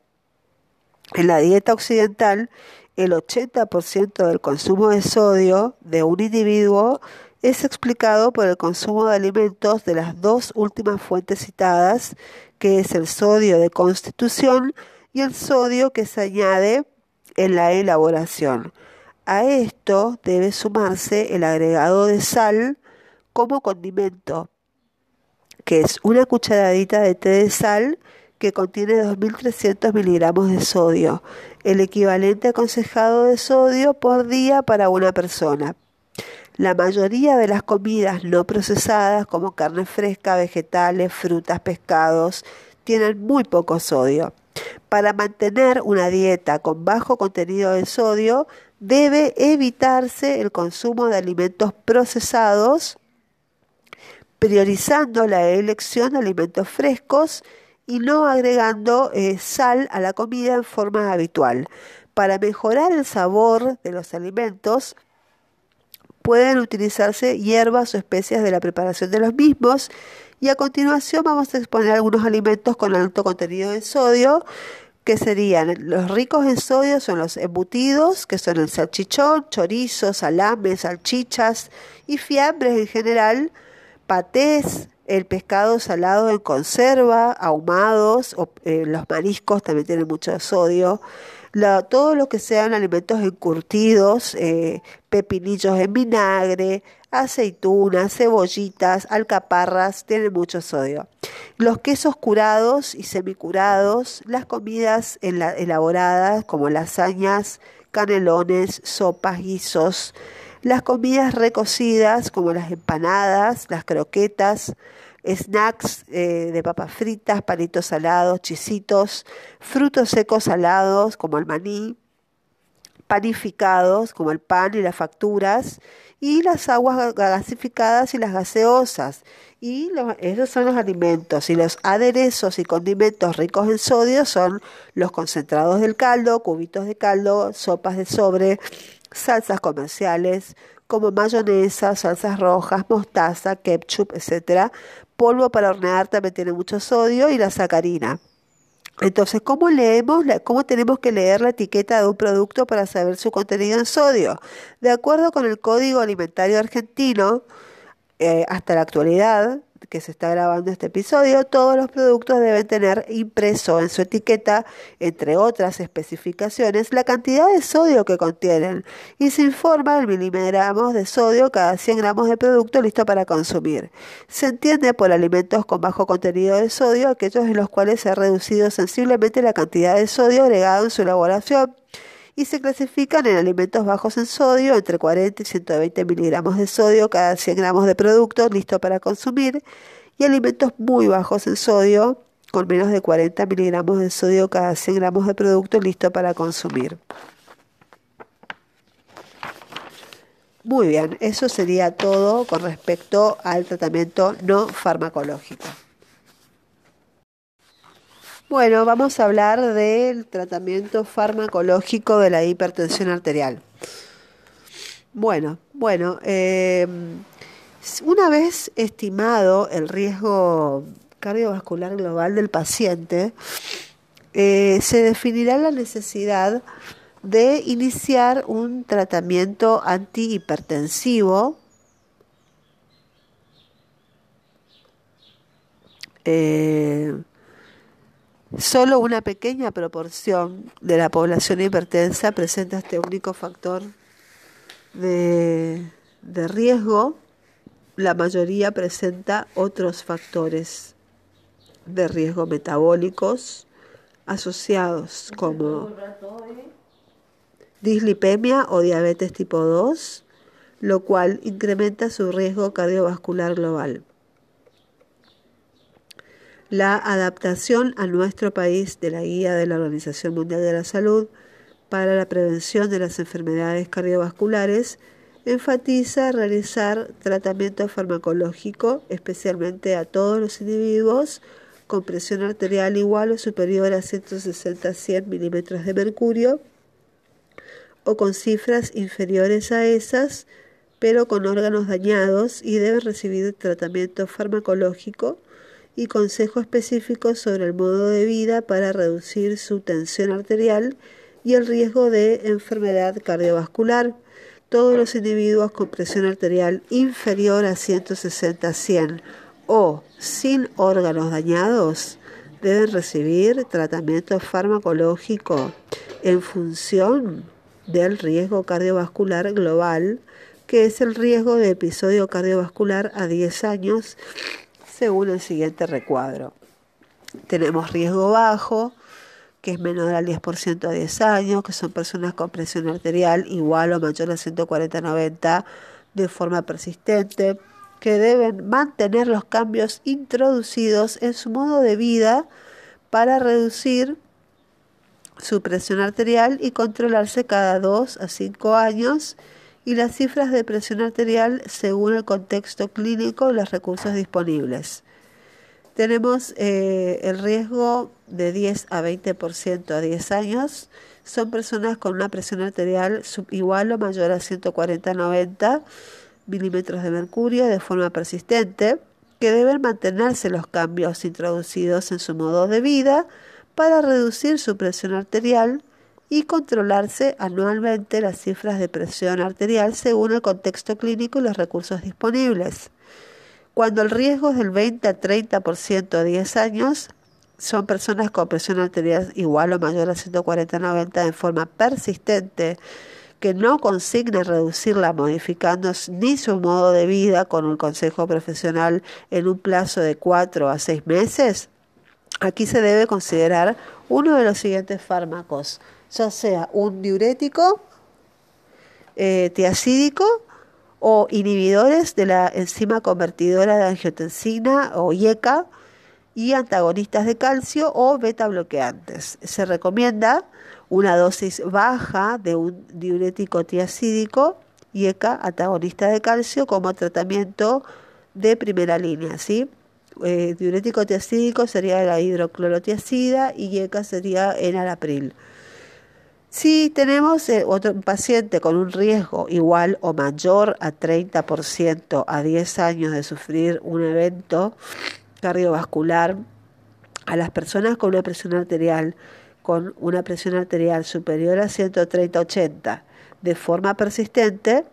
En 1.15 1.27
la 1.27 1.39
dieta 1.39 1.73
occidental, 1.73 2.51
el 2.97 3.13
80% 3.13 4.27
del 4.27 4.41
consumo 4.41 4.91
de 4.91 5.03
sodio 5.03 5.77
de 5.81 6.03
un 6.03 6.21
individuo 6.21 7.01
es 7.43 7.65
explicado 7.65 8.33
por 8.33 8.47
el 8.47 8.57
consumo 8.57 9.07
de 9.07 9.17
alimentos 9.17 9.85
de 9.85 9.95
las 9.95 10.21
dos 10.21 10.53
últimas 10.55 11.01
fuentes 11.01 11.39
citadas, 11.41 12.17
que 12.59 12.79
es 12.81 12.93
el 12.93 13.07
sodio 13.07 13.59
de 13.59 13.71
constitución 13.71 14.75
y 15.13 15.23
el 15.23 15.35
sodio 15.35 15.93
que 15.93 16.05
se 16.05 16.21
añade 16.21 16.85
en 17.37 17.55
la 17.57 17.73
elaboración. 17.73 18.73
A 19.25 19.45
esto 19.45 20.19
debe 20.23 20.53
sumarse 20.53 21.35
el 21.35 21.45
agregado 21.45 22.07
de 22.07 22.21
sal 22.21 22.79
como 23.33 23.61
condimento, 23.61 24.51
que 25.65 25.81
es 25.81 25.99
una 26.03 26.27
cucharadita 26.27 27.01
de 27.01 27.15
té 27.15 27.29
de 27.31 27.51
sal 27.51 27.99
que 28.41 28.55
contiene 28.55 28.95
2.300 28.95 29.93
miligramos 29.93 30.51
de 30.51 30.63
sodio, 30.63 31.23
el 31.63 31.79
equivalente 31.79 32.49
aconsejado 32.49 33.25
de 33.25 33.37
sodio 33.37 33.93
por 33.93 34.27
día 34.29 34.63
para 34.63 34.89
una 34.89 35.13
persona. 35.13 35.77
La 36.57 36.75
mayoría 36.75 37.37
de 37.37 37.49
las 37.49 37.63
comidas 37.63 38.25
no 38.25 38.47
procesadas, 38.47 39.27
como 39.27 39.55
carne 39.55 39.85
fresca, 39.85 40.37
vegetales, 40.37 41.13
frutas, 41.13 41.61
pescados, 41.61 42.47
tienen 42.85 43.21
muy 43.21 43.45
poco 43.45 43.79
sodio. 43.79 44.33
Para 44.89 45.13
mantener 45.13 45.83
una 45.85 46.09
dieta 46.09 46.61
con 46.61 46.87
bajo 46.87 47.19
contenido 47.19 47.73
de 47.73 47.85
sodio, 47.85 48.47
debe 48.79 49.35
evitarse 49.37 50.41
el 50.41 50.51
consumo 50.51 51.09
de 51.09 51.19
alimentos 51.19 51.75
procesados, 51.85 52.97
priorizando 54.39 55.27
la 55.27 55.47
elección 55.51 56.15
de 56.15 56.21
alimentos 56.21 56.67
frescos 56.71 57.43
y 57.91 57.99
no 57.99 58.25
agregando 58.27 59.11
eh, 59.13 59.37
sal 59.39 59.89
a 59.91 59.99
la 59.99 60.13
comida 60.13 60.55
en 60.55 60.63
forma 60.63 61.13
habitual. 61.13 61.67
Para 62.15 62.39
mejorar 62.39 62.93
el 62.93 63.05
sabor 63.05 63.81
de 63.83 63.91
los 63.91 64.15
alimentos, 64.15 64.95
pueden 66.23 66.59
utilizarse 66.59 67.41
hierbas 67.41 67.93
o 67.95 67.99
especias 67.99 68.45
de 68.45 68.53
la 68.53 68.61
preparación 68.61 69.11
de 69.11 69.19
los 69.19 69.35
mismos 69.35 69.91
y 70.39 70.51
a 70.51 70.55
continuación 70.55 71.25
vamos 71.25 71.53
a 71.53 71.59
exponer 71.59 71.91
algunos 71.91 72.25
alimentos 72.25 72.77
con 72.77 72.95
alto 72.95 73.25
contenido 73.25 73.73
de 73.73 73.81
sodio 73.81 74.45
que 75.03 75.17
serían 75.17 75.75
los 75.81 76.09
ricos 76.13 76.47
en 76.47 76.61
sodio 76.61 77.01
son 77.01 77.19
los 77.19 77.37
embutidos, 77.37 78.27
que 78.27 78.39
son 78.39 78.59
el 78.59 78.69
salchichón, 78.69 79.47
chorizo, 79.51 80.13
salames, 80.13 80.83
salchichas 80.83 81.71
y 82.07 82.19
fiambres 82.19 82.79
en 82.79 82.87
general, 82.87 83.53
patés, 84.07 84.89
el 85.11 85.27
pescado 85.27 85.81
salado 85.81 86.31
en 86.31 86.39
conserva, 86.39 87.33
ahumados, 87.33 88.37
eh, 88.65 88.85
los 88.87 89.05
mariscos 89.09 89.63
también 89.63 89.87
tienen 89.87 90.07
mucho 90.07 90.39
sodio, 90.39 91.01
todo 91.89 92.15
lo 92.15 92.29
que 92.29 92.39
sean 92.39 92.75
alimentos 92.75 93.21
encurtidos, 93.21 94.37
eh, 94.37 94.83
pepinillos 95.09 95.79
en 95.81 95.93
vinagre, 95.93 96.85
aceitunas, 97.11 98.15
cebollitas, 98.15 99.09
alcaparras, 99.11 100.05
tienen 100.05 100.33
mucho 100.33 100.61
sodio. 100.61 101.09
Los 101.57 101.79
quesos 101.79 102.15
curados 102.15 102.95
y 102.95 103.03
semicurados, 103.03 104.23
las 104.27 104.47
comidas 104.47 105.19
elaboradas 105.23 106.45
como 106.45 106.71
lasañas, 106.71 107.61
canelones, 107.91 108.81
sopas, 108.85 109.39
guisos, 109.39 110.15
las 110.63 110.83
comidas 110.83 111.35
recocidas 111.35 112.31
como 112.31 112.53
las 112.53 112.71
empanadas, 112.71 113.67
las 113.71 113.85
croquetas, 113.85 114.75
snacks 115.25 116.05
eh, 116.09 116.51
de 116.53 116.63
papas 116.63 116.93
fritas, 116.93 117.43
palitos 117.43 117.87
salados, 117.87 118.41
chisitos, 118.41 119.27
frutos 119.59 120.11
secos 120.11 120.45
salados 120.45 121.17
como 121.17 121.39
el 121.39 121.47
maní, 121.47 121.97
panificados 123.07 124.15
como 124.15 124.31
el 124.31 124.39
pan 124.39 124.75
y 124.75 124.83
las 124.83 124.95
facturas, 124.95 125.81
y 126.21 126.43
las 126.43 126.69
aguas 126.69 127.15
gasificadas 127.15 128.15
y 128.15 128.19
las 128.19 128.33
gaseosas. 128.33 129.25
Y 129.61 129.91
esos 130.19 130.51
son 130.51 130.67
los 130.67 130.77
alimentos. 130.77 131.51
Y 131.51 131.55
los 131.55 131.79
aderezos 131.83 132.59
y 132.59 132.65
condimentos 132.65 133.37
ricos 133.37 133.69
en 133.69 133.79
sodio 133.79 134.25
son 134.25 134.63
los 134.95 135.11
concentrados 135.11 135.81
del 135.81 135.97
caldo, 135.97 136.43
cubitos 136.43 136.87
de 136.87 136.97
caldo, 136.97 137.53
sopas 137.53 137.97
de 137.97 138.05
sobre, 138.05 138.61
salsas 139.11 139.61
comerciales 139.61 140.55
como 140.87 141.13
mayonesa, 141.13 141.95
salsas 141.95 142.41
rojas, 142.41 142.85
mostaza, 142.89 143.57
ketchup, 143.57 144.13
etc. 144.13 144.73
Polvo 145.21 145.51
para 145.51 145.69
hornear 145.69 146.09
también 146.09 146.33
tiene 146.33 146.55
mucho 146.55 146.81
sodio 146.81 147.29
y 147.29 147.37
la 147.37 147.51
sacarina. 147.51 148.19
Entonces, 149.03 149.43
¿cómo 149.43 149.69
leemos, 149.69 150.25
cómo 150.45 150.65
tenemos 150.65 150.99
que 150.99 151.13
leer 151.13 151.43
la 151.43 151.51
etiqueta 151.51 152.01
de 152.01 152.09
un 152.09 152.17
producto 152.17 152.67
para 152.67 152.87
saber 152.87 153.19
su 153.19 153.31
contenido 153.31 153.79
en 153.79 153.85
sodio? 153.85 154.41
De 154.81 154.91
acuerdo 154.91 155.31
con 155.31 155.45
el 155.45 155.61
Código 155.61 156.01
Alimentario 156.01 156.59
Argentino, 156.59 157.43
eh, 158.19 158.47
hasta 158.49 158.75
la 158.75 158.81
actualidad, 158.81 159.61
que 159.89 160.01
se 160.01 160.11
está 160.13 160.31
grabando 160.31 160.71
este 160.71 160.87
episodio, 160.87 161.45
todos 161.45 161.77
los 161.77 161.91
productos 161.91 162.39
deben 162.41 162.67
tener 162.67 163.07
impreso 163.09 163.81
en 163.81 163.89
su 163.89 164.03
etiqueta, 164.03 164.67
entre 164.99 165.37
otras 165.37 165.81
especificaciones, 165.81 166.93
la 166.93 167.05
cantidad 167.05 167.49
de 167.49 167.63
sodio 167.63 168.05
que 168.05 168.19
contienen 168.19 168.85
y 169.19 169.31
se 169.31 169.43
informa 169.43 169.99
el 169.99 170.07
miligramos 170.07 170.95
de 170.95 171.07
sodio 171.07 171.51
cada 171.51 171.77
100 171.77 171.99
gramos 171.99 172.29
de 172.29 172.37
producto 172.37 172.83
listo 172.83 173.07
para 173.07 173.25
consumir. 173.25 173.91
Se 174.29 174.47
entiende 174.47 174.95
por 174.95 175.13
alimentos 175.13 175.65
con 175.65 175.81
bajo 175.81 176.07
contenido 176.07 176.57
de 176.57 176.71
sodio 176.71 177.09
aquellos 177.09 177.47
en 177.47 177.57
los 177.57 177.69
cuales 177.69 178.01
se 178.01 178.11
ha 178.11 178.15
reducido 178.15 178.71
sensiblemente 178.71 179.43
la 179.43 179.53
cantidad 179.53 179.97
de 179.97 180.07
sodio 180.07 180.45
agregado 180.45 180.85
en 180.85 180.91
su 180.91 181.03
elaboración 181.03 181.75
y 182.41 182.47
se 182.47 182.59
clasifican 182.59 183.27
en 183.27 183.37
alimentos 183.37 183.85
bajos 183.85 184.17
en 184.17 184.25
sodio, 184.25 184.75
entre 184.75 184.97
40 184.97 185.43
y 185.43 185.45
120 185.45 186.07
miligramos 186.07 186.57
de 186.57 186.67
sodio 186.67 187.11
cada 187.11 187.37
100 187.37 187.59
gramos 187.59 187.85
de 187.85 187.95
producto 187.95 188.49
listo 188.49 188.81
para 188.81 188.99
consumir, 188.99 189.63
y 190.17 190.25
alimentos 190.25 190.73
muy 190.79 191.07
bajos 191.07 191.47
en 191.47 191.57
sodio, 191.57 192.23
con 192.51 192.67
menos 192.67 192.89
de 192.89 193.03
40 193.03 193.45
miligramos 193.45 193.99
de 193.99 194.09
sodio 194.09 194.49
cada 194.49 194.75
100 194.75 194.97
gramos 194.97 195.27
de 195.27 195.35
producto 195.35 195.81
listo 195.81 196.11
para 196.11 196.33
consumir. 196.33 196.97
Muy 200.65 200.89
bien, 200.89 201.19
eso 201.21 201.51
sería 201.51 201.95
todo 201.95 202.47
con 202.47 202.63
respecto 202.63 203.37
al 203.45 203.67
tratamiento 203.67 204.35
no 204.43 204.67
farmacológico. 204.67 205.67
Bueno, 208.51 208.85
vamos 208.85 209.21
a 209.21 209.27
hablar 209.27 209.75
del 209.75 210.27
tratamiento 210.27 211.05
farmacológico 211.05 212.19
de 212.19 212.31
la 212.31 212.43
hipertensión 212.43 213.09
arterial. 213.09 213.63
Bueno, 215.13 215.59
bueno, 215.73 216.19
em, 216.25 217.23
una 218.03 218.29
vez 218.29 218.73
estimado 218.75 219.69
el 219.69 219.89
riesgo 219.89 220.83
cardiovascular 221.21 221.95
global 221.95 222.35
del 222.35 222.49
paciente, 222.49 223.33
eh, 224.35 224.81
se 224.83 225.01
definirá 225.01 225.57
la 225.57 225.71
necesidad 225.71 226.61
de 227.23 227.63
iniciar 227.65 228.43
un 228.49 228.83
tratamiento 228.83 229.81
antihipertensivo 229.85 231.57
eh, 236.25 237.15
Solo 238.59 238.99
una 238.99 239.21
pequeña 239.21 239.71
proporción 239.71 240.73
de 240.81 240.97
la 240.97 241.09
población 241.09 241.61
hipertensa 241.61 242.33
presenta 242.33 242.79
este 242.79 242.99
único 242.99 243.33
factor 243.33 243.83
de, 244.93 245.87
riesgo. 246.23 247.17
La 247.95 248.15
mayoría 248.15 248.73
presenta 248.73 249.47
otros 249.55 250.03
factores 250.03 250.97
de 251.87 252.09
riesgo 252.09 252.47
metabólicos 252.47 253.69
asociados 254.27 255.31
como 255.37 255.95
dislipemia 257.83 258.67
o 258.69 258.81
diabetes 258.81 259.33
tipo 259.33 259.59
2, 259.59 260.25
lo 260.81 261.01
cual 261.01 261.39
incrementa 261.45 262.11
su 262.11 262.33
riesgo 262.33 262.75
cardiovascular 262.75 263.55
global 263.55 264.03
la 266.71 266.97
adaptación 266.97 267.95
a 267.97 268.07
nuestro 268.07 268.55
país 268.55 269.01
de 269.01 269.11
la 269.11 269.23
guía 269.23 269.55
de 269.55 269.67
la 269.67 269.75
Organización 269.75 270.35
Mundial 270.35 270.63
de 270.63 270.73
la 270.73 270.85
Salud 270.85 271.27
para 271.89 272.15
la 272.15 272.29
prevención 272.29 272.89
de 272.89 273.01
las 273.01 273.19
enfermedades 273.19 273.89
cardiovasculares 273.89 275.01
enfatiza 275.45 276.31
realizar 276.31 277.09
tratamiento 277.21 277.89
farmacológico, 277.89 279.03
especialmente 279.09 279.97
a 279.97 280.05
todos 280.05 280.39
los 280.39 280.61
individuos 280.61 281.43
con 281.89 282.05
presión 282.05 282.43
arterial 282.43 282.97
igual 282.97 283.33
o 283.33 283.39
superior 283.39 283.93
a 283.93 283.99
160-100 283.99 285.27
milímetros 285.27 285.85
de 285.85 285.93
mercurio 285.93 286.61
o 288.05 288.17
con 288.17 288.33
cifras 288.33 288.93
inferiores 288.95 289.73
a 289.73 289.87
esas, 289.87 290.47
pero 291.01 291.27
con 291.27 291.47
órganos 291.47 291.89
dañados 291.89 292.63
y 292.63 292.79
deben 292.79 293.01
recibir 293.01 293.55
tratamiento 293.55 294.29
farmacológico 294.29 295.39
y 295.97 296.07
consejo 296.07 296.61
específico 296.61 297.35
sobre 297.35 297.65
el 297.65 297.75
modo 297.75 298.09
de 298.09 298.25
vida 298.25 298.63
para 298.63 298.93
reducir 298.93 299.59
su 299.59 299.81
tensión 299.81 300.33
arterial 300.33 300.97
y 301.45 301.55
el 301.55 301.67
riesgo 301.67 302.11
de 302.11 302.43
enfermedad 302.45 303.17
cardiovascular. 303.23 304.15
Todos 304.69 304.97
los 304.97 305.15
individuos 305.15 305.73
con 305.73 305.89
presión 305.89 306.27
arterial 306.27 306.83
inferior 306.91 307.65
a 307.65 307.73
160-100 307.73 309.21
o 309.67 310.03
sin 310.19 310.69
órganos 310.77 311.31
dañados 311.31 312.19
deben 312.63 312.93
recibir 312.93 313.65
tratamiento 313.65 314.39
farmacológico 314.39 315.73
en 316.23 316.43
función 316.43 317.45
del 317.87 318.19
riesgo 318.19 318.63
cardiovascular 318.63 319.53
global, 319.53 320.21
que 320.67 320.85
es 320.85 321.01
el 321.01 321.15
riesgo 321.15 321.57
de 321.57 321.71
episodio 321.71 322.29
cardiovascular 322.29 323.11
a 323.15 323.27
10 323.27 323.65
años 323.65 324.17
según 325.01 325.31
el 325.31 325.41
siguiente 325.41 325.87
recuadro. 325.87 326.53
Tenemos 327.47 327.91
riesgo 327.91 328.33
bajo, 328.33 328.93
que 329.63 329.71
es 329.71 329.81
menor 329.81 330.15
al 330.15 330.27
10% 330.27 330.87
a 330.87 330.93
10 330.93 331.21
años, 331.23 331.63
que 331.63 331.73
son 331.73 331.91
personas 331.91 332.35
con 332.35 332.51
presión 332.51 332.87
arterial 332.87 333.47
igual 333.47 333.95
o 333.95 334.01
mayor 334.01 334.31
a 334.31 334.35
140-90 334.35 335.65
de 336.13 336.29
forma 336.29 336.61
persistente, 336.63 337.59
que 337.99 338.19
deben 338.19 338.69
mantener 338.69 339.27
los 339.27 339.45
cambios 339.45 340.03
introducidos 340.05 341.23
en 341.23 341.33
su 341.33 341.49
modo 341.49 341.81
de 341.81 341.97
vida 341.97 342.47
para 343.09 343.39
reducir 343.39 344.19
su 345.39 345.63
presión 345.63 346.01
arterial 346.01 346.59
y 346.61 346.73
controlarse 346.73 347.47
cada 347.47 347.81
2 347.81 348.19
a 348.19 348.29
5 348.29 348.75
años 348.75 349.39
y 349.91 349.97
las 349.97 350.15
cifras 350.15 350.53
de 350.53 350.63
presión 350.63 351.01
arterial 351.01 351.63
según 351.67 352.15
el 352.15 352.25
contexto 352.25 352.87
clínico 352.87 353.51
y 353.51 353.55
los 353.55 353.73
recursos 353.73 354.15
disponibles. 354.15 355.03
Tenemos 355.97 356.55
eh, 356.57 357.19
el 357.25 357.41
riesgo 357.41 358.13
de 358.29 358.53
10 358.53 358.87
a 358.91 359.03
20% 359.03 359.91
a 359.91 360.01
10 360.01 360.31
años. 360.31 360.91
Son 361.25 361.51
personas 361.51 361.99
con 361.99 362.15
una 362.15 362.29
presión 362.29 362.61
arterial 362.61 363.25
igual 363.51 363.91
o 363.91 363.99
mayor 363.99 364.31
a 364.31 364.37
140-90 364.37 365.83
milímetros 366.47 367.03
de 367.03 367.11
mercurio 367.11 367.67
de 367.67 367.81
forma 367.81 368.11
persistente, 368.11 369.01
que 369.41 369.51
deben 369.51 369.81
mantenerse 369.81 370.51
los 370.51 370.69
cambios 370.69 371.25
introducidos 371.25 372.13
en 372.13 372.21
su 372.21 372.37
modo 372.37 372.69
de 372.69 372.81
vida 372.81 373.27
para 373.75 374.03
reducir 374.03 374.61
su 374.61 374.77
presión 374.77 375.15
arterial 375.15 375.83
y 376.31 376.45
controlarse 376.45 377.35
anualmente 377.39 378.21
las 378.21 378.41
cifras 378.41 378.79
de 378.79 378.89
presión 378.89 379.41
arterial 379.41 379.95
según 379.97 380.33
el 380.33 380.41
contexto 380.41 380.97
clínico 380.97 381.41
y 381.41 381.43
los 381.43 381.57
recursos 381.57 382.03
disponibles. 382.03 382.91
Cuando 383.75 384.01
el 384.03 384.11
riesgo 384.11 384.51
es 384.51 384.57
del 384.57 384.71
20 384.71 385.09
a 385.09 385.21
30% 385.21 386.15
a 386.15 386.25
10 386.25 386.57
años, 386.57 387.11
son 387.59 387.87
personas 387.87 388.31
con 388.31 388.49
presión 388.49 388.79
arterial 388.79 389.33
igual 389.35 389.73
o 389.73 389.79
mayor 389.81 390.09
a 390.09 390.15
140-90 390.15 391.27
en 391.27 391.35
forma 391.35 391.67
persistente 391.67 392.79
que 393.41 393.53
no 393.53 393.79
consigna 393.79 394.45
reducirla 394.45 395.13
modificando 395.13 395.93
ni 396.09 396.37
su 396.37 396.61
modo 396.61 396.93
de 396.93 397.07
vida 397.07 397.47
con 397.47 397.65
un 397.65 397.77
consejo 397.77 398.27
profesional 398.27 399.03
en 399.31 399.49
un 399.49 399.59
plazo 399.59 400.01
de 400.01 400.17
4 400.17 400.69
a 400.69 400.79
6 400.79 401.07
meses, 401.07 401.71
aquí 402.39 402.67
se 402.67 402.83
debe 402.83 403.07
considerar 403.07 403.77
uno 404.09 404.37
de 404.37 404.45
los 404.45 404.59
siguientes 404.59 405.01
fármacos, 405.01 405.81
ya 406.11 406.31
sea 406.31 406.69
un 406.73 407.03
diurético, 407.03 407.81
eh, 409.17 409.51
tiacídico 409.55 410.25
o 410.99 411.27
inhibidores 411.31 412.15
de 412.15 412.27
la 412.27 412.49
enzima 412.49 413.01
convertidora 413.01 413.77
de 413.77 413.85
angiotensina 413.85 414.93
o 414.95 415.13
IECA 415.13 415.67
y 416.35 416.53
antagonistas 416.53 417.27
de 417.27 417.37
calcio 417.37 417.93
o 417.95 418.19
beta 418.19 418.49
bloqueantes. 418.49 419.39
Se 419.43 419.65
recomienda 419.65 420.45
una 420.89 421.17
dosis 421.17 421.63
baja 421.65 422.39
de 422.39 422.57
un 422.57 422.87
diurético 422.93 423.65
tiacídico 423.65 424.59
IECA 424.93 425.39
antagonista 425.43 426.09
de 426.09 426.21
calcio 426.21 426.67
como 426.67 426.93
tratamiento 426.95 427.85
de 428.35 428.57
primera 428.57 428.99
línea, 428.99 429.39
¿sí? 429.39 429.69
Eh, 430.25 430.55
diurético 430.59 431.07
tiacídico 431.07 431.67
sería 431.67 432.03
la 432.03 432.21
hidroclorotiacida 432.21 433.55
y 433.57 433.67
IECA 433.69 434.05
sería 434.05 434.53
enalapril. 434.53 435.35
Si 436.51 436.91
tenemos 436.91 437.49
eh, 437.49 437.63
otro 437.65 437.95
paciente 438.01 438.61
con 438.61 438.75
un 438.75 438.91
riesgo 438.91 439.47
igual 439.49 439.99
o 440.01 440.13
mayor 440.13 440.77
a 440.81 440.91
30% 440.91 442.25
a 442.27 442.43
10 442.43 442.79
años 442.81 443.13
de 443.13 443.23
sufrir 443.23 443.79
un 443.85 444.03
evento 444.03 444.77
cardiovascular, 445.41 446.37
a 447.27 447.37
las 447.37 447.51
personas 447.51 447.97
con 447.97 448.11
una 448.11 448.23
presión 448.23 448.55
arterial 448.55 449.15
con 449.63 449.95
una 450.01 450.25
presión 450.25 450.57
arterial 450.57 451.05
superior 451.05 451.61
a 451.61 451.67
130-80 451.67 453.03
de 453.43 453.55
forma 453.55 453.95
persistente, 453.95 454.85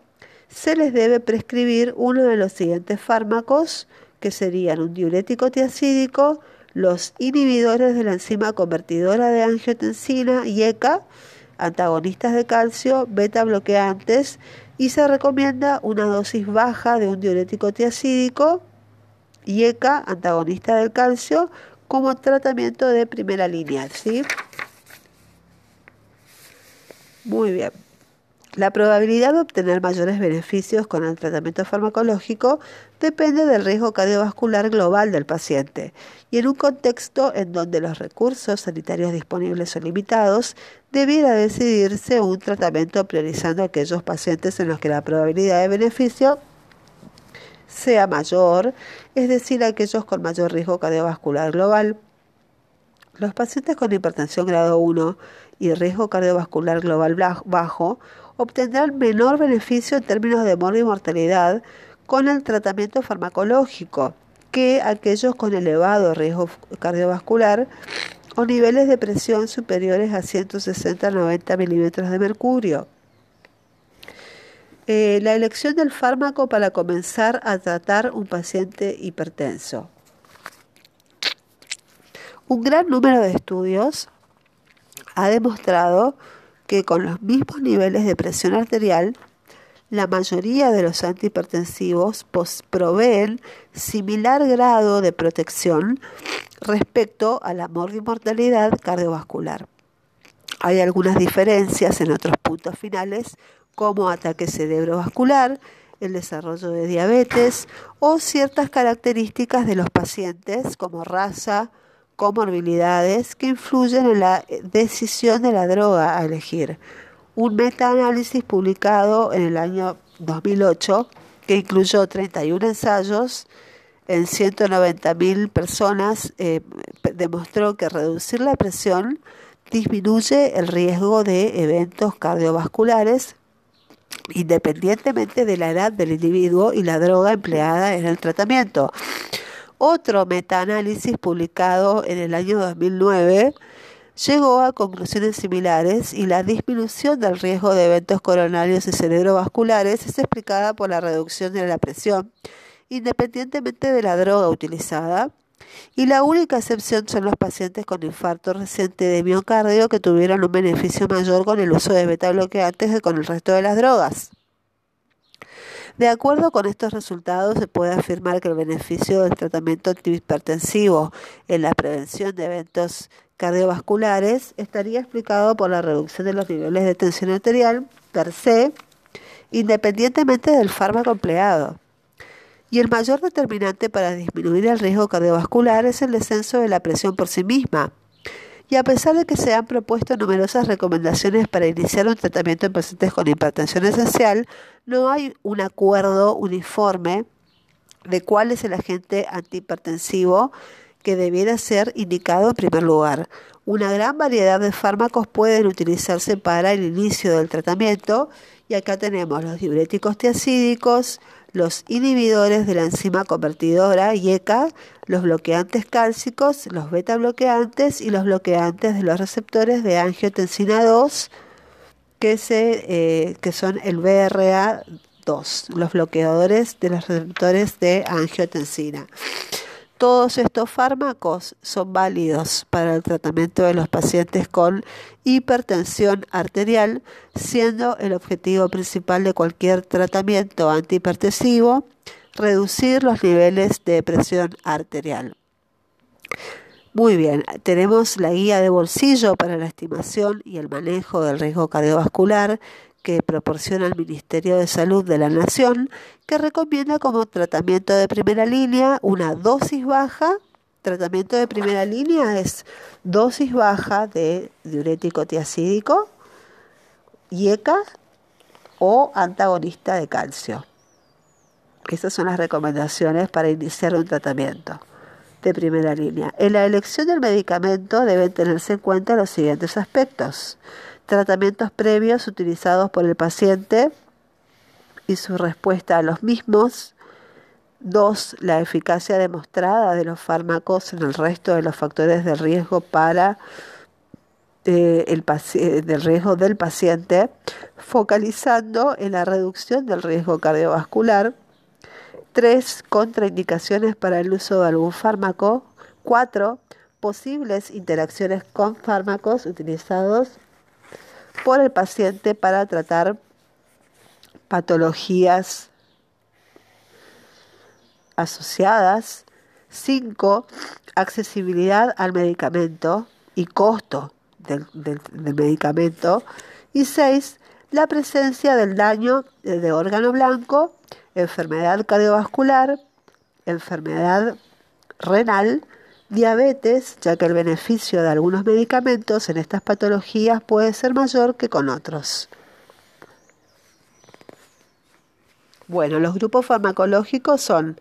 se 0.48 0.76
les 0.76 0.92
debe 0.92 1.18
prescribir 1.18 1.92
uno 1.96 2.22
de 2.22 2.36
los 2.36 2.52
siguientes 2.52 3.00
fármacos 3.00 3.88
que 4.20 4.30
serían 4.30 4.80
un 4.80 4.94
diurético 4.94 5.50
tiacídico, 5.50 6.40
los 6.74 7.14
inhibidores 7.18 7.96
de 7.96 8.04
la 8.04 8.12
enzima 8.12 8.52
convertidora 8.52 9.30
de 9.30 9.42
angiotensina 9.42 10.46
y 10.46 10.62
ECA, 10.62 11.02
antagonistas 11.58 12.34
de 12.34 12.46
calcio, 12.46 13.06
beta 13.10 13.44
bloqueantes 13.44 14.38
y 14.78 14.90
se 14.90 15.06
recomienda 15.06 15.80
una 15.82 16.04
dosis 16.04 16.46
baja 16.46 16.98
de 16.98 17.08
un 17.08 17.20
diurético 17.20 17.72
tiacídico 17.72 18.62
y 19.44 19.64
ECA, 19.64 20.02
antagonista 20.06 20.76
del 20.76 20.92
calcio, 20.92 21.50
como 21.88 22.14
tratamiento 22.16 22.86
de 22.86 23.06
primera 23.06 23.48
línea. 23.48 23.88
¿sí? 23.88 24.22
Muy 27.24 27.52
bien. 27.52 27.72
La 28.54 28.72
probabilidad 28.72 29.34
de 29.34 29.40
obtener 29.40 29.80
mayores 29.80 30.18
beneficios 30.18 30.86
con 30.86 31.04
el 31.04 31.16
tratamiento 31.16 31.64
farmacológico 31.64 32.58
depende 32.98 33.46
del 33.46 33.64
riesgo 33.64 33.92
cardiovascular 33.92 34.70
global 34.70 35.12
del 35.12 35.26
paciente 35.26 35.92
y 36.30 36.38
en 36.38 36.48
un 36.48 36.54
contexto 36.54 37.32
en 37.34 37.52
donde 37.52 37.80
los 37.80 37.98
recursos 37.98 38.62
sanitarios 38.62 39.12
disponibles 39.12 39.70
son 39.70 39.84
limitados, 39.84 40.56
debiera 40.92 41.32
decidirse 41.32 42.20
un 42.20 42.38
tratamiento 42.38 43.06
priorizando 43.06 43.62
aquellos 43.62 44.02
pacientes 44.02 44.58
en 44.60 44.68
los 44.68 44.78
que 44.78 44.88
la 44.88 45.02
probabilidad 45.02 45.60
de 45.60 45.68
beneficio 45.68 46.38
sea 47.66 48.06
mayor, 48.06 48.74
es 49.14 49.28
decir, 49.28 49.62
aquellos 49.62 50.04
con 50.04 50.22
mayor 50.22 50.52
riesgo 50.52 50.78
cardiovascular 50.78 51.52
global. 51.52 51.96
Los 53.14 53.34
pacientes 53.34 53.76
con 53.76 53.92
hipertensión 53.92 54.46
grado 54.46 54.78
1 54.78 55.18
y 55.58 55.74
riesgo 55.74 56.08
cardiovascular 56.08 56.80
global 56.80 57.16
bajo 57.44 57.98
obtendrán 58.36 58.96
menor 58.96 59.38
beneficio 59.38 59.98
en 59.98 60.04
términos 60.04 60.44
de 60.44 60.56
muerte 60.56 60.78
y 60.78 60.84
mortalidad 60.84 61.62
con 62.06 62.28
el 62.28 62.42
tratamiento 62.42 63.02
farmacológico 63.02 64.14
que 64.50 64.80
aquellos 64.80 65.34
con 65.34 65.52
elevado 65.52 66.14
riesgo 66.14 66.48
cardiovascular 66.78 67.66
o 68.38 68.46
niveles 68.46 68.86
de 68.86 68.96
presión 68.98 69.48
superiores 69.48 70.14
a 70.14 70.22
160-90 70.22 71.58
milímetros 71.58 72.08
de 72.08 72.20
mercurio. 72.20 72.86
Eh, 74.86 75.18
la 75.22 75.34
elección 75.34 75.74
del 75.74 75.90
fármaco 75.90 76.48
para 76.48 76.70
comenzar 76.70 77.40
a 77.42 77.58
tratar 77.58 78.12
un 78.12 78.28
paciente 78.28 78.96
hipertenso. 78.96 79.90
Un 82.46 82.62
gran 82.62 82.86
número 82.86 83.20
de 83.20 83.32
estudios 83.32 84.08
ha 85.16 85.28
demostrado 85.30 86.16
que 86.68 86.84
con 86.84 87.02
los 87.02 87.20
mismos 87.20 87.60
niveles 87.60 88.06
de 88.06 88.14
presión 88.14 88.54
arterial, 88.54 89.16
la 89.90 90.06
mayoría 90.06 90.70
de 90.70 90.84
los 90.84 91.02
antihipertensivos 91.02 92.24
proveen 92.70 93.40
similar 93.72 94.46
grado 94.46 95.00
de 95.00 95.10
protección 95.12 95.98
respecto 96.60 97.40
a 97.42 97.54
la 97.54 97.68
mortalidad 97.68 98.72
cardiovascular. 98.80 99.66
Hay 100.60 100.80
algunas 100.80 101.16
diferencias 101.16 102.00
en 102.00 102.12
otros 102.12 102.36
puntos 102.42 102.78
finales, 102.78 103.36
como 103.74 104.08
ataque 104.08 104.46
cerebrovascular, 104.46 105.60
el 106.00 106.12
desarrollo 106.12 106.70
de 106.70 106.86
diabetes 106.86 107.68
o 107.98 108.18
ciertas 108.18 108.70
características 108.70 109.66
de 109.66 109.76
los 109.76 109.90
pacientes 109.90 110.76
como 110.76 111.04
raza, 111.04 111.70
comorbilidades 112.16 113.36
que 113.36 113.46
influyen 113.46 114.06
en 114.06 114.20
la 114.20 114.44
decisión 114.64 115.42
de 115.42 115.52
la 115.52 115.66
droga 115.66 116.18
a 116.18 116.24
elegir. 116.24 116.78
Un 117.36 117.54
metaanálisis 117.54 118.42
publicado 118.42 119.32
en 119.32 119.42
el 119.42 119.56
año 119.56 119.96
2008 120.18 121.08
que 121.46 121.56
incluyó 121.56 122.06
31 122.06 122.66
ensayos 122.66 123.46
en 124.08 124.26
190.000 124.26 125.50
personas 125.50 126.32
eh, 126.38 126.60
demostró 127.14 127.76
que 127.76 127.88
reducir 127.88 128.40
la 128.40 128.56
presión 128.56 129.20
disminuye 129.70 130.58
el 130.58 130.66
riesgo 130.66 131.24
de 131.24 131.62
eventos 131.62 132.14
cardiovasculares 132.16 133.36
independientemente 134.34 135.44
de 135.44 135.56
la 135.56 135.70
edad 135.70 135.92
del 135.92 136.12
individuo 136.12 136.72
y 136.72 136.82
la 136.82 136.98
droga 136.98 137.32
empleada 137.32 137.94
en 137.94 138.06
el 138.06 138.18
tratamiento. 138.18 138.90
Otro 139.78 140.26
metaanálisis 140.26 141.16
publicado 141.18 142.04
en 142.04 142.18
el 142.18 142.34
año 142.34 142.58
2009 142.58 143.54
llegó 144.26 144.60
a 144.60 144.72
conclusiones 144.72 145.36
similares 145.36 146.12
y 146.12 146.26
la 146.26 146.42
disminución 146.42 147.20
del 147.20 147.38
riesgo 147.38 147.74
de 147.74 147.84
eventos 147.84 148.20
coronarios 148.20 148.86
y 148.88 148.92
cerebrovasculares 148.92 150.06
es 150.06 150.18
explicada 150.18 150.74
por 150.74 150.90
la 150.90 151.00
reducción 151.00 151.52
de 151.52 151.66
la 151.66 151.78
presión, 151.78 152.32
independientemente 152.88 153.92
de 153.92 154.02
la 154.02 154.16
droga 154.16 154.48
utilizada. 154.48 155.30
Y 155.96 156.06
la 156.06 156.22
única 156.22 156.56
excepción 156.56 157.08
son 157.08 157.24
los 157.24 157.36
pacientes 157.36 157.84
con 157.84 158.02
infarto 158.02 158.52
reciente 158.52 159.04
de 159.04 159.22
miocardio 159.22 159.88
que 159.88 160.00
tuvieron 160.00 160.42
un 160.42 160.52
beneficio 160.52 161.08
mayor 161.08 161.44
con 161.44 161.60
el 161.60 161.72
uso 161.72 161.92
de 161.92 162.06
beta 162.06 162.30
bloqueantes 162.32 162.90
que 162.90 163.00
con 163.00 163.16
el 163.16 163.26
resto 163.26 163.52
de 163.52 163.62
las 163.62 163.76
drogas. 163.76 164.30
De 165.98 166.08
acuerdo 166.08 166.52
con 166.52 166.66
estos 166.66 166.92
resultados, 166.92 167.58
se 167.58 167.66
puede 167.66 167.92
afirmar 167.92 168.40
que 168.40 168.46
el 168.46 168.54
beneficio 168.54 169.22
del 169.22 169.34
tratamiento 169.34 169.90
antihipertensivo 169.90 171.12
en 171.48 171.62
la 171.62 171.72
prevención 171.72 172.34
de 172.36 172.44
eventos 172.44 173.10
cardiovasculares 173.36 174.54
estaría 174.56 175.00
explicado 175.00 175.56
por 175.56 175.70
la 175.70 175.82
reducción 175.82 176.26
de 176.26 176.34
los 176.34 176.48
niveles 176.48 176.84
de 176.84 176.94
tensión 176.94 177.30
arterial 177.30 177.88
per 178.12 178.32
se, 178.32 178.72
independientemente 179.50 180.52
del 180.52 180.68
fármaco 180.68 181.10
empleado. 181.10 181.80
Y 182.70 182.80
el 182.80 182.88
mayor 182.88 183.20
determinante 183.20 183.88
para 183.88 184.14
disminuir 184.14 184.66
el 184.66 184.78
riesgo 184.78 185.08
cardiovascular 185.08 185.86
es 185.86 186.02
el 186.02 186.12
descenso 186.12 186.60
de 186.60 186.68
la 186.68 186.80
presión 186.80 187.16
por 187.16 187.28
sí 187.28 187.44
misma, 187.44 187.92
y 188.70 188.76
a 188.76 188.84
pesar 188.84 189.16
de 189.16 189.24
que 189.24 189.36
se 189.36 189.54
han 189.54 189.66
propuesto 189.66 190.16
numerosas 190.16 190.68
recomendaciones 190.68 191.48
para 191.48 191.66
iniciar 191.66 192.06
un 192.06 192.16
tratamiento 192.16 192.66
en 192.66 192.72
pacientes 192.74 193.14
con 193.14 193.26
hipertensión 193.26 193.86
esencial, 193.86 194.46
no 194.84 195.08
hay 195.08 195.34
un 195.42 195.62
acuerdo 195.62 196.36
uniforme 196.36 197.24
de 198.04 198.20
cuál 198.20 198.52
es 198.52 198.64
el 198.64 198.74
agente 198.74 199.26
antihipertensivo 199.30 200.52
que 201.02 201.16
debiera 201.16 201.56
ser 201.56 201.92
indicado 201.96 202.50
en 202.50 202.54
primer 202.54 202.82
lugar. 202.82 203.30
Una 203.64 203.90
gran 203.90 204.18
variedad 204.18 204.60
de 204.60 204.72
fármacos 204.72 205.26
pueden 205.26 205.66
utilizarse 205.66 206.36
para 206.36 206.72
el 206.72 206.84
inicio 206.84 207.38
del 207.38 207.48
tratamiento 207.48 208.28
y 208.68 208.74
acá 208.74 208.98
tenemos 208.98 209.42
los 209.44 209.58
diuréticos 209.58 210.18
tiacídicos, 210.18 211.20
los 211.52 211.84
inhibidores 211.88 212.66
de 212.66 212.74
la 212.74 212.82
enzima 212.82 213.24
convertidora 213.24 214.14
YECA, 214.14 214.68
los 215.06 215.22
bloqueantes 215.22 215.86
cálcicos, 215.86 216.66
los 216.70 216.90
beta 216.90 217.16
bloqueantes 217.16 218.00
y 218.00 218.10
los 218.10 218.24
bloqueantes 218.24 218.94
de 218.94 219.02
los 219.02 219.18
receptores 219.18 219.82
de 219.82 219.98
angiotensina 219.98 220.84
2, 220.84 221.30
que, 222.18 222.36
se, 222.36 222.84
eh, 222.88 223.36
que 223.40 223.52
son 223.52 223.80
el 223.84 223.98
BRA2, 223.98 225.74
los 225.74 225.92
bloqueadores 225.92 226.78
de 226.80 226.90
los 226.90 227.08
receptores 227.08 227.80
de 227.80 228.04
angiotensina. 228.06 229.06
Todos 229.98 230.38
estos 230.38 230.70
fármacos 230.70 231.56
son 231.60 231.92
válidos 231.92 232.64
para 232.70 232.94
el 232.94 233.02
tratamiento 233.02 233.64
de 233.64 233.74
los 233.74 233.88
pacientes 233.88 234.46
con 234.46 234.84
hipertensión 235.24 236.24
arterial, 236.30 237.02
siendo 237.34 237.96
el 237.98 238.12
objetivo 238.12 238.68
principal 238.68 239.24
de 239.24 239.34
cualquier 239.34 239.84
tratamiento 239.84 240.70
antihipertensivo 240.70 241.84
reducir 242.34 243.02
los 243.02 243.24
niveles 243.24 243.82
de 243.84 244.04
presión 244.04 244.50
arterial. 244.62 245.36
Muy 246.94 247.16
bien, 247.16 247.42
tenemos 247.64 248.18
la 248.18 248.30
guía 248.30 248.60
de 248.60 248.70
bolsillo 248.70 249.34
para 249.34 249.56
la 249.56 249.66
estimación 249.66 250.42
y 250.44 250.58
el 250.58 250.68
manejo 250.68 251.22
del 251.22 251.40
riesgo 251.40 251.68
cardiovascular 251.68 252.60
que 253.02 253.22
proporciona 253.22 253.86
el 253.86 253.96
Ministerio 253.96 254.56
de 254.56 254.66
Salud 254.66 255.04
de 255.04 255.18
la 255.18 255.28
Nación, 255.28 255.90
que 256.26 256.38
recomienda 256.38 256.98
como 256.98 257.26
tratamiento 257.26 257.94
de 257.94 258.08
primera 258.08 258.44
línea 258.44 258.98
una 259.02 259.34
dosis 259.34 259.84
baja. 259.84 260.36
Tratamiento 260.82 261.36
de 261.36 261.48
primera 261.48 261.84
línea 261.84 262.38
es 262.38 262.64
dosis 263.04 263.52
baja 263.52 264.06
de 264.06 264.50
diurético 264.64 265.26
tiacídico, 265.26 266.08
IECA 267.30 267.76
o 268.78 269.10
antagonista 269.14 269.94
de 269.94 270.08
calcio. 270.08 270.64
Esas 271.88 272.12
son 272.12 272.26
las 272.26 272.36
recomendaciones 272.36 273.30
para 273.30 273.48
iniciar 273.48 273.94
un 273.94 274.04
tratamiento 274.04 274.78
de 275.42 275.54
primera 275.54 275.94
línea. 275.94 276.34
En 276.38 276.52
la 276.52 276.66
elección 276.66 277.06
del 277.06 277.20
medicamento 277.20 278.04
deben 278.04 278.32
tenerse 278.32 278.74
en 278.74 278.78
cuenta 278.80 279.16
los 279.16 279.30
siguientes 279.30 279.76
aspectos 279.76 280.58
tratamientos 281.08 281.70
previos 281.70 282.28
utilizados 282.28 282.90
por 282.90 283.06
el 283.06 283.16
paciente 283.16 283.90
y 285.06 285.16
su 285.16 285.38
respuesta 285.38 285.96
a 285.96 286.02
los 286.02 286.22
mismos. 286.22 286.94
Dos, 287.80 288.36
la 288.40 288.60
eficacia 288.60 289.16
demostrada 289.16 289.94
de 289.94 290.04
los 290.04 290.20
fármacos 290.20 290.92
en 290.92 290.98
el 291.02 291.14
resto 291.14 291.54
de 291.54 291.62
los 291.62 291.74
factores 291.74 292.26
de 292.26 292.34
riesgo 292.34 292.82
para 292.82 293.38
eh, 294.66 295.06
el 295.08 295.24
del 295.86 296.02
riesgo 296.02 296.36
del 296.36 296.56
paciente, 296.56 297.30
focalizando 297.78 298.94
en 298.98 299.12
la 299.12 299.24
reducción 299.24 299.86
del 299.86 300.02
riesgo 300.02 300.38
cardiovascular. 300.38 301.32
Tres, 302.34 302.84
contraindicaciones 302.86 303.96
para 303.96 304.20
el 304.20 304.30
uso 304.30 304.60
de 304.60 304.68
algún 304.68 304.92
fármaco. 304.92 305.64
Cuatro, 306.02 306.58
posibles 307.00 307.70
interacciones 307.70 308.44
con 308.44 308.76
fármacos 308.76 309.46
utilizados 309.46 310.38
por 311.44 311.60
el 311.60 311.70
paciente 311.70 312.34
para 312.34 312.66
tratar 312.66 313.16
patologías 314.48 315.70
asociadas. 318.16 319.24
5. 319.70 320.46
Accesibilidad 320.94 321.94
al 321.98 322.12
medicamento 322.12 323.06
y 323.34 323.46
costo 323.46 324.12
del, 324.38 324.66
medicamento. 325.12 326.22
Y 326.72 326.86
6. 326.86 327.38
La 327.70 327.86
presencia 327.86 328.56
del 328.56 328.76
daño 328.76 329.24
de 329.42 329.72
órgano 329.72 330.10
blanco, 330.10 330.74
enfermedad 331.14 331.84
cardiovascular, 331.84 332.80
enfermedad 333.44 334.36
renal, 334.98 335.62
diabetes, 336.08 336.96
ya 337.00 337.16
que 337.16 337.26
el 337.26 337.34
beneficio 337.34 338.02
de 338.02 338.08
algunos 338.08 338.44
medicamentos 338.44 339.28
en 339.28 339.36
estas 339.36 339.62
patologías 339.62 340.42
puede 340.42 340.72
ser 340.72 340.94
mayor 340.94 341.36
que 341.36 341.48
con 341.48 341.68
otros. 341.68 342.28
Bueno, 345.66 346.00
los 346.00 346.14
grupos 346.14 346.46
farmacológicos 346.46 347.42
son 347.42 347.78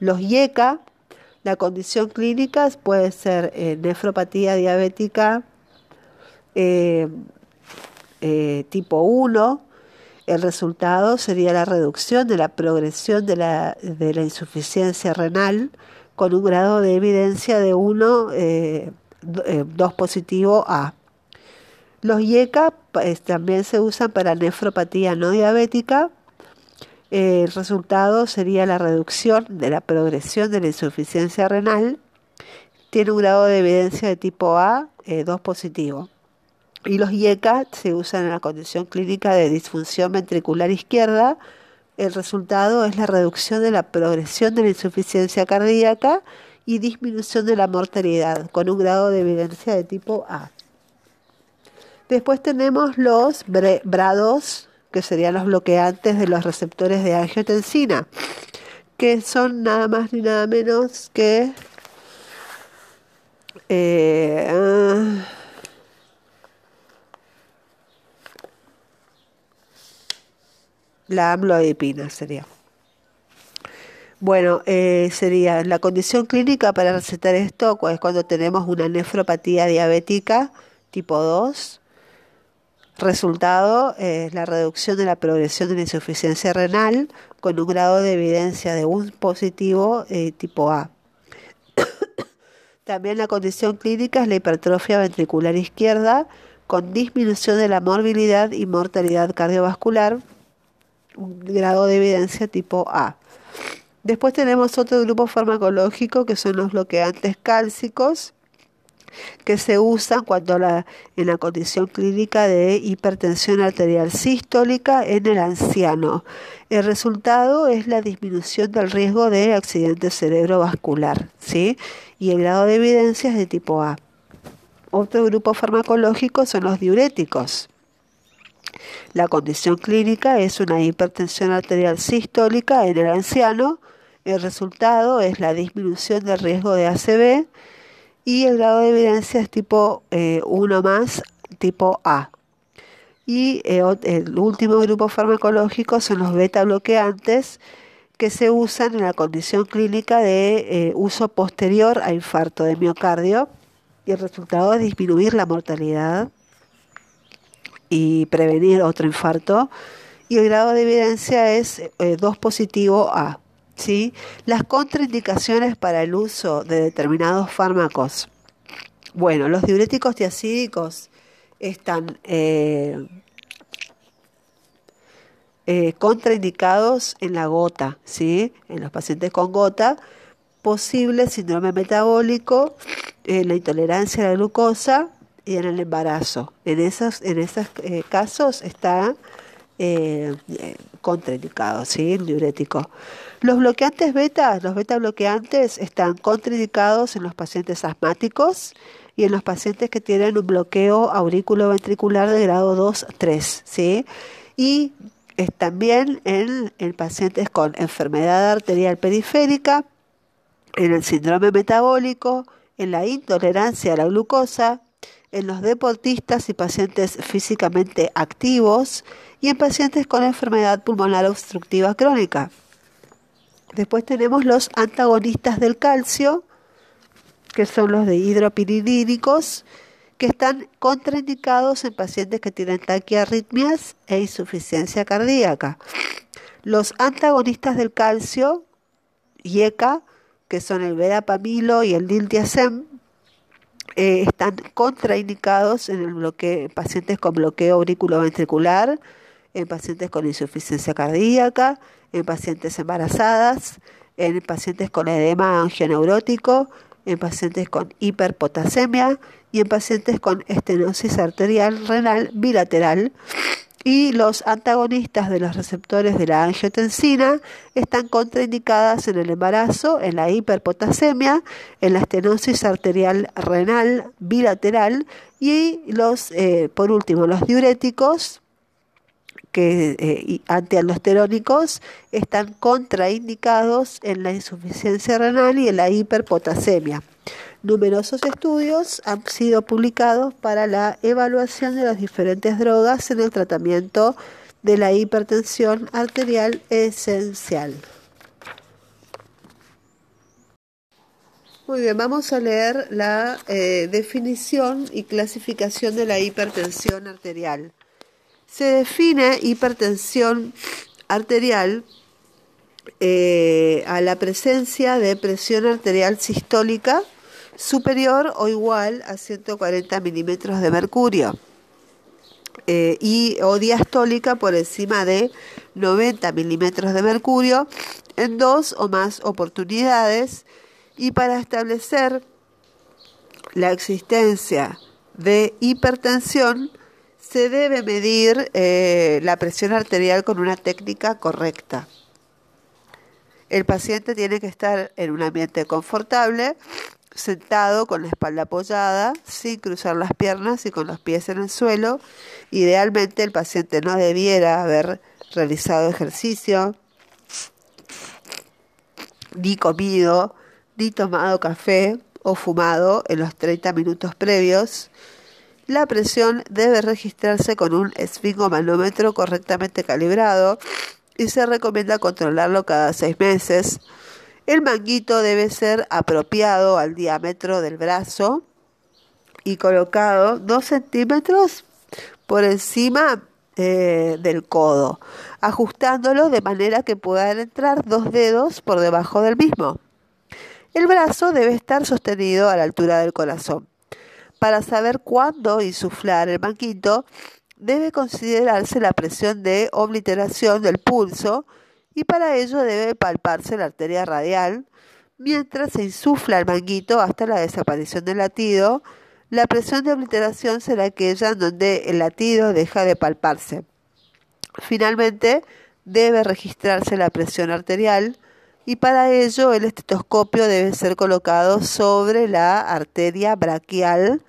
los 0.00 0.20
IECA, 0.20 0.80
la 1.44 1.56
condición 1.56 2.08
clínica 2.08 2.68
puede 2.82 3.12
ser 3.12 3.52
eh, 3.54 3.78
nefropatía 3.80 4.56
diabética 4.56 5.44
eh, 6.56 7.08
eh, 8.20 8.64
tipo 8.68 9.02
1, 9.02 9.60
el 10.26 10.42
resultado 10.42 11.16
sería 11.16 11.52
la 11.52 11.64
reducción 11.64 12.26
de 12.26 12.36
la 12.36 12.48
progresión 12.48 13.24
de 13.24 13.36
la, 13.36 13.76
de 13.80 14.12
la 14.12 14.22
insuficiencia 14.22 15.14
renal, 15.14 15.70
con 16.18 16.34
un 16.34 16.42
grado 16.42 16.80
de 16.80 16.96
evidencia 16.96 17.60
de 17.60 17.74
1, 17.74 18.06
2 18.06 18.32
eh, 18.34 18.90
eh, 19.46 19.64
positivo 19.96 20.64
A. 20.66 20.92
Los 22.02 22.20
IECA 22.20 22.74
también 23.24 23.62
se 23.62 23.78
usan 23.78 24.10
para 24.10 24.34
nefropatía 24.34 25.14
no 25.14 25.30
diabética. 25.30 26.10
el 27.12 27.50
resultado 27.52 28.26
sería 28.26 28.66
la 28.66 28.78
reducción 28.78 29.46
de 29.48 29.70
la 29.70 29.80
progresión 29.80 30.50
de 30.50 30.60
la 30.60 30.66
insuficiencia 30.66 31.46
renal. 31.46 32.00
Tiene 32.90 33.12
un 33.12 33.18
grado 33.18 33.44
de 33.44 33.60
evidencia 33.60 34.08
de 34.08 34.16
tipo 34.16 34.58
A, 34.58 34.88
2 35.06 35.06
eh, 35.06 35.24
positivo. 35.40 36.08
Y 36.84 36.98
los 36.98 37.12
IECA 37.12 37.66
se 37.70 37.94
usan 37.94 38.24
en 38.24 38.30
la 38.30 38.40
condición 38.40 38.86
clínica 38.86 39.34
de 39.34 39.50
disfunción 39.50 40.10
ventricular 40.10 40.72
izquierda 40.72 41.38
el 41.98 42.14
resultado 42.14 42.84
es 42.84 42.96
la 42.96 43.06
reducción 43.06 43.60
de 43.60 43.72
la 43.72 43.82
progresión 43.82 44.54
de 44.54 44.62
la 44.62 44.68
insuficiencia 44.68 45.44
cardíaca 45.44 46.22
y 46.64 46.78
disminución 46.78 47.44
de 47.44 47.56
la 47.56 47.66
mortalidad, 47.66 48.48
con 48.50 48.70
un 48.70 48.78
grado 48.78 49.10
de 49.10 49.20
evidencia 49.20 49.74
de 49.74 49.84
tipo 49.84 50.24
A. 50.28 50.50
Después 52.08 52.42
tenemos 52.42 52.96
los 52.96 53.44
BRA2, 53.46 54.66
que 54.92 55.02
serían 55.02 55.34
los 55.34 55.44
bloqueantes 55.44 56.18
de 56.18 56.28
los 56.28 56.44
receptores 56.44 57.02
de 57.02 57.14
angiotensina, 57.16 58.06
que 58.96 59.20
son 59.20 59.62
nada 59.62 59.88
más 59.88 60.12
ni 60.12 60.22
nada 60.22 60.46
menos 60.46 61.10
que... 61.12 61.52
Eh, 63.68 64.48
ah, 64.50 65.37
La 71.08 71.32
amlodipina 71.32 72.10
sería. 72.10 72.46
Bueno, 74.20 74.62
eh, 74.66 75.10
sería 75.12 75.64
la 75.64 75.78
condición 75.78 76.26
clínica 76.26 76.72
para 76.72 76.92
recetar 76.92 77.34
esto 77.34 77.78
es 77.88 78.00
cuando 78.00 78.24
tenemos 78.24 78.68
una 78.68 78.88
nefropatía 78.88 79.66
diabética 79.66 80.52
tipo 80.90 81.22
2. 81.22 81.80
Resultado 82.98 83.94
es 83.96 84.34
la 84.34 84.44
reducción 84.44 84.96
de 84.96 85.04
la 85.04 85.14
progresión 85.14 85.68
de 85.68 85.76
la 85.76 85.82
insuficiencia 85.82 86.52
renal 86.52 87.08
con 87.40 87.58
un 87.60 87.66
grado 87.68 88.02
de 88.02 88.14
evidencia 88.14 88.74
de 88.74 88.84
un 88.84 89.12
positivo 89.12 90.04
eh, 90.10 90.32
tipo 90.32 90.72
A. 90.72 90.90
También 92.84 93.18
la 93.18 93.28
condición 93.28 93.76
clínica 93.76 94.22
es 94.22 94.28
la 94.28 94.34
hipertrofia 94.34 94.98
ventricular 94.98 95.54
izquierda 95.54 96.26
con 96.66 96.92
disminución 96.92 97.56
de 97.56 97.68
la 97.68 97.80
morbilidad 97.80 98.50
y 98.50 98.66
mortalidad 98.66 99.32
cardiovascular 99.32 100.18
grado 101.18 101.86
de 101.86 101.96
evidencia 101.96 102.48
tipo 102.48 102.84
A. 102.88 103.16
Después 104.02 104.32
tenemos 104.32 104.78
otro 104.78 105.00
grupo 105.02 105.26
farmacológico 105.26 106.24
que 106.24 106.36
son 106.36 106.56
los 106.56 106.72
bloqueantes 106.72 107.36
cálcicos 107.42 108.32
que 109.44 109.58
se 109.58 109.78
usan 109.78 110.24
cuando 110.24 110.56
en 110.56 111.26
la 111.26 111.38
condición 111.38 111.86
clínica 111.86 112.46
de 112.46 112.76
hipertensión 112.76 113.60
arterial 113.60 114.10
sistólica 114.10 115.04
en 115.04 115.26
el 115.26 115.38
anciano. 115.38 116.24
El 116.70 116.84
resultado 116.84 117.68
es 117.68 117.86
la 117.86 118.02
disminución 118.02 118.70
del 118.72 118.90
riesgo 118.90 119.30
de 119.30 119.54
accidente 119.54 120.10
cerebrovascular, 120.10 121.28
¿sí? 121.38 121.78
Y 122.18 122.30
el 122.30 122.40
grado 122.40 122.66
de 122.66 122.76
evidencia 122.76 123.30
es 123.30 123.36
de 123.36 123.46
tipo 123.46 123.82
A. 123.82 123.96
Otro 124.90 125.24
grupo 125.24 125.54
farmacológico 125.54 126.46
son 126.46 126.64
los 126.64 126.80
diuréticos. 126.80 127.68
La 129.18 129.26
condición 129.26 129.78
clínica 129.78 130.38
es 130.38 130.60
una 130.60 130.80
hipertensión 130.80 131.50
arterial 131.50 131.98
sistólica 131.98 132.86
en 132.86 132.98
el 132.98 133.08
anciano. 133.08 133.80
El 134.24 134.40
resultado 134.40 135.20
es 135.20 135.40
la 135.40 135.54
disminución 135.54 136.24
del 136.24 136.38
riesgo 136.38 136.72
de 136.74 136.86
ACV 136.86 137.48
y 138.24 138.44
el 138.44 138.58
grado 138.58 138.78
de 138.78 138.90
evidencia 138.90 139.40
es 139.40 139.50
tipo 139.50 140.04
1 140.12 140.12
eh, 140.12 140.82
más, 140.84 141.24
tipo 141.58 142.00
A. 142.04 142.30
Y 143.26 143.60
eh, 143.64 143.82
el 144.04 144.38
último 144.38 144.78
grupo 144.78 145.08
farmacológico 145.08 146.00
son 146.00 146.20
los 146.20 146.32
beta 146.32 146.62
bloqueantes 146.62 147.58
que 148.18 148.30
se 148.30 148.50
usan 148.50 148.94
en 148.94 149.00
la 149.00 149.14
condición 149.14 149.64
clínica 149.64 150.18
de 150.18 150.58
eh, 150.58 150.92
uso 150.94 151.26
posterior 151.26 152.02
a 152.04 152.12
infarto 152.12 152.62
de 152.62 152.76
miocardio 152.76 153.48
y 154.06 154.12
el 154.12 154.20
resultado 154.20 154.74
es 154.74 154.80
disminuir 154.80 155.34
la 155.34 155.44
mortalidad 155.44 156.30
y 157.88 158.26
prevenir 158.26 158.82
otro 158.82 159.06
infarto 159.06 159.70
y 160.28 160.38
el 160.38 160.44
grado 160.44 160.72
de 160.72 160.82
evidencia 160.82 161.54
es 161.54 161.82
2 161.98 162.34
eh, 162.34 162.38
positivo 162.38 163.10
A. 163.10 163.40
¿sí? 163.76 164.12
Las 164.44 164.62
contraindicaciones 164.64 165.76
para 165.76 166.02
el 166.02 166.14
uso 166.14 166.64
de 166.64 166.82
determinados 166.82 167.50
fármacos. 167.50 168.28
Bueno, 169.14 169.48
los 169.48 169.62
diuréticos 169.62 170.14
tiacídicos 170.14 171.08
están 171.58 172.18
eh, 172.24 173.08
eh, 175.66 175.94
contraindicados 175.94 177.16
en 177.20 177.32
la 177.34 177.46
gota, 177.46 177.98
¿sí? 178.04 178.52
En 178.68 178.80
los 178.80 178.90
pacientes 178.90 179.30
con 179.32 179.50
gota, 179.50 179.96
posible 180.62 181.28
síndrome 181.28 181.72
metabólico, 181.72 182.76
en 183.24 183.48
la 183.48 183.54
intolerancia 183.54 184.24
a 184.24 184.28
la 184.28 184.34
glucosa 184.34 185.08
y 185.48 185.56
en 185.56 185.64
el 185.64 185.80
embarazo. 185.80 186.52
En 186.66 186.78
esos, 186.78 187.22
en 187.22 187.38
esos 187.38 187.66
eh, 187.82 188.02
casos 188.06 188.60
está 188.60 189.16
contraindicado, 191.00 191.84
¿sí? 191.86 192.12
El 192.12 192.26
diurético. 192.26 192.90
Los 193.40 193.58
bloqueantes 193.58 194.12
beta, 194.12 194.58
los 194.60 194.74
beta 194.74 194.98
bloqueantes 194.98 195.78
están 195.78 196.18
contraindicados 196.18 197.16
en 197.16 197.22
los 197.22 197.34
pacientes 197.34 197.84
asmáticos 197.84 198.74
y 199.16 199.24
en 199.24 199.32
los 199.32 199.42
pacientes 199.42 199.88
que 199.88 200.02
tienen 200.02 200.36
un 200.36 200.46
bloqueo 200.46 201.10
aurículo-ventricular 201.12 202.28
de 202.28 202.42
grado 202.42 202.76
2-3, 202.76 203.62
¿sí? 203.64 204.04
Y 204.56 204.92
también 205.56 206.20
en, 206.24 206.74
en 206.78 206.92
pacientes 206.92 207.48
con 207.48 207.72
enfermedad 207.76 208.50
arterial 208.50 208.98
periférica, 208.98 209.86
en 210.76 210.92
el 210.92 211.04
síndrome 211.04 211.52
metabólico, 211.52 212.44
en 212.76 212.90
la 212.90 213.06
intolerancia 213.06 213.94
a 213.94 213.96
la 213.96 214.04
glucosa, 214.04 214.82
en 215.32 215.46
los 215.46 215.60
deportistas 215.60 216.48
y 216.48 216.54
pacientes 216.54 217.18
físicamente 217.20 218.10
activos 218.14 219.04
y 219.40 219.48
en 219.48 219.58
pacientes 219.58 220.06
con 220.06 220.22
enfermedad 220.22 220.82
pulmonar 220.82 221.26
obstructiva 221.26 221.94
crónica. 221.94 222.50
Después 223.74 224.04
tenemos 224.04 224.44
los 224.44 224.70
antagonistas 224.74 225.60
del 225.60 225.76
calcio, 225.76 226.44
que 227.54 227.66
son 227.66 227.92
los 227.92 228.06
de 228.06 228.16
hidropiridínicos, 228.16 229.64
que 230.16 230.26
están 230.26 230.68
contraindicados 230.78 231.84
en 231.84 231.94
pacientes 231.94 232.40
que 232.40 232.50
tienen 232.50 232.80
taquiarritmias 232.80 233.96
e 234.06 234.18
insuficiencia 234.20 235.04
cardíaca. 235.04 235.78
Los 236.64 236.92
antagonistas 236.98 237.76
del 237.76 237.92
calcio, 237.92 238.64
IECA, 239.42 240.02
que 240.48 240.60
son 240.60 240.82
el 240.82 240.94
verapamilo 240.94 241.84
y 241.84 241.94
el 241.94 242.08
diltiazem, 242.08 242.87
eh, 243.98 244.22
están 244.22 244.54
contraindicados 244.74 245.88
en 245.88 246.04
el 246.04 246.70
pacientes 246.72 247.18
con 247.18 247.32
bloqueo 247.32 247.74
auriculoventricular, 247.74 249.00
en 249.54 249.66
pacientes 249.66 250.08
con 250.08 250.24
insuficiencia 250.24 250.94
cardíaca, 250.94 251.80
en 252.12 252.24
pacientes 252.24 252.78
embarazadas, 252.78 253.80
en 254.16 254.40
pacientes 254.40 254.88
con 254.90 255.08
edema 255.08 255.62
angioneurótico, 255.62 256.70
en 257.06 257.18
pacientes 257.18 257.68
con 257.68 257.92
hiperpotasemia 257.98 259.18
y 259.50 259.62
en 259.62 259.66
pacientes 259.66 260.20
con 260.20 260.44
estenosis 260.46 261.18
arterial 261.18 261.84
renal 261.88 262.30
bilateral. 262.32 263.10
Y 263.84 264.12
los 264.12 264.42
antagonistas 264.46 265.30
de 265.30 265.40
los 265.40 265.56
receptores 265.56 266.18
de 266.18 266.26
la 266.26 266.44
angiotensina 266.44 267.40
están 267.74 268.08
contraindicadas 268.08 269.08
en 269.08 269.18
el 269.18 269.30
embarazo, 269.30 270.00
en 270.00 270.16
la 270.16 270.30
hiperpotasemia, 270.30 271.42
en 271.80 271.92
la 271.92 272.00
estenosis 272.00 272.64
arterial 272.64 273.30
renal 273.36 274.12
bilateral 274.18 275.06
y 275.40 275.80
los, 275.86 276.32
eh, 276.32 276.68
por 276.72 276.90
último, 276.90 277.26
los 277.26 277.46
diuréticos 277.46 278.42
que 279.52 279.96
eh, 279.98 280.40
están 282.12 282.52
contraindicados 282.54 284.00
en 284.02 284.22
la 284.22 284.32
insuficiencia 284.32 285.18
renal 285.18 285.58
y 285.58 285.68
en 285.68 285.76
la 285.76 285.88
hiperpotasemia. 285.88 287.02
Numerosos 287.62 288.22
estudios 288.22 289.02
han 289.04 289.26
sido 289.26 289.62
publicados 289.62 290.32
para 290.32 290.68
la 290.68 290.98
evaluación 291.02 291.74
de 291.74 291.82
las 291.82 291.98
diferentes 291.98 292.56
drogas 292.56 293.10
en 293.10 293.20
el 293.20 293.30
tratamiento 293.30 294.16
de 294.62 294.78
la 294.78 294.92
hipertensión 294.92 295.88
arterial 295.92 296.62
esencial. 296.70 297.74
Muy 301.66 301.80
bien, 301.80 301.96
vamos 301.96 302.32
a 302.32 302.38
leer 302.38 302.86
la 302.90 303.38
eh, 303.48 303.88
definición 303.90 304.88
y 304.92 305.02
clasificación 305.02 305.96
de 305.96 306.06
la 306.06 306.20
hipertensión 306.20 307.08
arterial. 307.08 307.72
Se 308.46 308.64
define 308.64 309.38
hipertensión 309.42 310.54
arterial 311.08 311.84
eh, 313.00 313.84
a 313.86 314.00
la 314.00 314.16
presencia 314.16 314.98
de 314.98 315.16
presión 315.16 315.66
arterial 315.66 316.18
sistólica 316.20 317.02
superior 317.58 318.32
o 318.36 318.46
igual 318.46 319.02
a 319.06 319.16
140 319.16 320.00
milímetros 320.00 320.60
de 320.60 320.70
mercurio 320.70 321.36
eh, 322.68 322.96
y 323.00 323.36
o 323.42 323.58
diastólica 323.58 324.36
por 324.36 324.54
encima 324.54 325.04
de 325.04 325.32
90 325.74 326.30
milímetros 326.32 326.94
de 326.94 327.02
mercurio 327.02 327.66
en 328.16 328.38
dos 328.38 328.76
o 328.78 328.88
más 328.88 329.20
oportunidades 329.24 330.46
y 330.96 331.10
para 331.10 331.40
establecer 331.40 332.22
la 333.54 333.72
existencia 333.72 334.78
de 335.14 335.54
hipertensión 335.58 336.70
se 337.18 337.48
debe 337.48 337.82
medir 337.82 338.50
eh, 338.54 339.18
la 339.24 339.36
presión 339.36 339.72
arterial 339.72 340.22
con 340.22 340.38
una 340.38 340.56
técnica 340.56 341.18
correcta. 341.18 341.88
El 343.48 343.64
paciente 343.64 344.14
tiene 344.14 344.38
que 344.40 344.46
estar 344.46 344.92
en 344.96 345.10
un 345.10 345.22
ambiente 345.22 345.64
confortable, 345.64 346.56
sentado 347.18 347.86
con 347.86 348.02
la 348.02 348.08
espalda 348.08 348.42
apoyada, 348.42 349.12
sin 349.24 349.58
cruzar 349.58 349.96
las 349.96 350.12
piernas 350.14 350.66
y 350.66 350.70
con 350.70 350.86
los 350.86 351.00
pies 351.00 351.28
en 351.28 351.38
el 351.38 351.50
suelo. 351.50 352.00
Idealmente 352.50 353.22
el 353.22 353.32
paciente 353.32 353.80
no 353.80 353.96
debiera 353.96 354.62
haber 354.62 355.00
realizado 355.34 355.90
ejercicio, 355.90 356.74
ni 359.34 359.56
comido, 359.56 360.34
ni 360.76 360.90
tomado 360.90 361.40
café 361.40 361.98
o 362.22 362.34
fumado 362.34 363.04
en 363.08 363.20
los 363.20 363.34
30 363.34 363.72
minutos 363.72 364.14
previos 364.14 364.90
la 365.68 365.84
presión 365.84 366.44
debe 366.48 366.80
registrarse 366.80 367.54
con 367.54 367.74
un 367.74 367.92
esfingomanómetro 367.96 369.12
correctamente 369.12 369.84
calibrado 369.84 370.58
y 371.18 371.28
se 371.28 371.44
recomienda 371.44 371.98
controlarlo 371.98 372.64
cada 372.64 372.94
seis 372.94 373.20
meses. 373.20 373.78
El 374.48 374.62
manguito 374.62 375.20
debe 375.20 375.50
ser 375.50 375.86
apropiado 375.90 376.78
al 376.78 376.94
diámetro 376.94 377.60
del 377.60 377.76
brazo 377.76 378.44
y 379.44 379.58
colocado 379.58 380.38
dos 380.38 380.64
centímetros 380.64 381.66
por 382.26 382.44
encima 382.44 383.22
eh, 383.56 384.16
del 384.20 384.48
codo, 384.48 385.00
ajustándolo 385.42 386.30
de 386.30 386.40
manera 386.40 386.82
que 386.82 386.96
puedan 386.96 387.40
entrar 387.40 387.84
dos 387.84 388.10
dedos 388.10 388.62
por 388.62 388.80
debajo 388.80 389.20
del 389.20 389.36
mismo. 389.36 389.80
El 390.72 390.86
brazo 390.86 391.32
debe 391.32 391.52
estar 391.52 391.84
sostenido 391.84 392.48
a 392.48 392.56
la 392.56 392.62
altura 392.62 393.00
del 393.00 393.12
corazón. 393.12 393.68
Para 394.38 394.62
saber 394.62 395.00
cuándo 395.00 395.60
insuflar 395.60 396.30
el 396.30 396.40
manguito, 396.40 397.04
debe 397.58 397.92
considerarse 397.92 398.80
la 398.80 398.94
presión 398.94 399.42
de 399.42 399.68
obliteración 399.74 400.62
del 400.62 400.78
pulso 400.78 401.44
y 401.94 402.04
para 402.04 402.36
ello 402.36 402.58
debe 402.58 402.94
palparse 402.94 403.56
la 403.56 403.66
arteria 403.66 404.04
radial 404.04 404.66
mientras 405.18 405.72
se 405.72 405.82
insufla 405.82 406.38
el 406.38 406.46
manguito 406.46 407.00
hasta 407.00 407.26
la 407.26 407.40
desaparición 407.40 408.04
del 408.04 408.18
latido. 408.18 408.82
La 409.30 409.46
presión 409.46 409.84
de 409.84 409.92
obliteración 409.92 410.60
será 410.60 410.84
aquella 410.84 411.30
en 411.30 411.38
donde 411.38 411.84
el 411.86 411.98
latido 411.98 412.52
deja 412.52 412.84
de 412.84 412.96
palparse. 412.96 413.64
Finalmente, 414.62 415.42
debe 415.84 416.22
registrarse 416.22 416.96
la 416.96 417.10
presión 417.10 417.50
arterial 417.50 418.16
y 418.64 418.76
para 418.76 419.10
ello 419.10 419.54
el 419.54 419.64
estetoscopio 419.64 420.46
debe 420.46 420.74
ser 420.74 420.94
colocado 420.96 421.62
sobre 421.62 422.28
la 422.28 422.60
arteria 422.60 423.34
braquial 423.34 424.22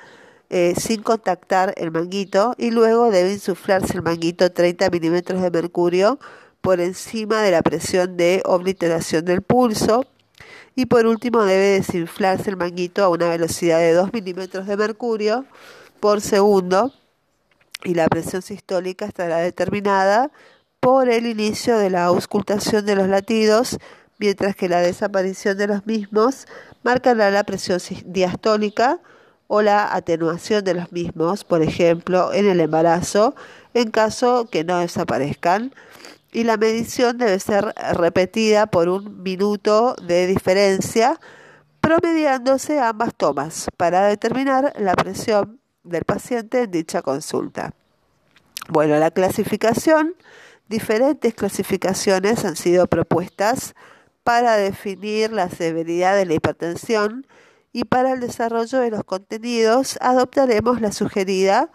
eh, 0.50 0.74
sin 0.78 1.04
contactar 1.04 1.74
el 1.78 1.92
manguito 1.92 2.56
y 2.58 2.72
luego 2.72 3.12
debe 3.12 3.34
insuflarse 3.34 3.94
el 3.94 4.02
manguito 4.02 4.52
30 4.52 4.90
milímetros 4.90 5.42
de 5.42 5.52
mercurio 5.52 6.20
por 6.62 6.80
encima 6.80 7.42
de 7.42 7.52
la 7.52 7.62
presión 7.62 8.18
de 8.18 8.42
obliteración 8.46 9.26
del 9.26 9.42
pulso 9.42 10.06
y 10.76 10.86
por 10.86 11.06
último 11.06 11.44
debe 11.44 11.80
desinflarse 11.80 12.50
el 12.50 12.58
manguito 12.58 13.04
a 13.04 13.10
una 13.10 13.30
velocidad 13.30 13.80
de 13.80 13.94
2 13.94 14.14
milímetros 14.14 14.68
de 14.68 14.78
mercurio 14.78 15.46
por 16.00 16.22
segundo 16.22 16.94
y 17.84 17.94
la 17.94 18.08
presión 18.08 18.42
sistólica 18.42 19.06
estará 19.06 19.38
determinada 19.38 20.32
por 20.80 21.10
el 21.10 21.26
inicio 21.26 21.78
de 21.78 21.90
la 21.90 22.06
auscultación 22.06 22.86
de 22.86 22.96
los 22.96 23.08
latidos 23.08 23.78
mientras 24.20 24.56
que 24.56 24.70
la 24.70 24.82
desaparición 24.82 25.58
de 25.58 25.68
los 25.68 25.86
mismos 25.86 26.46
marcará 26.84 27.32
la 27.32 27.44
presión 27.44 27.80
diastólica 28.06 29.00
o 29.48 29.64
la 29.64 29.96
atenuación 29.96 30.64
de 30.64 30.76
los 30.76 30.92
mismos, 30.92 31.44
por 31.44 31.64
ejemplo, 31.64 32.32
en 32.34 32.48
el 32.48 32.60
embarazo, 32.60 33.34
en 33.74 33.90
caso 33.90 34.48
que 34.52 34.64
no 34.64 34.78
desaparezcan. 34.78 35.74
Y 36.32 36.44
la 36.44 36.58
medición 36.58 37.18
debe 37.18 37.40
ser 37.40 37.74
repetida 37.94 38.68
por 38.68 38.90
un 38.90 39.24
minuto 39.24 39.96
de 39.96 40.28
diferencia, 40.28 41.20
promediándose 41.82 42.80
ambas 42.80 43.16
tomas 43.16 43.68
para 43.78 44.06
determinar 44.08 44.74
la 44.78 44.94
presión 44.94 45.60
del 45.84 46.04
paciente 46.06 46.64
en 46.64 46.72
dicha 46.72 47.02
consulta. 47.02 47.74
Bueno, 48.68 48.98
la 48.98 49.10
clasificación, 49.12 50.16
diferentes 50.68 51.34
clasificaciones 51.34 52.46
han 52.46 52.56
sido 52.56 52.86
propuestas 52.88 53.74
para 54.24 54.58
definir 54.58 55.32
la 55.32 55.50
severidad 55.50 56.16
de 56.16 56.26
la 56.26 56.36
hipertensión 56.36 57.26
y 57.72 57.86
para 57.86 58.14
el 58.14 58.20
desarrollo 58.20 58.80
de 58.80 58.92
los 58.92 59.04
contenidos 59.04 59.98
adoptaremos 60.02 60.82
la 60.82 60.92
sugerida 60.92 61.72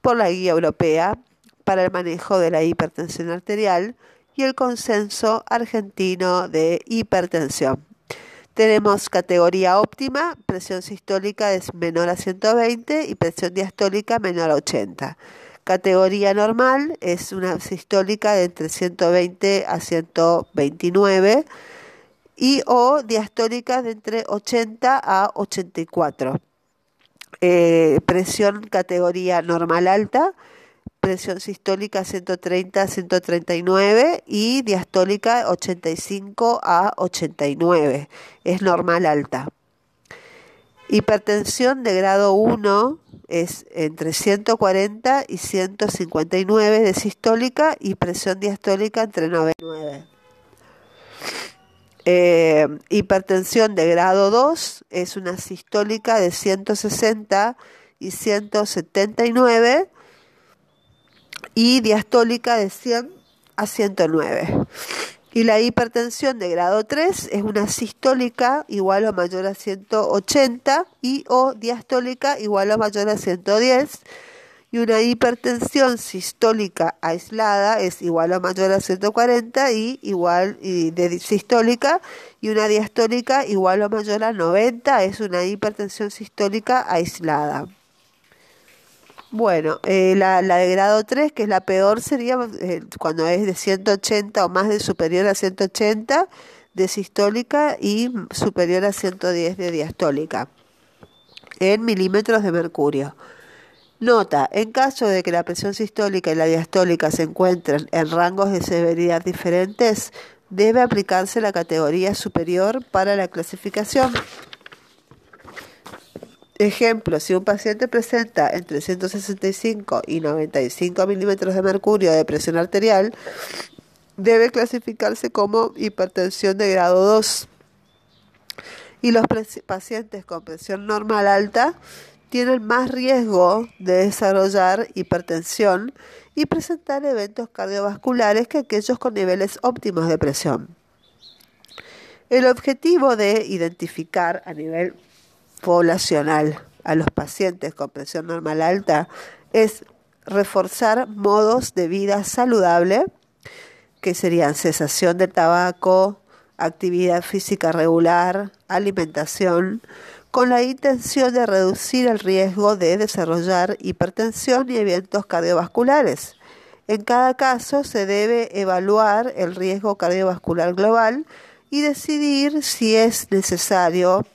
por 0.00 0.16
la 0.16 0.30
Guía 0.30 0.52
Europea 0.52 1.18
para 1.64 1.84
el 1.84 1.90
manejo 1.90 2.38
de 2.38 2.50
la 2.50 2.62
hipertensión 2.62 3.30
arterial 3.30 3.96
y 4.36 4.42
el 4.42 4.54
consenso 4.54 5.44
argentino 5.48 6.48
de 6.48 6.80
hipertensión. 6.86 7.84
Tenemos 8.54 9.10
categoría 9.10 9.80
óptima, 9.80 10.38
presión 10.46 10.82
sistólica 10.82 11.52
es 11.54 11.74
menor 11.74 12.08
a 12.08 12.16
120 12.16 13.06
y 13.06 13.14
presión 13.16 13.52
diastólica 13.52 14.20
menor 14.20 14.52
a 14.52 14.54
80. 14.54 15.18
Categoría 15.64 16.34
normal 16.34 16.96
es 17.00 17.32
una 17.32 17.58
sistólica 17.58 18.34
de 18.34 18.44
entre 18.44 18.68
120 18.68 19.64
a 19.66 19.80
129 19.80 21.46
y 22.36 22.62
o 22.66 23.02
diastólica 23.02 23.82
de 23.82 23.92
entre 23.92 24.24
80 24.28 25.00
a 25.02 25.30
84. 25.34 26.40
Eh, 27.40 27.98
presión 28.06 28.62
categoría 28.64 29.42
normal 29.42 29.88
alta, 29.88 30.32
presión 31.04 31.38
sistólica 31.38 32.02
130 32.02 32.80
a 32.80 32.86
139 32.86 34.24
y 34.26 34.62
diastólica 34.62 35.50
85 35.50 36.60
a 36.62 36.94
89. 36.96 38.08
Es 38.44 38.62
normal 38.62 39.04
alta. 39.04 39.48
Hipertensión 40.88 41.82
de 41.82 41.94
grado 41.94 42.32
1 42.32 42.98
es 43.28 43.66
entre 43.72 44.14
140 44.14 45.24
y 45.28 45.36
159 45.36 46.80
de 46.80 46.94
sistólica 46.94 47.76
y 47.78 47.96
presión 47.96 48.40
diastólica 48.40 49.02
entre 49.02 49.28
99. 49.28 50.06
Eh, 52.06 52.66
hipertensión 52.88 53.74
de 53.74 53.88
grado 53.88 54.30
2 54.30 54.84
es 54.88 55.16
una 55.16 55.36
sistólica 55.36 56.18
de 56.18 56.30
160 56.30 57.58
y 57.98 58.10
179 58.10 59.90
y 61.54 61.80
diastólica 61.80 62.56
de 62.56 62.70
100 62.70 63.10
a 63.56 63.66
109. 63.66 64.66
Y 65.32 65.42
la 65.44 65.60
hipertensión 65.60 66.38
de 66.38 66.48
grado 66.50 66.84
3 66.84 67.30
es 67.32 67.42
una 67.42 67.66
sistólica 67.66 68.64
igual 68.68 69.04
o 69.06 69.12
mayor 69.12 69.46
a 69.46 69.54
180 69.54 70.86
y 71.02 71.24
o 71.28 71.54
diastólica 71.54 72.38
igual 72.38 72.70
o 72.70 72.78
mayor 72.78 73.08
a 73.08 73.16
110 73.16 74.00
y 74.74 74.78
una 74.78 75.00
hipertensión 75.02 75.98
sistólica 75.98 76.96
aislada 77.00 77.78
es 77.78 78.02
igual 78.02 78.32
o 78.32 78.40
mayor 78.40 78.72
a 78.72 78.80
140 78.80 79.70
y 79.70 80.00
igual 80.02 80.58
y 80.60 80.90
de 80.90 81.20
sistólica 81.20 82.00
y 82.40 82.48
una 82.48 82.66
diastólica 82.66 83.46
igual 83.46 83.82
o 83.82 83.88
mayor 83.88 84.24
a 84.24 84.32
90 84.32 85.04
es 85.04 85.20
una 85.20 85.44
hipertensión 85.44 86.10
sistólica 86.10 86.84
aislada. 86.88 87.68
Bueno, 89.36 89.80
eh, 89.82 90.14
la, 90.16 90.42
de 90.42 90.70
grado 90.70 91.02
3, 91.02 91.32
que 91.32 91.42
es 91.42 91.48
la 91.48 91.62
peor, 91.62 92.00
sería 92.00 92.38
eh, 92.60 92.82
cuando 93.00 93.26
es 93.26 93.44
de 93.44 93.56
180 93.56 94.46
o 94.46 94.48
más 94.48 94.68
de 94.68 94.78
superior 94.78 95.26
a 95.26 95.34
180 95.34 96.28
de 96.72 96.86
sistólica 96.86 97.76
y 97.80 98.12
superior 98.30 98.84
a 98.84 98.92
110 98.92 99.56
de 99.56 99.72
diastólica 99.72 100.48
en 101.58 101.84
milímetros 101.84 102.44
de 102.44 102.52
mercurio. 102.52 103.16
Nota, 103.98 104.48
en 104.52 104.70
caso 104.70 105.08
de 105.08 105.24
que 105.24 105.32
la 105.32 105.42
presión 105.42 105.74
sistólica 105.74 106.30
y 106.30 106.36
la 106.36 106.44
diastólica 106.44 107.10
se 107.10 107.24
encuentren 107.24 107.88
en 107.90 108.12
rangos 108.12 108.52
de 108.52 108.62
severidad 108.62 109.24
diferentes, 109.24 110.12
debe 110.48 110.80
aplicarse 110.80 111.40
la 111.40 111.50
categoría 111.50 112.14
superior 112.14 112.84
para 112.92 113.16
la 113.16 113.26
clasificación. 113.26 114.12
Ejemplo, 116.58 117.18
si 117.18 117.34
un 117.34 117.42
paciente 117.42 117.88
presenta 117.88 118.48
entre 118.48 118.80
165 118.80 120.02
y 120.06 120.20
95 120.20 121.06
milímetros 121.08 121.54
de 121.54 121.62
mercurio 121.62 122.12
de 122.12 122.24
presión 122.24 122.56
arterial, 122.56 123.12
debe 124.16 124.50
clasificarse 124.50 125.30
como 125.30 125.72
hipertensión 125.76 126.56
de 126.56 126.70
grado 126.70 127.04
2. 127.06 127.48
Y 129.02 129.10
los 129.10 129.24
pacientes 129.66 130.24
con 130.24 130.42
presión 130.42 130.86
normal 130.86 131.26
alta 131.26 131.74
tienen 132.30 132.64
más 132.64 132.90
riesgo 132.90 133.68
de 133.80 133.94
desarrollar 134.04 134.88
hipertensión 134.94 135.92
y 136.36 136.46
presentar 136.46 137.04
eventos 137.04 137.48
cardiovasculares 137.48 138.46
que 138.46 138.58
aquellos 138.58 138.98
con 139.00 139.14
niveles 139.14 139.58
óptimos 139.62 140.08
de 140.08 140.18
presión. 140.18 140.68
El 142.30 142.46
objetivo 142.46 143.16
de 143.16 143.44
identificar 143.46 144.42
a 144.46 144.54
nivel 144.54 144.94
poblacional 145.64 146.60
a 146.84 146.94
los 146.94 147.08
pacientes 147.10 147.74
con 147.74 147.88
presión 147.88 148.26
normal 148.26 148.60
alta 148.60 149.08
es 149.52 149.84
reforzar 150.26 151.08
modos 151.08 151.74
de 151.74 151.88
vida 151.88 152.22
saludable, 152.24 153.06
que 154.00 154.14
serían 154.14 154.54
cesación 154.54 155.16
de 155.16 155.28
tabaco, 155.28 156.20
actividad 156.58 157.22
física 157.22 157.72
regular, 157.72 158.52
alimentación, 158.68 159.80
con 160.30 160.50
la 160.50 160.62
intención 160.62 161.32
de 161.32 161.46
reducir 161.46 162.08
el 162.08 162.18
riesgo 162.18 162.76
de 162.76 162.98
desarrollar 162.98 163.76
hipertensión 163.80 164.68
y 164.68 164.76
eventos 164.76 165.24
cardiovasculares. 165.26 166.36
En 166.88 167.02
cada 167.02 167.34
caso 167.34 167.84
se 167.84 168.04
debe 168.04 168.60
evaluar 168.60 169.32
el 169.36 169.54
riesgo 169.54 169.96
cardiovascular 169.96 170.74
global 170.74 171.24
y 171.70 171.80
decidir 171.80 172.62
si 172.62 172.96
es 172.96 173.30
necesario 173.30 174.26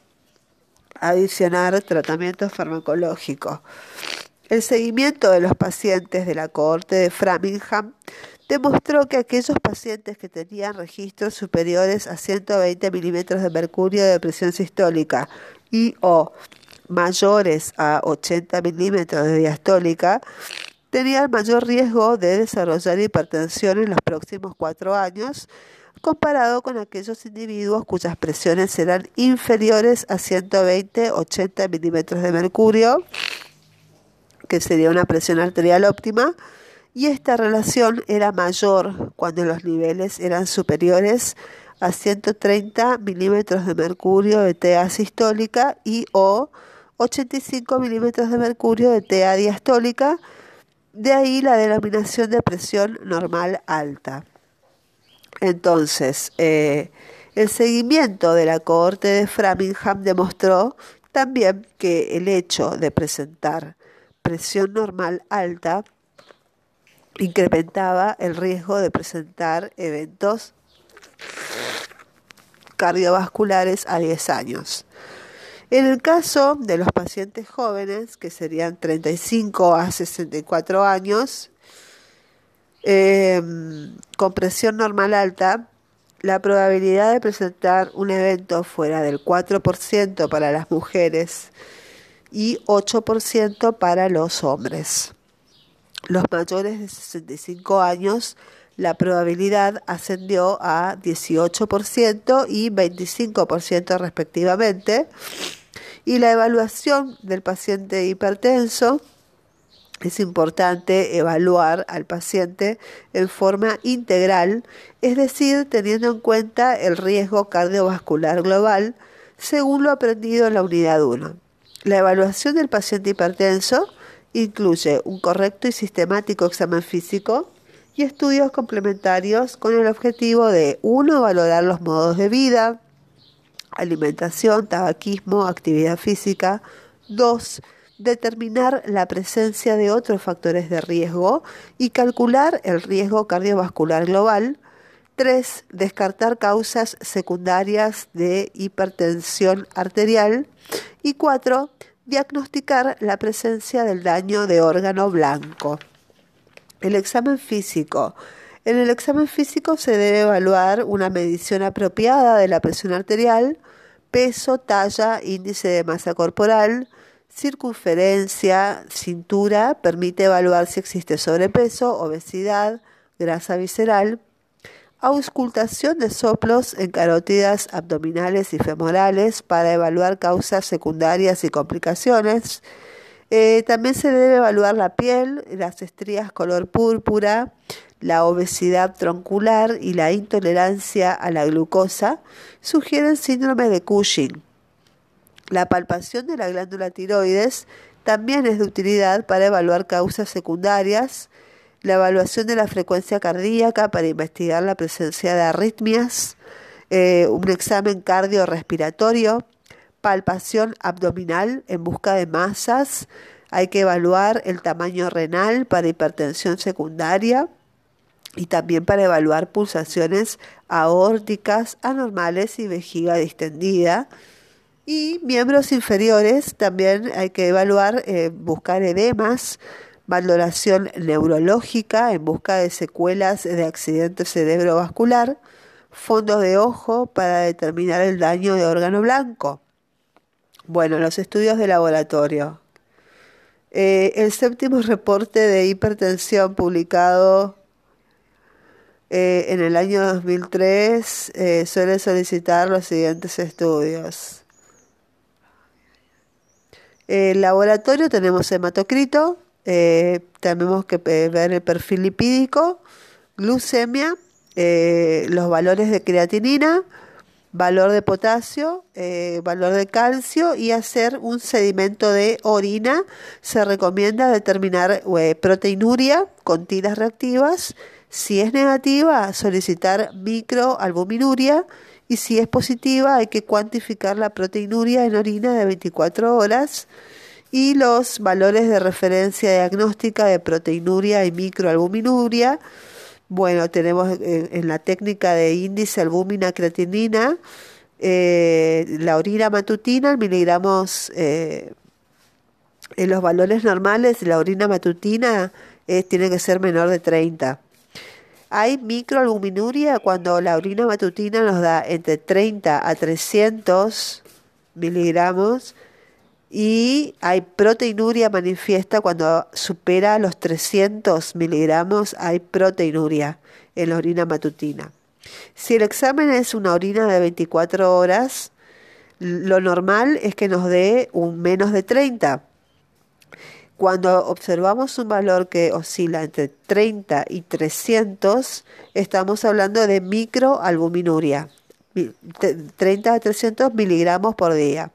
adicionar 1.00 1.82
tratamiento 1.82 2.50
farmacológico. 2.50 3.62
El 4.50 4.62
seguimiento 4.62 5.32
de 5.32 5.42
los 5.42 5.56
pacientes 5.56 6.26
de 6.26 6.36
la 6.36 6.48
cohorte 6.48 6.96
de 6.96 7.10
Framingham 7.12 7.94
demostró 8.48 9.08
que 9.08 9.18
aquellos 9.18 9.56
pacientes 9.62 10.18
que 10.18 10.28
tenían 10.28 10.74
registros 10.74 11.36
superiores 11.36 12.08
a 12.08 12.18
120 12.18 12.90
milímetros 12.90 13.44
de 13.44 13.50
mercurio 13.52 14.04
de 14.04 14.20
presión 14.20 14.52
sistólica 14.52 15.30
y 15.70 15.96
o 16.02 16.32
mayores 16.88 17.74
a 17.78 18.02
80 18.04 18.62
milímetros 18.64 19.26
de 19.26 19.38
diastólica 19.38 20.20
tenían 20.90 21.30
mayor 21.30 21.68
riesgo 21.68 22.18
de 22.18 22.40
desarrollar 22.40 23.00
hipertensión 23.00 23.78
en 23.78 23.92
los 23.92 24.00
próximos 24.04 24.54
cuatro 24.58 24.96
años 24.96 25.48
comparado 26.00 26.62
con 26.62 26.78
aquellos 26.78 27.26
individuos 27.26 27.86
cuyas 27.86 28.16
presiones 28.18 28.78
eran 28.80 29.08
inferiores 29.16 30.06
a 30.10 30.16
120-80 30.16 31.70
milímetros 31.70 32.24
de 32.24 32.32
mercurio, 32.32 33.04
que 34.48 34.60
sería 34.60 34.90
una 34.90 35.06
presión 35.06 35.40
arterial 35.40 35.86
óptima, 35.86 36.36
y 36.94 37.06
esta 37.06 37.38
relación 37.38 38.04
era 38.08 38.32
mayor 38.32 39.14
cuando 39.16 39.46
los 39.46 39.64
niveles 39.64 40.20
eran 40.20 40.48
superiores 40.48 41.38
a 41.80 41.92
130 41.92 42.98
milímetros 42.98 43.66
de 43.66 43.76
mercurio 43.76 44.40
de 44.42 44.54
TA 44.54 44.90
sistólica 44.90 45.78
y 45.84 46.06
o 46.12 46.50
85 46.98 47.80
milímetros 47.80 48.30
de 48.30 48.38
mercurio 48.38 48.92
de 48.92 49.02
TA 49.02 49.36
diastólica, 49.36 50.18
de 50.92 51.14
ahí 51.14 51.42
la 51.42 51.56
denominación 51.56 52.30
de 52.30 52.42
presión 52.42 53.00
normal 53.06 53.62
alta. 53.68 54.26
Entonces, 55.42 56.34
eh, 56.38 56.92
el 57.36 57.50
seguimiento 57.50 58.34
de 58.34 58.46
la 58.46 58.60
cohorte 58.60 59.08
de 59.08 59.28
Framingham 59.28 60.04
demostró 60.04 60.76
también 61.12 61.68
que 61.78 62.18
el 62.18 62.28
hecho 62.28 62.72
de 62.72 62.92
presentar 62.92 63.78
presión 64.22 64.74
normal 64.74 65.24
alta 65.30 65.84
incrementaba 67.18 68.16
el 68.20 68.36
riesgo 68.36 68.78
de 68.78 68.92
presentar 68.92 69.72
eventos 69.78 70.54
cardiovasculares 72.78 73.86
a 73.88 74.00
10 74.00 74.30
años. 74.30 74.86
En 75.72 75.86
el 75.86 76.02
caso 76.02 76.56
de 76.60 76.78
los 76.78 76.88
pacientes 76.92 77.48
jóvenes, 77.48 78.18
que 78.18 78.30
serían 78.30 78.78
35 78.78 79.76
a 79.76 79.92
64 79.92 80.84
años, 80.84 81.52
em, 82.84 83.96
con 84.18 84.34
presión 84.34 84.78
normal 84.78 85.14
alta, 85.14 85.68
la 86.22 86.40
probabilidad 86.40 87.14
de 87.14 87.22
presentar 87.22 87.92
un 87.94 88.10
evento 88.10 88.64
fuera 88.64 89.02
del 89.02 89.24
4% 89.24 90.30
para 90.30 90.52
las 90.52 90.70
mujeres 90.70 91.52
y 92.32 92.60
8% 92.66 93.78
para 93.78 94.10
los 94.10 94.44
hombres. 94.44 95.14
Los 96.08 96.24
mayores 96.32 96.80
de 96.80 96.88
65 96.88 97.82
años 97.82 98.38
la 98.80 98.94
probabilidad 98.94 99.84
ascendió 99.88 100.58
a 100.62 100.96
18% 100.96 102.46
y 102.48 102.70
25% 102.70 103.98
respectivamente. 103.98 105.10
Y 106.06 106.20
la 106.20 106.32
evaluación 106.32 107.18
del 107.22 107.42
paciente 107.42 108.08
hipertenso 108.08 109.02
es 110.08 110.20
importante 110.20 111.18
evaluar 111.18 111.86
al 111.90 112.06
paciente 112.06 112.80
en 113.14 113.28
forma 113.28 113.80
integral, 113.84 114.64
es 115.02 115.18
decir, 115.18 115.68
teniendo 115.70 116.12
en 116.12 116.20
cuenta 116.20 116.80
el 116.80 116.98
riesgo 116.98 117.50
cardiovascular 117.50 118.42
global, 118.42 118.96
según 119.38 119.84
lo 119.84 119.92
aprendido 119.92 120.48
en 120.48 120.54
la 120.54 120.64
unidad 120.64 121.04
1. 121.04 121.36
La 121.84 121.98
evaluación 121.98 122.56
del 122.56 122.70
paciente 122.70 123.12
hipertenso 123.12 123.88
incluye 124.34 125.02
un 125.06 125.20
correcto 125.20 125.68
y 125.68 125.72
sistemático 125.72 126.46
examen 126.46 126.82
físico 126.82 127.52
y 127.96 128.04
estudios 128.04 128.52
complementarios 128.52 129.58
con 129.58 129.78
el 129.78 129.88
objetivo 129.88 130.48
de 130.48 130.80
1. 130.82 131.22
valorar 131.22 131.64
los 131.64 131.82
modos 131.82 132.18
de 132.18 132.30
vida, 132.30 132.82
alimentación, 133.72 134.68
tabaquismo, 134.68 135.46
actividad 135.46 135.98
física, 135.98 136.62
2 137.10 137.62
determinar 138.00 138.82
la 138.88 139.08
presencia 139.08 139.76
de 139.76 139.92
otros 139.92 140.24
factores 140.24 140.70
de 140.70 140.82
riesgo 140.82 141.44
y 141.78 141.92
calcular 141.92 142.62
el 142.64 142.82
riesgo 142.82 143.28
cardiovascular 143.28 144.06
global. 144.06 144.58
3. 145.16 145.66
Descartar 145.70 146.38
causas 146.38 146.98
secundarias 147.02 148.08
de 148.14 148.52
hipertensión 148.56 149.68
arterial. 149.76 150.48
Y 151.04 151.16
4. 151.16 151.70
Diagnosticar 152.06 152.96
la 153.02 153.18
presencia 153.18 153.84
del 153.84 154.02
daño 154.02 154.48
de 154.48 154.62
órgano 154.62 155.12
blanco. 155.12 155.78
El 156.80 156.96
examen 156.96 157.38
físico. 157.38 158.16
En 158.64 158.78
el 158.78 158.90
examen 158.90 159.28
físico 159.28 159.76
se 159.76 159.98
debe 159.98 160.22
evaluar 160.22 160.86
una 160.86 161.10
medición 161.10 161.64
apropiada 161.64 162.38
de 162.38 162.48
la 162.48 162.62
presión 162.62 162.94
arterial, 162.94 163.58
peso, 164.12 164.58
talla, 164.58 165.22
índice 165.24 165.68
de 165.68 165.84
masa 165.84 166.14
corporal, 166.14 166.88
circunferencia, 167.32 168.86
cintura, 168.90 169.80
permite 169.82 170.26
evaluar 170.26 170.68
si 170.68 170.80
existe 170.80 171.18
sobrepeso, 171.18 171.98
obesidad, 171.98 172.82
grasa 173.18 173.58
visceral, 173.58 174.20
auscultación 175.00 176.00
de 176.00 176.10
soplos 176.10 176.74
en 176.74 176.92
carótidas 176.92 177.70
abdominales 177.72 178.54
y 178.54 178.58
femorales 178.58 179.44
para 179.44 179.74
evaluar 179.74 180.20
causas 180.20 180.66
secundarias 180.66 181.44
y 181.44 181.50
complicaciones. 181.50 182.64
Eh, 183.32 183.64
también 183.66 183.96
se 183.96 184.12
debe 184.12 184.38
evaluar 184.38 184.76
la 184.76 184.96
piel, 184.96 185.46
las 185.52 185.82
estrías 185.82 186.32
color 186.32 186.68
púrpura, 186.68 187.54
la 188.02 188.26
obesidad 188.26 188.96
troncular 188.98 189.78
y 189.80 189.94
la 189.94 190.12
intolerancia 190.12 191.14
a 191.14 191.32
la 191.32 191.46
glucosa. 191.46 192.22
Sugieren 192.60 193.18
síndrome 193.18 193.70
de 193.70 193.82
Cushing. 193.82 194.49
La 195.50 195.68
palpación 195.68 196.28
de 196.28 196.38
la 196.38 196.50
glándula 196.50 196.92
tiroides 196.92 197.68
también 198.04 198.46
es 198.46 198.60
de 198.60 198.66
utilidad 198.66 199.26
para 199.26 199.48
evaluar 199.48 199.88
causas 199.88 200.30
secundarias, 200.30 201.30
la 201.82 201.96
evaluación 201.96 202.48
de 202.48 202.56
la 202.56 202.68
frecuencia 202.68 203.20
cardíaca 203.20 203.90
para 203.90 204.08
investigar 204.08 204.64
la 204.64 204.76
presencia 204.76 205.34
de 205.34 205.42
arritmias, 205.42 206.38
eh, 206.90 207.28
un 207.30 207.50
examen 207.50 208.02
cardiorrespiratorio, 208.02 209.46
palpación 210.02 210.76
abdominal 210.80 211.64
en 211.68 211.84
busca 211.84 212.14
de 212.14 212.28
masas, 212.28 213.08
hay 213.52 213.68
que 213.68 213.82
evaluar 213.82 214.42
el 214.46 214.62
tamaño 214.62 215.10
renal 215.10 215.66
para 215.66 215.88
hipertensión 215.88 216.60
secundaria 216.60 217.50
y 218.36 218.46
también 218.46 218.86
para 218.86 219.04
evaluar 219.04 219.52
pulsaciones 219.52 220.38
aórticas 220.68 221.78
anormales 221.82 222.60
y 222.60 222.68
vejiga 222.68 223.16
distendida. 223.16 224.08
Y 224.92 225.20
miembros 225.22 225.72
inferiores 225.72 226.56
también 226.56 227.12
hay 227.14 227.30
que 227.30 227.50
evaluar, 227.50 228.02
eh, 228.08 228.32
buscar 228.34 228.82
edemas, 228.82 229.60
valoración 230.08 230.90
neurológica 230.98 232.12
en 232.12 232.26
busca 232.26 232.56
de 232.56 232.72
secuelas 232.72 233.44
de 233.44 233.66
accidente 233.66 234.26
cerebrovascular, 234.26 235.38
fondos 235.92 236.42
de 236.42 236.58
ojo 236.58 237.06
para 237.06 237.42
determinar 237.42 238.02
el 238.02 238.18
daño 238.18 238.56
de 238.56 238.66
órgano 238.66 239.00
blanco. 239.02 239.62
Bueno, 240.66 240.98
los 240.98 241.20
estudios 241.20 241.60
de 241.60 241.68
laboratorio. 241.68 242.60
Eh, 243.70 244.14
el 244.16 244.32
séptimo 244.32 244.82
reporte 244.82 245.40
de 245.40 245.68
hipertensión 245.68 246.56
publicado 246.56 247.58
eh, 249.12 249.46
en 249.50 249.62
el 249.62 249.78
año 249.78 250.04
2003 250.16 251.32
suele 251.68 252.00
solicitar 252.00 252.72
los 252.72 252.86
siguientes 252.88 253.38
estudios. 253.38 254.39
El 257.10 257.42
laboratorio 257.42 258.08
tenemos 258.08 258.52
hematocrito, 258.52 259.40
eh, 259.66 260.20
tenemos 260.42 260.86
que 260.86 260.98
ver 260.98 261.52
el 261.52 261.62
perfil 261.62 262.04
lipídico, 262.04 262.84
glucemia, 263.36 264.14
eh, 264.56 265.26
los 265.30 265.50
valores 265.50 265.90
de 265.90 266.04
creatinina, 266.04 266.84
valor 267.52 267.92
de 267.92 268.04
potasio, 268.04 268.86
eh, 268.94 269.42
valor 269.44 269.74
de 269.74 269.88
calcio 269.88 270.54
y 270.54 270.70
hacer 270.70 271.18
un 271.20 271.40
sedimento 271.40 272.12
de 272.12 272.38
orina. 272.44 273.02
Se 273.42 273.66
recomienda 273.66 274.30
determinar 274.30 275.02
proteinuria 275.42 276.28
con 276.44 276.68
tiras 276.68 276.96
reactivas. 277.00 277.74
Si 278.10 278.40
es 278.40 278.54
negativa, 278.54 279.34
solicitar 279.34 280.14
microalbuminuria 280.14 281.66
y 282.10 282.18
si 282.18 282.40
es 282.40 282.48
positiva 282.48 283.18
hay 283.18 283.28
que 283.28 283.44
cuantificar 283.46 284.18
la 284.18 284.32
proteinuria 284.32 285.06
en 285.06 285.16
orina 285.16 285.54
de 285.54 285.64
24 285.66 286.36
horas 286.36 286.88
y 287.52 287.76
los 287.76 288.20
valores 288.20 288.68
de 288.68 288.80
referencia 288.80 289.52
diagnóstica 289.52 290.26
de 290.26 290.40
proteinuria 290.40 291.26
y 291.26 291.32
microalbuminuria. 291.32 292.60
Bueno, 293.30 293.70
tenemos 293.70 294.20
en, 294.22 294.68
la 294.68 294.80
técnica 294.80 295.34
de 295.34 295.54
índice 295.54 296.02
albúmina 296.02 296.52
creatinina 296.52 297.38
eh, 298.00 298.86
la 299.00 299.18
orina 299.18 299.50
matutina 299.50 300.18
miligramos 300.18 301.12
eh, 301.16 301.74
en 302.96 303.10
los 303.10 303.22
valores 303.22 303.66
normales 303.66 304.22
la 304.24 304.38
orina 304.38 304.70
matutina 304.70 305.52
eh, 305.86 306.04
tiene 306.04 306.30
que 306.30 306.40
ser 306.40 306.62
menor 306.62 306.90
de 306.90 307.00
30 307.00 307.60
hay 308.50 308.78
microalbuminuria 308.78 310.00
cuando 310.00 310.42
la 310.42 310.56
orina 310.56 310.88
matutina 310.88 311.44
nos 311.44 311.62
da 311.62 311.84
entre 311.86 312.18
30 312.18 312.88
a 312.88 312.96
300 312.96 314.24
miligramos 314.74 315.76
y 316.50 317.14
hay 317.22 317.42
proteinuria 317.42 318.32
manifiesta 318.32 319.02
cuando 319.02 319.48
supera 319.54 320.18
los 320.18 320.40
300 320.40 321.36
miligramos, 321.36 322.16
hay 322.18 322.40
proteinuria 322.40 323.38
en 323.76 323.90
la 323.90 323.98
orina 323.98 324.26
matutina. 324.26 324.92
Si 325.54 325.76
el 325.76 325.84
examen 325.84 326.32
es 326.32 326.56
una 326.56 326.74
orina 326.74 327.06
de 327.06 327.20
24 327.20 327.96
horas, 327.96 328.52
lo 329.20 329.62
normal 329.62 330.18
es 330.24 330.34
que 330.34 330.48
nos 330.48 330.68
dé 330.68 331.10
un 331.12 331.40
menos 331.40 331.72
de 331.72 331.84
30 331.84 332.49
cuando 333.80 334.26
observamos 334.28 334.98
un 334.98 335.08
valor 335.08 335.48
que 335.48 335.72
oscila 335.72 336.22
entre 336.22 336.50
30 336.50 337.24
y 337.30 337.42
300, 337.42 338.66
estamos 338.94 339.46
hablando 339.46 339.88
de 339.88 340.02
microalbuminuria, 340.02 341.48
30 342.76 343.14
a 343.14 343.20
300 343.22 343.74
miligramos 343.74 344.36
por 344.36 344.54
día. 344.54 344.92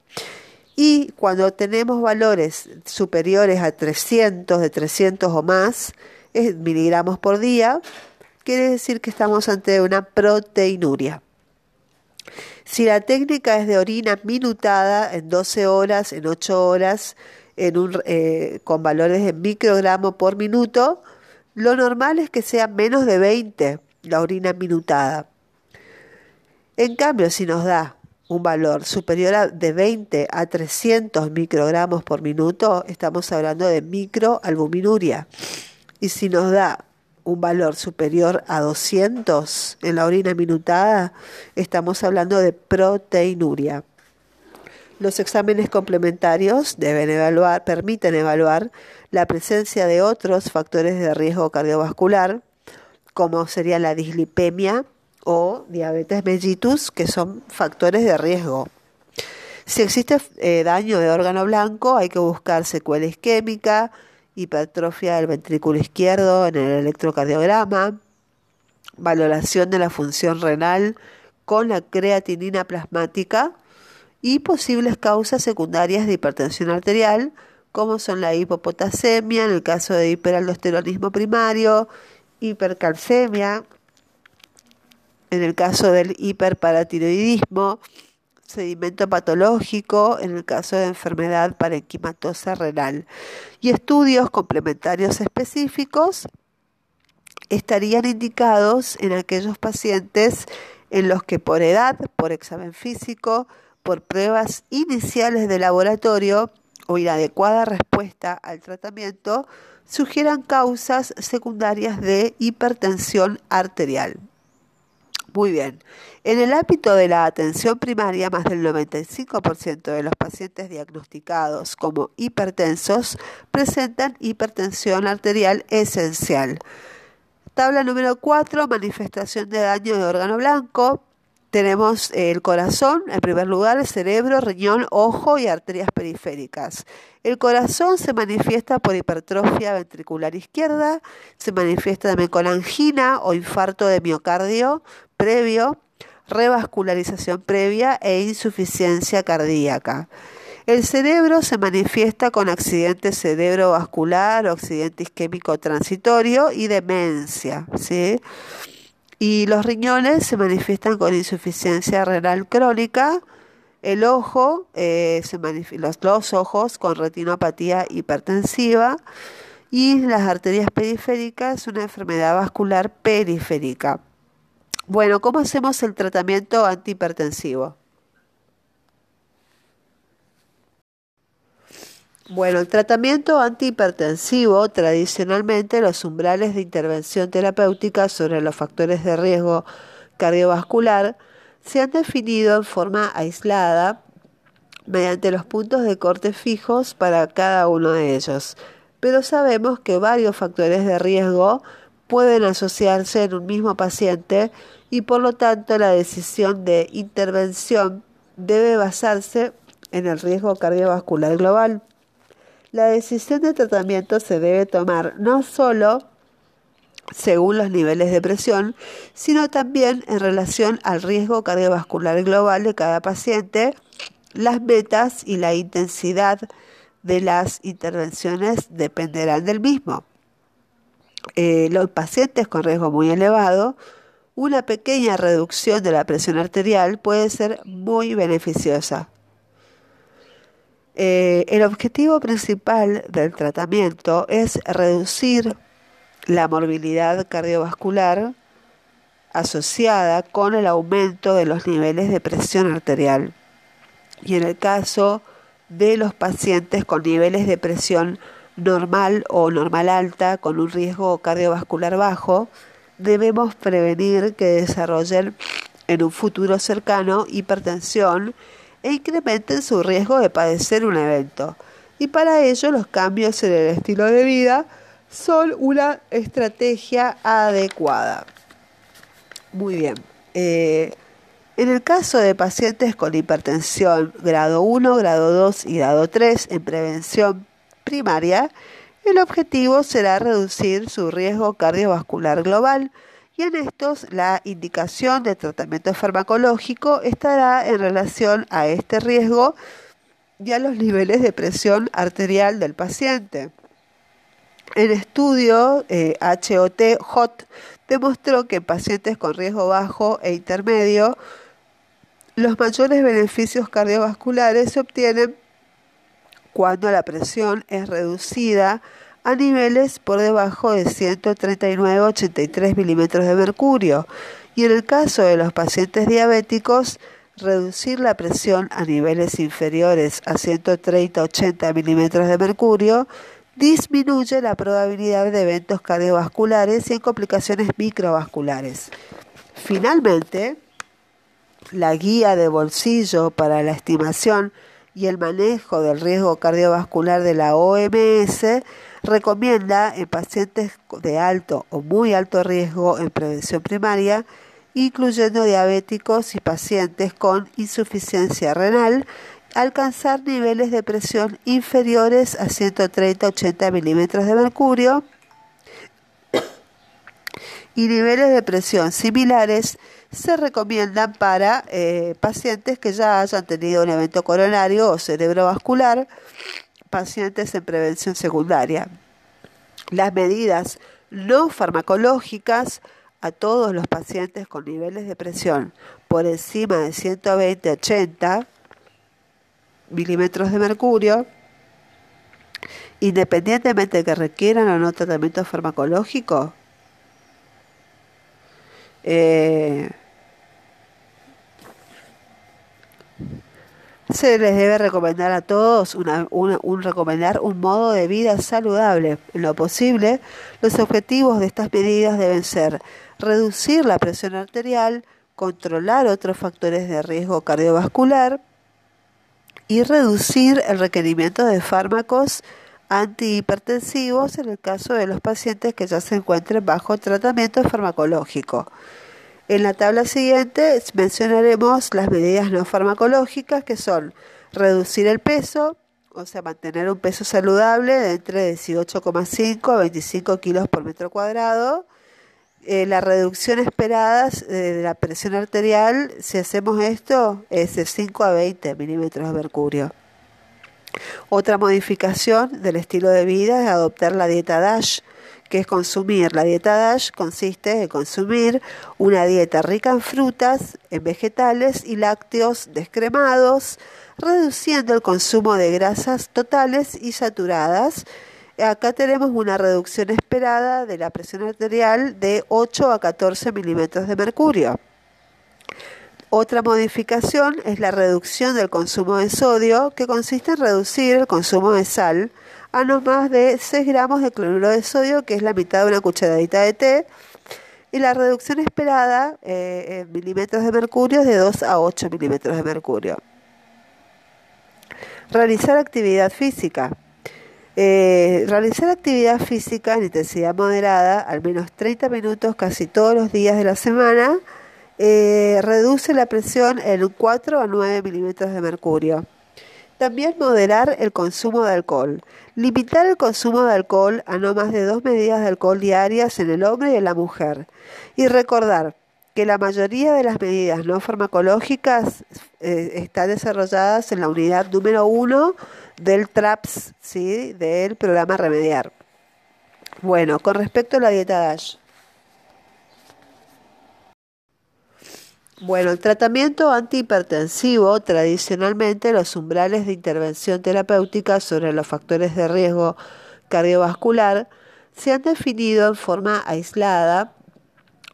Y 0.76 1.12
cuando 1.12 1.50
tenemos 1.50 2.02
valores 2.02 2.68
superiores 2.84 3.62
a 3.62 3.72
300, 3.72 4.60
de 4.60 4.68
300 4.68 5.32
o 5.32 5.42
más 5.42 5.94
miligramos 6.34 7.18
por 7.18 7.38
día, 7.38 7.80
quiere 8.44 8.68
decir 8.68 9.00
que 9.00 9.08
estamos 9.08 9.48
ante 9.48 9.80
una 9.80 10.02
proteinuria. 10.02 11.22
Si 12.66 12.84
la 12.84 13.00
técnica 13.00 13.56
es 13.58 13.66
de 13.66 13.78
orina 13.78 14.18
minutada 14.24 15.14
en 15.14 15.30
12 15.30 15.66
horas, 15.68 16.12
en 16.12 16.26
8 16.26 16.68
horas, 16.68 17.16
en 17.56 17.78
un, 17.78 18.00
eh, 18.04 18.60
con 18.64 18.82
valores 18.82 19.24
de 19.24 19.32
microgramo 19.32 20.18
por 20.18 20.36
minuto, 20.36 21.02
lo 21.54 21.76
normal 21.76 22.18
es 22.18 22.30
que 22.30 22.42
sea 22.42 22.66
menos 22.66 23.06
de 23.06 23.18
20 23.18 23.78
la 24.02 24.20
orina 24.20 24.52
minutada. 24.52 25.28
En 26.76 26.96
cambio, 26.96 27.30
si 27.30 27.46
nos 27.46 27.64
da 27.64 27.96
un 28.28 28.42
valor 28.42 28.84
superior 28.84 29.34
a 29.34 29.48
de 29.48 29.72
20 29.72 30.28
a 30.30 30.46
300 30.46 31.30
microgramos 31.30 32.02
por 32.02 32.22
minuto, 32.22 32.84
estamos 32.88 33.30
hablando 33.32 33.66
de 33.66 33.82
microalbuminuria. 33.82 35.28
Y 36.00 36.08
si 36.08 36.28
nos 36.28 36.50
da 36.50 36.84
un 37.22 37.40
valor 37.40 37.76
superior 37.76 38.44
a 38.48 38.60
200 38.60 39.78
en 39.82 39.96
la 39.96 40.04
orina 40.04 40.34
minutada, 40.34 41.12
estamos 41.54 42.02
hablando 42.02 42.38
de 42.38 42.52
proteinuria. 42.52 43.84
Los 45.00 45.18
exámenes 45.18 45.68
complementarios 45.68 46.76
deben 46.78 47.10
evaluar, 47.10 47.64
permiten 47.64 48.14
evaluar 48.14 48.70
la 49.10 49.26
presencia 49.26 49.86
de 49.86 50.02
otros 50.02 50.52
factores 50.52 50.98
de 51.00 51.14
riesgo 51.14 51.50
cardiovascular, 51.50 52.42
como 53.12 53.46
sería 53.48 53.80
la 53.80 53.96
dislipemia 53.96 54.84
o 55.24 55.64
diabetes 55.68 56.24
mellitus, 56.24 56.92
que 56.92 57.08
son 57.08 57.42
factores 57.48 58.04
de 58.04 58.16
riesgo. 58.16 58.68
Si 59.66 59.82
existe 59.82 60.18
eh, 60.36 60.62
daño 60.62 61.00
de 61.00 61.10
órgano 61.10 61.44
blanco, 61.44 61.96
hay 61.96 62.08
que 62.08 62.20
buscar 62.20 62.64
secuela 62.64 63.06
isquémica, 63.06 63.90
hipertrofia 64.36 65.16
del 65.16 65.26
ventrículo 65.26 65.78
izquierdo 65.78 66.46
en 66.46 66.56
el 66.56 66.70
electrocardiograma, 66.80 67.98
valoración 68.96 69.70
de 69.70 69.78
la 69.80 69.90
función 69.90 70.40
renal 70.40 70.96
con 71.44 71.68
la 71.68 71.80
creatinina 71.80 72.64
plasmática 72.64 73.52
y 74.26 74.38
posibles 74.38 74.96
causas 74.96 75.42
secundarias 75.42 76.06
de 76.06 76.14
hipertensión 76.14 76.70
arterial, 76.70 77.34
como 77.72 77.98
son 77.98 78.22
la 78.22 78.34
hipopotasemia 78.34 79.44
en 79.44 79.50
el 79.50 79.62
caso 79.62 79.92
de 79.92 80.12
hiperaldosteronismo 80.12 81.12
primario, 81.12 81.90
hipercalcemia 82.40 83.64
en 85.28 85.42
el 85.42 85.54
caso 85.54 85.92
del 85.92 86.14
hiperparatiroidismo, 86.16 87.80
sedimento 88.46 89.10
patológico 89.10 90.18
en 90.18 90.34
el 90.34 90.46
caso 90.46 90.76
de 90.76 90.86
enfermedad 90.86 91.54
parenquimatosa 91.58 92.54
renal. 92.54 93.06
Y 93.60 93.68
estudios 93.68 94.30
complementarios 94.30 95.20
específicos 95.20 96.28
estarían 97.50 98.06
indicados 98.06 98.96
en 99.00 99.12
aquellos 99.12 99.58
pacientes 99.58 100.46
en 100.88 101.08
los 101.08 101.22
que 101.22 101.38
por 101.38 101.60
edad, 101.60 101.98
por 102.16 102.32
examen 102.32 102.72
físico, 102.72 103.46
por 103.84 104.02
pruebas 104.02 104.64
iniciales 104.70 105.46
de 105.48 105.60
laboratorio 105.60 106.50
o 106.88 106.98
inadecuada 106.98 107.64
respuesta 107.64 108.32
al 108.32 108.60
tratamiento, 108.60 109.46
sugieran 109.86 110.42
causas 110.42 111.14
secundarias 111.18 112.00
de 112.00 112.34
hipertensión 112.38 113.40
arterial. 113.50 114.16
Muy 115.34 115.50
bien. 115.52 115.82
En 116.22 116.38
el 116.38 116.52
ámbito 116.52 116.94
de 116.94 117.08
la 117.08 117.26
atención 117.26 117.78
primaria, 117.78 118.30
más 118.30 118.44
del 118.44 118.64
95% 118.64 119.92
de 119.92 120.02
los 120.02 120.14
pacientes 120.16 120.70
diagnosticados 120.70 121.76
como 121.76 122.10
hipertensos 122.16 123.18
presentan 123.50 124.16
hipertensión 124.20 125.06
arterial 125.06 125.66
esencial. 125.68 126.58
Tabla 127.52 127.84
número 127.84 128.16
4, 128.16 128.66
manifestación 128.66 129.50
de 129.50 129.58
daño 129.58 129.96
de 129.96 130.04
órgano 130.04 130.36
blanco. 130.36 131.02
Tenemos 131.54 132.10
el 132.14 132.42
corazón, 132.42 133.04
en 133.06 133.20
primer 133.20 133.46
lugar, 133.46 133.78
el 133.78 133.86
cerebro, 133.86 134.40
riñón, 134.40 134.88
ojo 134.90 135.38
y 135.38 135.46
arterias 135.46 135.86
periféricas. 135.94 136.84
El 137.22 137.38
corazón 137.38 137.96
se 137.96 138.12
manifiesta 138.12 138.80
por 138.80 138.96
hipertrofia 138.96 139.72
ventricular 139.74 140.34
izquierda, 140.34 141.00
se 141.38 141.52
manifiesta 141.52 142.08
también 142.08 142.28
con 142.28 142.48
angina 142.48 143.20
o 143.22 143.34
infarto 143.34 143.86
de 143.86 144.00
miocardio 144.00 144.82
previo, 145.16 145.78
revascularización 146.26 147.40
previa 147.40 148.00
e 148.02 148.22
insuficiencia 148.22 149.22
cardíaca. 149.22 150.08
El 150.66 150.82
cerebro 150.82 151.40
se 151.42 151.56
manifiesta 151.56 152.32
con 152.32 152.48
accidente 152.48 153.12
cerebrovascular, 153.12 154.48
accidente 154.48 155.04
isquémico 155.04 155.56
transitorio 155.58 156.50
y 156.50 156.66
demencia. 156.66 157.68
¿sí? 157.76 158.20
Y 159.18 159.46
los 159.46 159.64
riñones 159.64 160.26
se 160.26 160.36
manifiestan 160.36 160.98
con 160.98 161.14
insuficiencia 161.14 162.04
renal 162.04 162.48
crónica, 162.48 163.20
el 163.82 164.04
ojo, 164.04 164.66
eh, 164.74 165.22
los, 165.72 165.98
los 166.02 166.32
ojos 166.32 166.78
con 166.78 166.94
retinopatía 166.94 167.86
hipertensiva 167.88 168.96
y 169.70 170.00
las 170.00 170.22
arterias 170.22 170.68
periféricas, 170.72 171.66
una 171.66 171.82
enfermedad 171.82 172.34
vascular 172.36 172.94
periférica. 172.94 174.00
Bueno, 174.86 175.20
¿cómo 175.20 175.38
hacemos 175.38 175.82
el 175.82 175.94
tratamiento 175.94 176.64
antihipertensivo? 176.64 177.76
Bueno, 182.30 182.60
el 182.60 182.68
tratamiento 182.68 183.38
antihipertensivo, 183.38 184.70
tradicionalmente 184.70 185.82
los 185.82 186.06
umbrales 186.06 186.54
de 186.54 186.62
intervención 186.62 187.30
terapéutica 187.30 188.08
sobre 188.08 188.40
los 188.40 188.56
factores 188.56 189.04
de 189.04 189.14
riesgo 189.14 189.66
cardiovascular 190.16 191.18
se 191.62 191.82
han 191.82 191.90
definido 191.90 192.56
en 192.56 192.64
forma 192.64 193.12
aislada 193.14 194.00
mediante 194.86 195.30
los 195.30 195.44
puntos 195.44 195.82
de 195.82 195.98
corte 195.98 196.32
fijos 196.32 196.94
para 196.94 197.26
cada 197.26 197.68
uno 197.68 197.90
de 197.90 198.16
ellos. 198.16 198.56
Pero 199.00 199.22
sabemos 199.22 199.80
que 199.80 199.98
varios 199.98 200.34
factores 200.34 200.86
de 200.86 200.98
riesgo 200.98 201.62
pueden 202.06 202.44
asociarse 202.44 203.24
en 203.24 203.34
un 203.34 203.44
mismo 203.44 203.74
paciente 203.74 204.50
y 204.88 205.02
por 205.02 205.20
lo 205.20 205.34
tanto 205.34 205.76
la 205.76 205.90
decisión 205.90 206.64
de 206.64 206.88
intervención 206.90 208.02
debe 208.38 208.78
basarse 208.78 209.52
en 209.92 210.06
el 210.06 210.18
riesgo 210.20 210.56
cardiovascular 210.56 211.36
global. 211.36 211.82
La 212.74 212.86
decisión 212.86 213.40
de 213.40 213.54
tratamiento 213.54 214.18
se 214.18 214.40
debe 214.40 214.66
tomar 214.66 215.14
no 215.20 215.44
solo 215.44 216.08
según 217.14 217.56
los 217.56 217.70
niveles 217.70 218.10
de 218.10 218.20
presión, 218.20 218.74
sino 219.14 219.48
también 219.48 220.02
en 220.08 220.18
relación 220.18 220.80
al 220.82 221.00
riesgo 221.00 221.44
cardiovascular 221.44 222.24
global 222.24 222.64
de 222.64 222.74
cada 222.74 223.00
paciente, 223.00 223.76
las 224.32 224.60
metas 224.60 225.22
y 225.24 225.36
la 225.36 225.54
intensidad 225.54 226.40
de 227.04 227.20
las 227.20 227.60
intervenciones 227.62 228.66
dependerán 228.70 229.44
del 229.44 229.60
mismo. 229.60 230.02
Eh, 231.36 231.68
los 231.70 231.88
pacientes 231.90 232.48
con 232.48 232.64
riesgo 232.64 232.90
muy 232.90 233.08
elevado, 233.08 233.76
una 234.34 234.66
pequeña 234.66 235.16
reducción 235.16 235.80
de 235.80 235.92
la 235.92 236.02
presión 236.06 236.38
arterial 236.38 236.98
puede 236.98 237.30
ser 237.30 237.60
muy 237.64 238.16
beneficiosa. 238.16 239.10
Eh, 240.96 241.44
el 241.48 241.62
objetivo 241.62 242.20
principal 242.20 243.04
del 243.08 243.34
tratamiento 243.34 244.26
es 244.28 244.60
reducir 244.64 245.56
la 246.26 246.46
morbilidad 246.46 247.26
cardiovascular 247.28 248.32
asociada 249.32 250.22
con 250.22 250.54
el 250.54 250.66
aumento 250.68 251.34
de 251.34 251.46
los 251.46 251.66
niveles 251.66 252.10
de 252.10 252.20
presión 252.20 252.72
arterial. 252.72 253.34
Y 254.22 254.36
en 254.36 254.44
el 254.44 254.56
caso 254.56 255.20
de 255.68 255.96
los 255.96 256.14
pacientes 256.14 256.84
con 256.84 257.02
niveles 257.02 257.48
de 257.48 257.58
presión 257.58 258.20
normal 258.56 259.24
o 259.28 259.50
normal 259.50 259.88
alta 259.88 260.38
con 260.38 260.60
un 260.60 260.70
riesgo 260.70 261.18
cardiovascular 261.18 261.96
bajo, 261.96 262.48
debemos 262.98 263.56
prevenir 263.56 264.34
que 264.34 264.44
desarrollen 264.44 265.34
en 265.88 266.02
un 266.04 266.12
futuro 266.12 266.60
cercano 266.60 267.26
hipertensión 267.28 268.34
e 268.84 268.92
incrementen 268.92 269.62
su 269.62 269.82
riesgo 269.82 270.20
de 270.20 270.28
padecer 270.28 270.84
un 270.84 270.96
evento. 270.96 271.56
Y 271.98 272.08
para 272.08 272.40
ello 272.42 272.70
los 272.70 272.86
cambios 272.86 273.42
en 273.42 273.52
el 273.52 273.68
estilo 273.68 274.04
de 274.04 274.24
vida 274.24 274.66
son 275.10 275.54
una 275.58 276.00
estrategia 276.10 277.16
adecuada. 277.22 278.26
Muy 279.52 279.76
bien. 279.76 279.94
Eh, 280.34 280.92
en 281.56 281.70
el 281.70 281.82
caso 281.82 282.18
de 282.18 282.34
pacientes 282.34 282.94
con 282.94 283.14
hipertensión 283.14 284.12
grado 284.22 284.60
1, 284.60 284.96
grado 284.96 285.32
2 285.32 285.66
y 285.66 285.78
grado 285.78 286.10
3 286.10 286.48
en 286.50 286.62
prevención 286.62 287.46
primaria, 287.84 288.50
el 289.04 289.18
objetivo 289.18 289.82
será 289.82 290.18
reducir 290.18 290.90
su 290.90 291.10
riesgo 291.10 291.54
cardiovascular 291.54 292.42
global 292.42 292.90
y 293.36 293.42
en 293.42 293.56
estos 293.56 294.06
la 294.12 294.40
indicación 294.44 295.22
de 295.22 295.34
tratamiento 295.34 295.92
farmacológico 295.94 297.02
estará 297.02 297.66
en 297.68 297.78
relación 297.78 298.46
a 298.50 298.68
este 298.68 299.00
riesgo 299.00 299.56
y 300.38 300.52
a 300.52 300.58
los 300.58 300.76
niveles 300.76 301.22
de 301.22 301.32
presión 301.32 301.90
arterial 301.92 302.60
del 302.60 302.74
paciente. 302.74 303.50
El 304.76 304.90
estudio 304.90 305.84
eh, 305.88 306.16
demostró 307.88 308.46
que 308.46 308.56
en 308.56 308.64
pacientes 308.64 309.18
con 309.18 309.34
riesgo 309.34 309.68
bajo 309.68 310.18
e 310.22 310.34
intermedio 310.34 311.16
los 312.36 312.58
mayores 312.58 313.02
beneficios 313.02 313.68
cardiovasculares 313.68 314.72
se 314.72 314.80
obtienen 314.80 315.36
cuando 316.52 316.90
la 316.90 317.02
presión 317.02 317.64
es 317.68 317.88
reducida 317.88 318.80
a 319.24 319.34
niveles 319.34 319.98
por 319.98 320.20
debajo 320.20 320.72
de 320.72 320.84
139-83 320.84 322.76
milímetros 322.76 323.26
de 323.26 323.34
mercurio 323.34 324.06
y 324.54 324.64
en 324.64 324.72
el 324.72 324.84
caso 324.84 325.22
de 325.22 325.38
los 325.38 325.52
pacientes 325.52 326.06
diabéticos 326.06 327.00
reducir 327.38 328.00
la 328.00 328.14
presión 328.14 328.68
a 328.70 328.84
niveles 328.84 329.40
inferiores 329.40 330.20
a 330.26 330.34
130-80 330.34 331.74
milímetros 331.74 332.28
de 332.28 332.36
mercurio 332.36 333.08
disminuye 333.56 334.42
la 334.42 334.56
probabilidad 334.56 335.32
de 335.32 335.42
eventos 335.42 335.80
cardiovasculares 335.80 336.90
y 336.90 336.94
en 336.94 337.00
complicaciones 337.00 337.70
microvasculares. 337.78 338.90
Finalmente, 339.54 340.58
la 341.70 341.94
guía 341.94 342.36
de 342.36 342.48
bolsillo 342.48 343.30
para 343.30 343.62
la 343.62 343.72
estimación 343.72 344.52
y 344.94 345.06
el 345.06 345.16
manejo 345.16 345.80
del 345.80 346.00
riesgo 346.00 346.36
cardiovascular 346.36 347.22
de 347.22 347.34
la 347.34 347.56
OMS 347.56 348.44
recomienda 349.04 349.94
en 349.94 350.06
pacientes 350.06 350.72
de 351.02 351.18
alto 351.18 351.66
o 351.70 351.82
muy 351.82 352.14
alto 352.14 352.42
riesgo 352.42 352.98
en 352.98 353.10
prevención 353.10 353.62
primaria, 353.62 354.24
incluyendo 354.72 355.44
diabéticos 355.44 356.34
y 356.34 356.40
pacientes 356.40 357.12
con 357.12 357.48
insuficiencia 357.56 358.54
renal, 358.54 359.06
alcanzar 359.54 360.22
niveles 360.22 360.70
de 360.70 360.82
presión 360.82 361.38
inferiores 361.44 362.34
a 362.40 362.46
130-80 362.46 363.70
milímetros 363.70 364.26
de 364.26 364.34
mercurio 364.34 365.04
y 367.76 367.86
niveles 367.86 368.30
de 368.30 368.42
presión 368.42 368.90
similares 368.90 369.78
se 370.10 370.36
recomiendan 370.36 371.12
para 371.12 371.64
eh, 371.68 372.14
pacientes 372.20 372.78
que 372.78 372.92
ya 372.92 373.20
hayan 373.20 373.44
tenido 373.44 373.82
un 373.82 373.90
evento 373.90 374.22
coronario 374.22 374.90
o 374.90 374.98
cerebrovascular, 374.98 376.06
pacientes 376.94 377.52
en 377.56 377.64
prevención 377.64 378.14
secundaria. 378.14 378.86
Las 379.90 380.14
medidas 380.14 380.78
no 381.10 381.48
farmacológicas 381.48 382.82
a 383.20 383.32
todos 383.32 383.74
los 383.74 383.88
pacientes 383.88 384.46
con 384.46 384.64
niveles 384.64 385.08
de 385.08 385.16
presión 385.16 385.72
por 386.06 386.24
encima 386.24 386.76
de 386.76 386.90
120-80 386.90 388.46
milímetros 389.90 390.52
de 390.52 390.58
mercurio, 390.60 391.26
independientemente 393.00 393.96
de 393.96 394.04
que 394.04 394.14
requieran 394.14 394.68
o 394.68 394.78
no 394.78 394.92
tratamiento 394.92 395.44
farmacológico, 395.44 396.52
eh, 399.02 399.90
se 404.12 404.38
les 404.38 404.56
debe 404.56 404.78
recomendar 404.78 405.32
a 405.32 405.40
todos 405.40 405.94
un 405.94 406.82
recomendar 406.82 407.40
un 407.40 407.60
modo 407.60 407.92
de 407.92 408.06
vida 408.06 408.38
saludable. 408.38 409.18
En 409.32 409.42
lo 409.42 409.54
posible, 409.54 410.20
los 410.60 410.78
objetivos 410.78 411.40
de 411.40 411.46
estas 411.46 411.72
medidas 411.72 412.18
deben 412.18 412.44
ser 412.44 412.82
reducir 413.18 413.84
la 413.84 413.98
presión 413.98 414.34
arterial, 414.34 415.04
controlar 415.34 416.06
otros 416.06 416.36
factores 416.36 416.88
de 416.88 417.02
riesgo 417.02 417.40
cardiovascular 417.40 418.40
y 419.68 419.82
reducir 419.82 420.62
el 420.68 420.78
requerimiento 420.78 421.44
de 421.46 421.60
fármacos 421.60 422.42
antihipertensivos 422.88 424.38
en 424.38 424.50
el 424.50 424.58
caso 424.58 424.94
de 424.94 425.06
los 425.06 425.20
pacientes 425.20 425.74
que 425.74 425.86
ya 425.86 426.00
se 426.00 426.16
encuentren 426.16 426.64
bajo 426.64 426.98
tratamiento 426.98 427.62
farmacológico. 427.64 428.70
En 429.46 429.62
la 429.62 429.74
tabla 429.74 430.06
siguiente 430.06 430.82
mencionaremos 430.94 431.92
las 431.92 432.10
medidas 432.10 432.50
no 432.50 432.64
farmacológicas 432.64 433.62
que 433.62 433.76
son 433.76 434.14
reducir 434.52 435.06
el 435.06 435.18
peso, 435.18 435.76
o 436.12 436.24
sea, 436.24 436.40
mantener 436.40 436.88
un 436.88 436.98
peso 436.98 437.24
saludable 437.24 438.12
entre 438.12 438.54
18,5 438.54 439.74
a 439.74 439.76
25 439.76 440.40
kilos 440.40 440.68
por 440.68 440.84
metro 440.84 441.10
cuadrado. 441.10 441.86
Eh, 442.66 442.86
la 442.86 443.02
reducción 443.02 443.58
esperada 443.58 444.30
de 444.30 444.82
la 444.82 444.94
presión 444.94 445.34
arterial, 445.34 446.10
si 446.20 446.38
hacemos 446.38 446.82
esto, 446.82 447.44
es 447.50 447.76
de 447.76 447.84
5 447.84 448.24
a 448.24 448.32
20 448.32 448.74
milímetros 448.76 449.28
de 449.28 449.34
mercurio. 449.34 449.92
Otra 451.28 451.58
modificación 451.58 452.62
del 452.62 452.76
estilo 452.76 453.10
de 453.10 453.26
vida 453.26 453.62
es 453.62 453.68
adoptar 453.68 454.16
la 454.16 454.26
dieta 454.26 454.60
DASH, 454.60 455.00
que 455.54 455.60
es 455.60 455.68
consumir. 455.68 456.34
La 456.34 456.42
dieta 456.42 456.74
DASH 456.76 457.12
consiste 457.12 457.82
en 457.82 457.86
consumir 457.86 458.60
una 458.98 459.24
dieta 459.24 459.62
rica 459.62 459.90
en 459.90 460.00
frutas, 460.00 460.78
en 460.90 461.04
vegetales 461.04 461.84
y 461.84 461.94
lácteos 461.94 462.70
descremados, 462.74 463.78
reduciendo 464.18 464.94
el 464.94 465.00
consumo 465.00 465.54
de 465.54 465.70
grasas 465.70 466.28
totales 466.30 467.00
y 467.00 467.12
saturadas. 467.12 468.04
Acá 468.58 468.94
tenemos 468.94 469.30
una 469.32 469.56
reducción 469.56 470.10
esperada 470.10 470.86
de 470.86 470.98
la 470.98 471.10
presión 471.10 471.44
arterial 471.44 472.18
de 472.18 472.42
8 472.48 472.90
a 472.90 472.98
14 472.98 473.52
milímetros 473.52 474.08
de 474.08 474.16
mercurio. 474.16 474.80
Otra 476.30 476.62
modificación 476.62 477.58
es 477.64 477.78
la 477.78 477.92
reducción 477.92 478.56
del 478.56 478.70
consumo 478.70 479.18
de 479.18 479.30
sodio, 479.30 479.92
que 479.94 480.08
consiste 480.08 480.50
en 480.50 480.56
reducir 480.56 481.14
el 481.14 481.26
consumo 481.28 481.70
de 481.70 481.84
sal 481.84 482.32
a 482.74 482.82
no 482.82 483.00
más 483.00 483.30
de 483.30 483.56
6 483.56 483.86
gramos 483.86 484.20
de 484.20 484.32
cloruro 484.32 484.68
de 484.68 484.82
sodio, 484.82 485.22
que 485.24 485.34
es 485.34 485.42
la 485.42 485.54
mitad 485.54 485.82
de 485.82 485.92
una 485.92 486.00
cucharadita 486.00 486.62
de 486.62 486.72
té, 486.72 487.06
y 487.92 488.00
la 488.00 488.14
reducción 488.14 488.58
esperada 488.58 489.36
eh, 489.42 490.00
en 490.00 490.12
milímetros 490.12 490.64
de 490.64 490.72
mercurio 490.72 491.20
es 491.20 491.26
de 491.28 491.36
2 491.36 491.62
a 491.62 491.78
8 491.78 492.10
milímetros 492.10 492.56
de 492.56 492.64
mercurio. 492.64 493.16
Realizar 495.30 495.78
actividad 495.78 496.32
física. 496.32 496.90
Eh, 497.76 498.44
realizar 498.48 498.88
actividad 498.88 499.38
física 499.38 499.94
en 499.94 500.02
intensidad 500.02 500.52
moderada, 500.52 501.20
al 501.20 501.42
menos 501.42 501.70
30 501.70 502.08
minutos 502.08 502.56
casi 502.56 502.88
todos 502.88 503.14
los 503.14 503.30
días 503.30 503.56
de 503.56 503.62
la 503.62 503.76
semana, 503.76 504.36
eh, 504.98 505.60
reduce 505.62 506.12
la 506.12 506.26
presión 506.26 506.80
en 506.80 507.08
4 507.08 507.60
a 507.60 507.68
9 507.68 508.02
milímetros 508.02 508.52
de 508.52 508.60
mercurio. 508.60 509.24
También 510.04 510.34
moderar 510.38 510.96
el 510.98 511.14
consumo 511.14 511.64
de 511.64 511.72
alcohol. 511.72 512.20
Limitar 512.56 513.06
el 513.06 513.16
consumo 513.16 513.62
de 513.62 513.72
alcohol 513.72 514.22
a 514.26 514.36
no 514.36 514.52
más 514.52 514.70
de 514.70 514.84
dos 514.84 515.02
medidas 515.02 515.40
de 515.40 515.46
alcohol 515.46 515.80
diarias 515.80 516.38
en 516.40 516.50
el 516.50 516.62
hombre 516.62 516.92
y 516.92 516.96
en 516.96 517.04
la 517.04 517.14
mujer. 517.14 517.68
Y 518.14 518.26
recordar 518.26 518.96
que 519.34 519.46
la 519.46 519.56
mayoría 519.56 520.12
de 520.12 520.22
las 520.22 520.38
medidas 520.38 520.84
no 520.84 521.00
farmacológicas 521.00 522.22
eh, 522.60 522.90
están 522.96 523.28
desarrolladas 523.28 524.12
en 524.12 524.20
la 524.20 524.28
unidad 524.28 524.70
número 524.70 525.06
1 525.06 525.54
del 525.96 526.28
TRAPS, 526.28 526.92
¿sí? 527.00 527.54
del 527.54 527.96
programa 527.96 528.36
Remediar. 528.36 528.92
Bueno, 530.02 530.38
con 530.38 530.56
respecto 530.56 530.98
a 530.98 531.00
la 531.00 531.08
dieta 531.08 531.38
DASH. 531.38 531.78
Bueno, 535.66 535.92
el 535.92 535.98
tratamiento 535.98 536.70
antihipertensivo, 536.70 537.98
tradicionalmente 538.00 539.14
los 539.14 539.34
umbrales 539.34 539.86
de 539.86 539.94
intervención 539.94 540.60
terapéutica 540.60 541.40
sobre 541.40 541.72
los 541.72 541.86
factores 541.86 542.36
de 542.36 542.48
riesgo 542.48 542.96
cardiovascular 543.48 544.50
se 544.94 545.12
han 545.14 545.22
definido 545.22 545.88
en 545.88 545.94
forma 545.94 546.42
aislada 546.44 547.32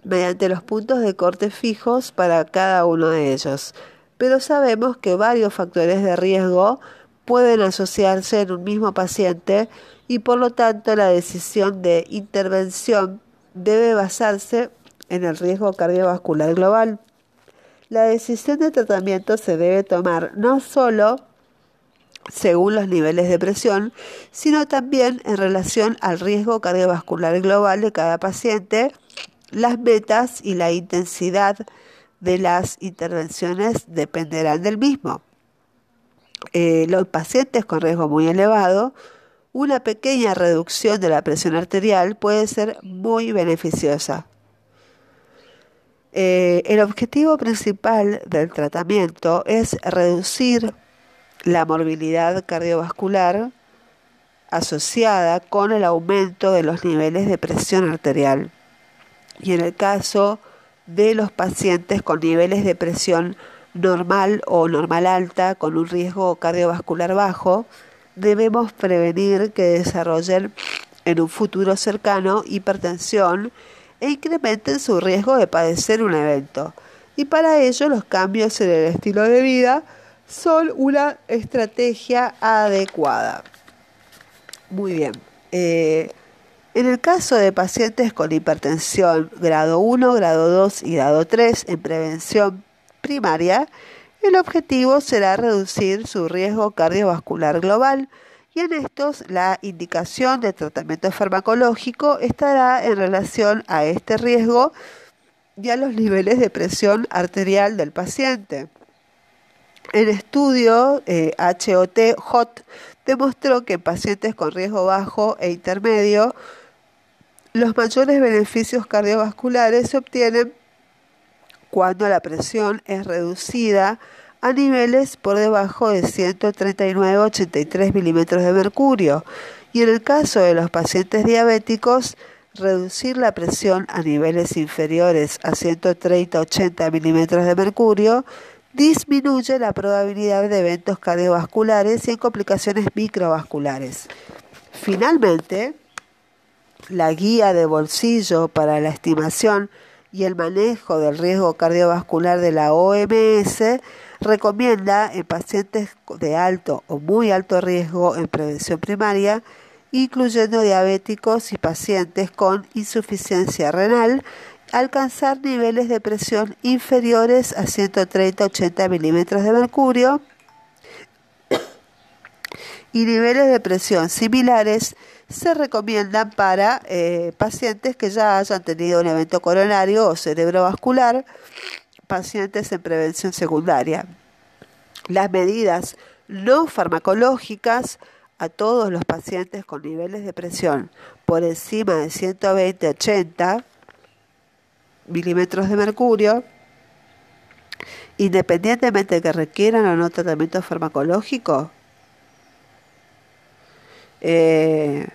mediante 0.05 0.49
los 0.49 0.63
puntos 0.63 1.01
de 1.01 1.17
corte 1.17 1.51
fijos 1.51 2.13
para 2.13 2.45
cada 2.45 2.87
uno 2.87 3.09
de 3.09 3.33
ellos. 3.33 3.75
Pero 4.17 4.39
sabemos 4.39 4.97
que 4.99 5.17
varios 5.17 5.53
factores 5.53 6.05
de 6.05 6.15
riesgo 6.15 6.79
pueden 7.25 7.63
asociarse 7.63 8.43
en 8.43 8.53
un 8.53 8.63
mismo 8.63 8.95
paciente 8.95 9.69
y 10.07 10.21
por 10.21 10.39
lo 10.39 10.51
tanto 10.51 10.95
la 10.95 11.09
decisión 11.09 11.83
de 11.83 12.05
intervención 12.11 13.21
debe 13.55 13.95
basarse 13.95 14.71
en 15.09 15.25
el 15.25 15.37
riesgo 15.37 15.73
cardiovascular 15.73 16.55
global. 16.55 17.01
La 17.91 18.05
decisión 18.05 18.61
de 18.61 18.71
tratamiento 18.71 19.37
se 19.37 19.57
debe 19.57 19.83
tomar 19.83 20.31
no 20.37 20.61
solo 20.61 21.17
según 22.31 22.77
los 22.77 22.87
niveles 22.87 23.29
de 23.29 23.37
presión, 23.37 23.93
sino 24.31 24.69
también 24.69 25.21
en 25.25 25.37
relación 25.37 25.97
al 26.01 26.21
riesgo 26.21 26.61
cardiovascular 26.61 27.41
global 27.41 27.81
de 27.81 27.91
cada 27.91 28.19
paciente, 28.19 28.93
las 29.51 29.77
metas 29.77 30.39
y 30.45 30.55
la 30.55 30.71
intensidad 30.71 31.57
de 32.21 32.39
las 32.39 32.77
intervenciones 32.79 33.83
dependerán 33.89 34.63
del 34.63 34.79
mismo. 34.79 35.21
Eh, 36.53 36.87
los 36.89 37.09
pacientes 37.09 37.65
con 37.65 37.81
riesgo 37.81 38.09
muy 38.09 38.29
elevado, 38.29 38.95
una 39.53 39.81
pequeña 39.81 40.35
reducción 40.35 41.01
de 41.01 41.09
la 41.09 41.23
presión 41.23 41.57
arterial 41.57 42.15
puede 42.15 42.47
ser 42.47 42.79
muy 42.83 43.33
beneficiosa. 43.33 44.27
Eh, 46.13 46.63
el 46.67 46.81
objetivo 46.81 47.39
principal 47.39 48.21
del 48.27 48.51
tratamiento 48.51 49.45
es 49.47 49.77
reducir 49.83 50.75
la 51.45 51.65
morbilidad 51.65 52.45
cardiovascular 52.45 53.51
asociada 54.51 55.39
con 55.39 55.71
el 55.71 55.85
aumento 55.85 56.51
de 56.53 56.65
los 56.65 56.85
niveles 56.85 57.29
de 57.29 57.39
presión 57.39 57.91
arterial. 57.91 58.51
Y 59.39 59.53
en 59.53 59.61
el 59.61 59.75
caso 59.75 60.41
de 60.87 61.15
los 61.15 61.31
pacientes 61.31 62.03
con 62.03 62.19
niveles 62.21 62.65
de 62.65 62.75
presión 62.75 63.37
normal 63.75 64.43
o 64.47 64.69
normal 64.69 65.07
alta 65.07 65.55
con 65.55 65.77
un 65.77 65.87
riesgo 65.87 66.35
cardiovascular 66.37 67.15
bajo, 67.15 67.67
debemos 68.17 68.73
prevenir 68.73 69.53
que 69.53 69.63
desarrollen 69.63 70.53
en 71.05 71.21
un 71.21 71.29
futuro 71.29 71.77
cercano 71.77 72.43
hipertensión 72.45 73.53
e 74.01 74.11
incrementen 74.11 74.81
su 74.81 75.01
riesgo 75.01 75.37
de 75.37 75.47
padecer 75.47 76.03
un 76.03 76.15
evento. 76.15 76.75
Y 77.17 77.27
para 77.27 77.59
ello 77.59 77.89
los 77.89 78.05
cambios 78.05 78.61
en 78.61 78.71
el 78.71 78.85
estilo 78.95 79.23
de 79.23 79.43
vida 79.43 79.83
son 80.27 80.73
una 80.77 81.19
estrategia 81.29 82.35
adecuada. 82.41 83.45
Muy 84.71 84.95
bien. 84.95 85.13
Eh, 85.53 86.11
en 86.73 86.87
el 86.87 87.01
caso 87.01 87.35
de 87.35 87.53
pacientes 87.53 88.13
con 88.13 88.31
hipertensión 88.31 89.31
grado 89.41 89.81
1, 89.81 90.13
grado 90.15 90.49
2 90.51 90.85
y 90.85 90.95
grado 90.95 91.27
3 91.27 91.65
en 91.69 91.83
prevención 91.83 92.65
primaria, 93.01 93.67
El 94.23 94.37
objetivo 94.37 95.01
será 95.01 95.37
reducir 95.37 96.07
su 96.07 96.29
riesgo 96.29 96.73
cardiovascular 96.73 97.61
global 97.61 98.09
y 98.55 98.61
en 98.61 98.73
estos 98.73 99.25
la 99.29 99.59
indicación 99.63 100.41
de 100.41 100.53
tratamiento 100.53 101.11
farmacológico 101.13 102.19
estará 102.19 102.85
en 102.85 102.97
relación 102.97 103.65
a 103.69 103.85
este 103.85 104.17
riesgo 104.17 104.73
y 105.61 105.71
a 105.71 105.77
los 105.77 105.95
niveles 105.95 106.39
de 106.39 106.51
presión 106.51 107.07
arterial 107.11 107.77
del 107.77 107.93
paciente. 107.93 108.69
El 109.93 110.09
estudio 110.09 111.03
HOT-HOT 111.07 112.61
eh, 112.61 112.65
demostró 113.07 113.65
que 113.65 113.75
en 113.75 113.81
pacientes 113.81 114.35
con 114.35 114.53
riesgo 114.53 114.85
bajo 114.85 115.37
e 115.41 115.51
intermedio 115.51 116.35
los 117.53 117.77
mayores 117.77 118.21
beneficios 118.21 118.87
cardiovasculares 118.87 119.91
se 119.91 119.97
obtienen 119.97 120.53
cuando 121.71 122.09
la 122.09 122.21
presión 122.21 122.83
es 122.85 123.07
reducida 123.07 123.99
a 124.41 124.53
niveles 124.53 125.17
por 125.17 125.37
debajo 125.37 125.91
de 125.91 126.03
139-83 126.03 127.93
milímetros 127.93 128.43
de 128.43 128.53
mercurio 128.53 129.25
y 129.73 129.83
en 129.83 129.89
el 129.91 130.03
caso 130.03 130.41
de 130.41 130.55
los 130.55 130.71
pacientes 130.71 131.25
diabéticos 131.25 132.17
reducir 132.55 133.17
la 133.17 133.33
presión 133.33 133.87
a 133.89 134.03
niveles 134.03 134.57
inferiores 134.57 135.39
a 135.43 135.53
130-80 135.53 136.91
milímetros 136.91 137.45
de 137.45 137.55
mercurio 137.55 138.25
disminuye 138.73 139.59
la 139.59 139.73
probabilidad 139.73 140.49
de 140.49 140.61
eventos 140.61 140.99
cardiovasculares 140.99 142.07
y 142.09 142.13
en 142.13 142.17
complicaciones 142.17 142.87
microvasculares. 142.95 144.09
Finalmente, 144.73 145.75
la 146.89 147.13
guía 147.13 147.53
de 147.53 147.67
bolsillo 147.67 148.49
para 148.49 148.81
la 148.81 148.89
estimación 148.89 149.71
y 150.13 150.25
el 150.25 150.35
manejo 150.35 150.99
del 150.99 151.19
riesgo 151.19 151.55
cardiovascular 151.55 152.41
de 152.41 152.53
la 152.53 152.73
OMS 152.73 153.81
recomienda 154.21 155.11
en 155.13 155.25
pacientes 155.25 155.91
de 156.19 156.37
alto 156.37 156.85
o 156.87 156.99
muy 156.99 157.31
alto 157.31 157.61
riesgo 157.61 158.17
en 158.17 158.29
prevención 158.29 158.79
primaria, 158.79 159.43
incluyendo 159.93 160.61
diabéticos 160.61 161.53
y 161.53 161.59
pacientes 161.59 162.31
con 162.31 162.67
insuficiencia 162.75 163.73
renal, 163.73 164.23
alcanzar 164.73 165.41
niveles 165.41 165.89
de 165.89 166.01
presión 166.01 166.57
inferiores 166.63 167.57
a 167.57 167.65
130-80 167.65 168.89
milímetros 168.89 169.43
de 169.43 169.53
mercurio 169.53 170.21
y 172.93 173.05
niveles 173.05 173.51
de 173.51 173.59
presión 173.59 174.09
similares 174.09 174.95
se 175.29 175.55
recomiendan 175.55 176.31
para 176.31 176.83
eh, 176.87 177.33
pacientes 177.39 177.97
que 177.97 178.11
ya 178.11 178.39
hayan 178.39 178.63
tenido 178.63 179.01
un 179.01 179.07
evento 179.07 179.41
coronario 179.41 180.09
o 180.09 180.17
cerebrovascular, 180.17 181.25
pacientes 182.11 182.73
en 182.73 182.83
prevención 182.83 183.33
secundaria. 183.33 184.05
Las 185.07 185.31
medidas 185.31 185.97
no 186.27 186.67
farmacológicas 186.67 188.01
a 188.39 188.49
todos 188.49 188.91
los 188.91 189.05
pacientes 189.05 189.65
con 189.65 189.83
niveles 189.83 190.25
de 190.25 190.33
presión 190.33 190.91
por 191.25 191.45
encima 191.45 191.95
de 191.95 192.09
120-80 192.09 193.65
milímetros 195.07 195.69
de 195.69 195.77
mercurio, 195.77 196.43
independientemente 198.19 199.15
de 199.15 199.23
que 199.23 199.33
requieran 199.33 199.87
o 199.87 199.97
no 199.97 200.11
tratamiento 200.11 200.61
farmacológico, 200.63 201.71
eh, 204.21 205.07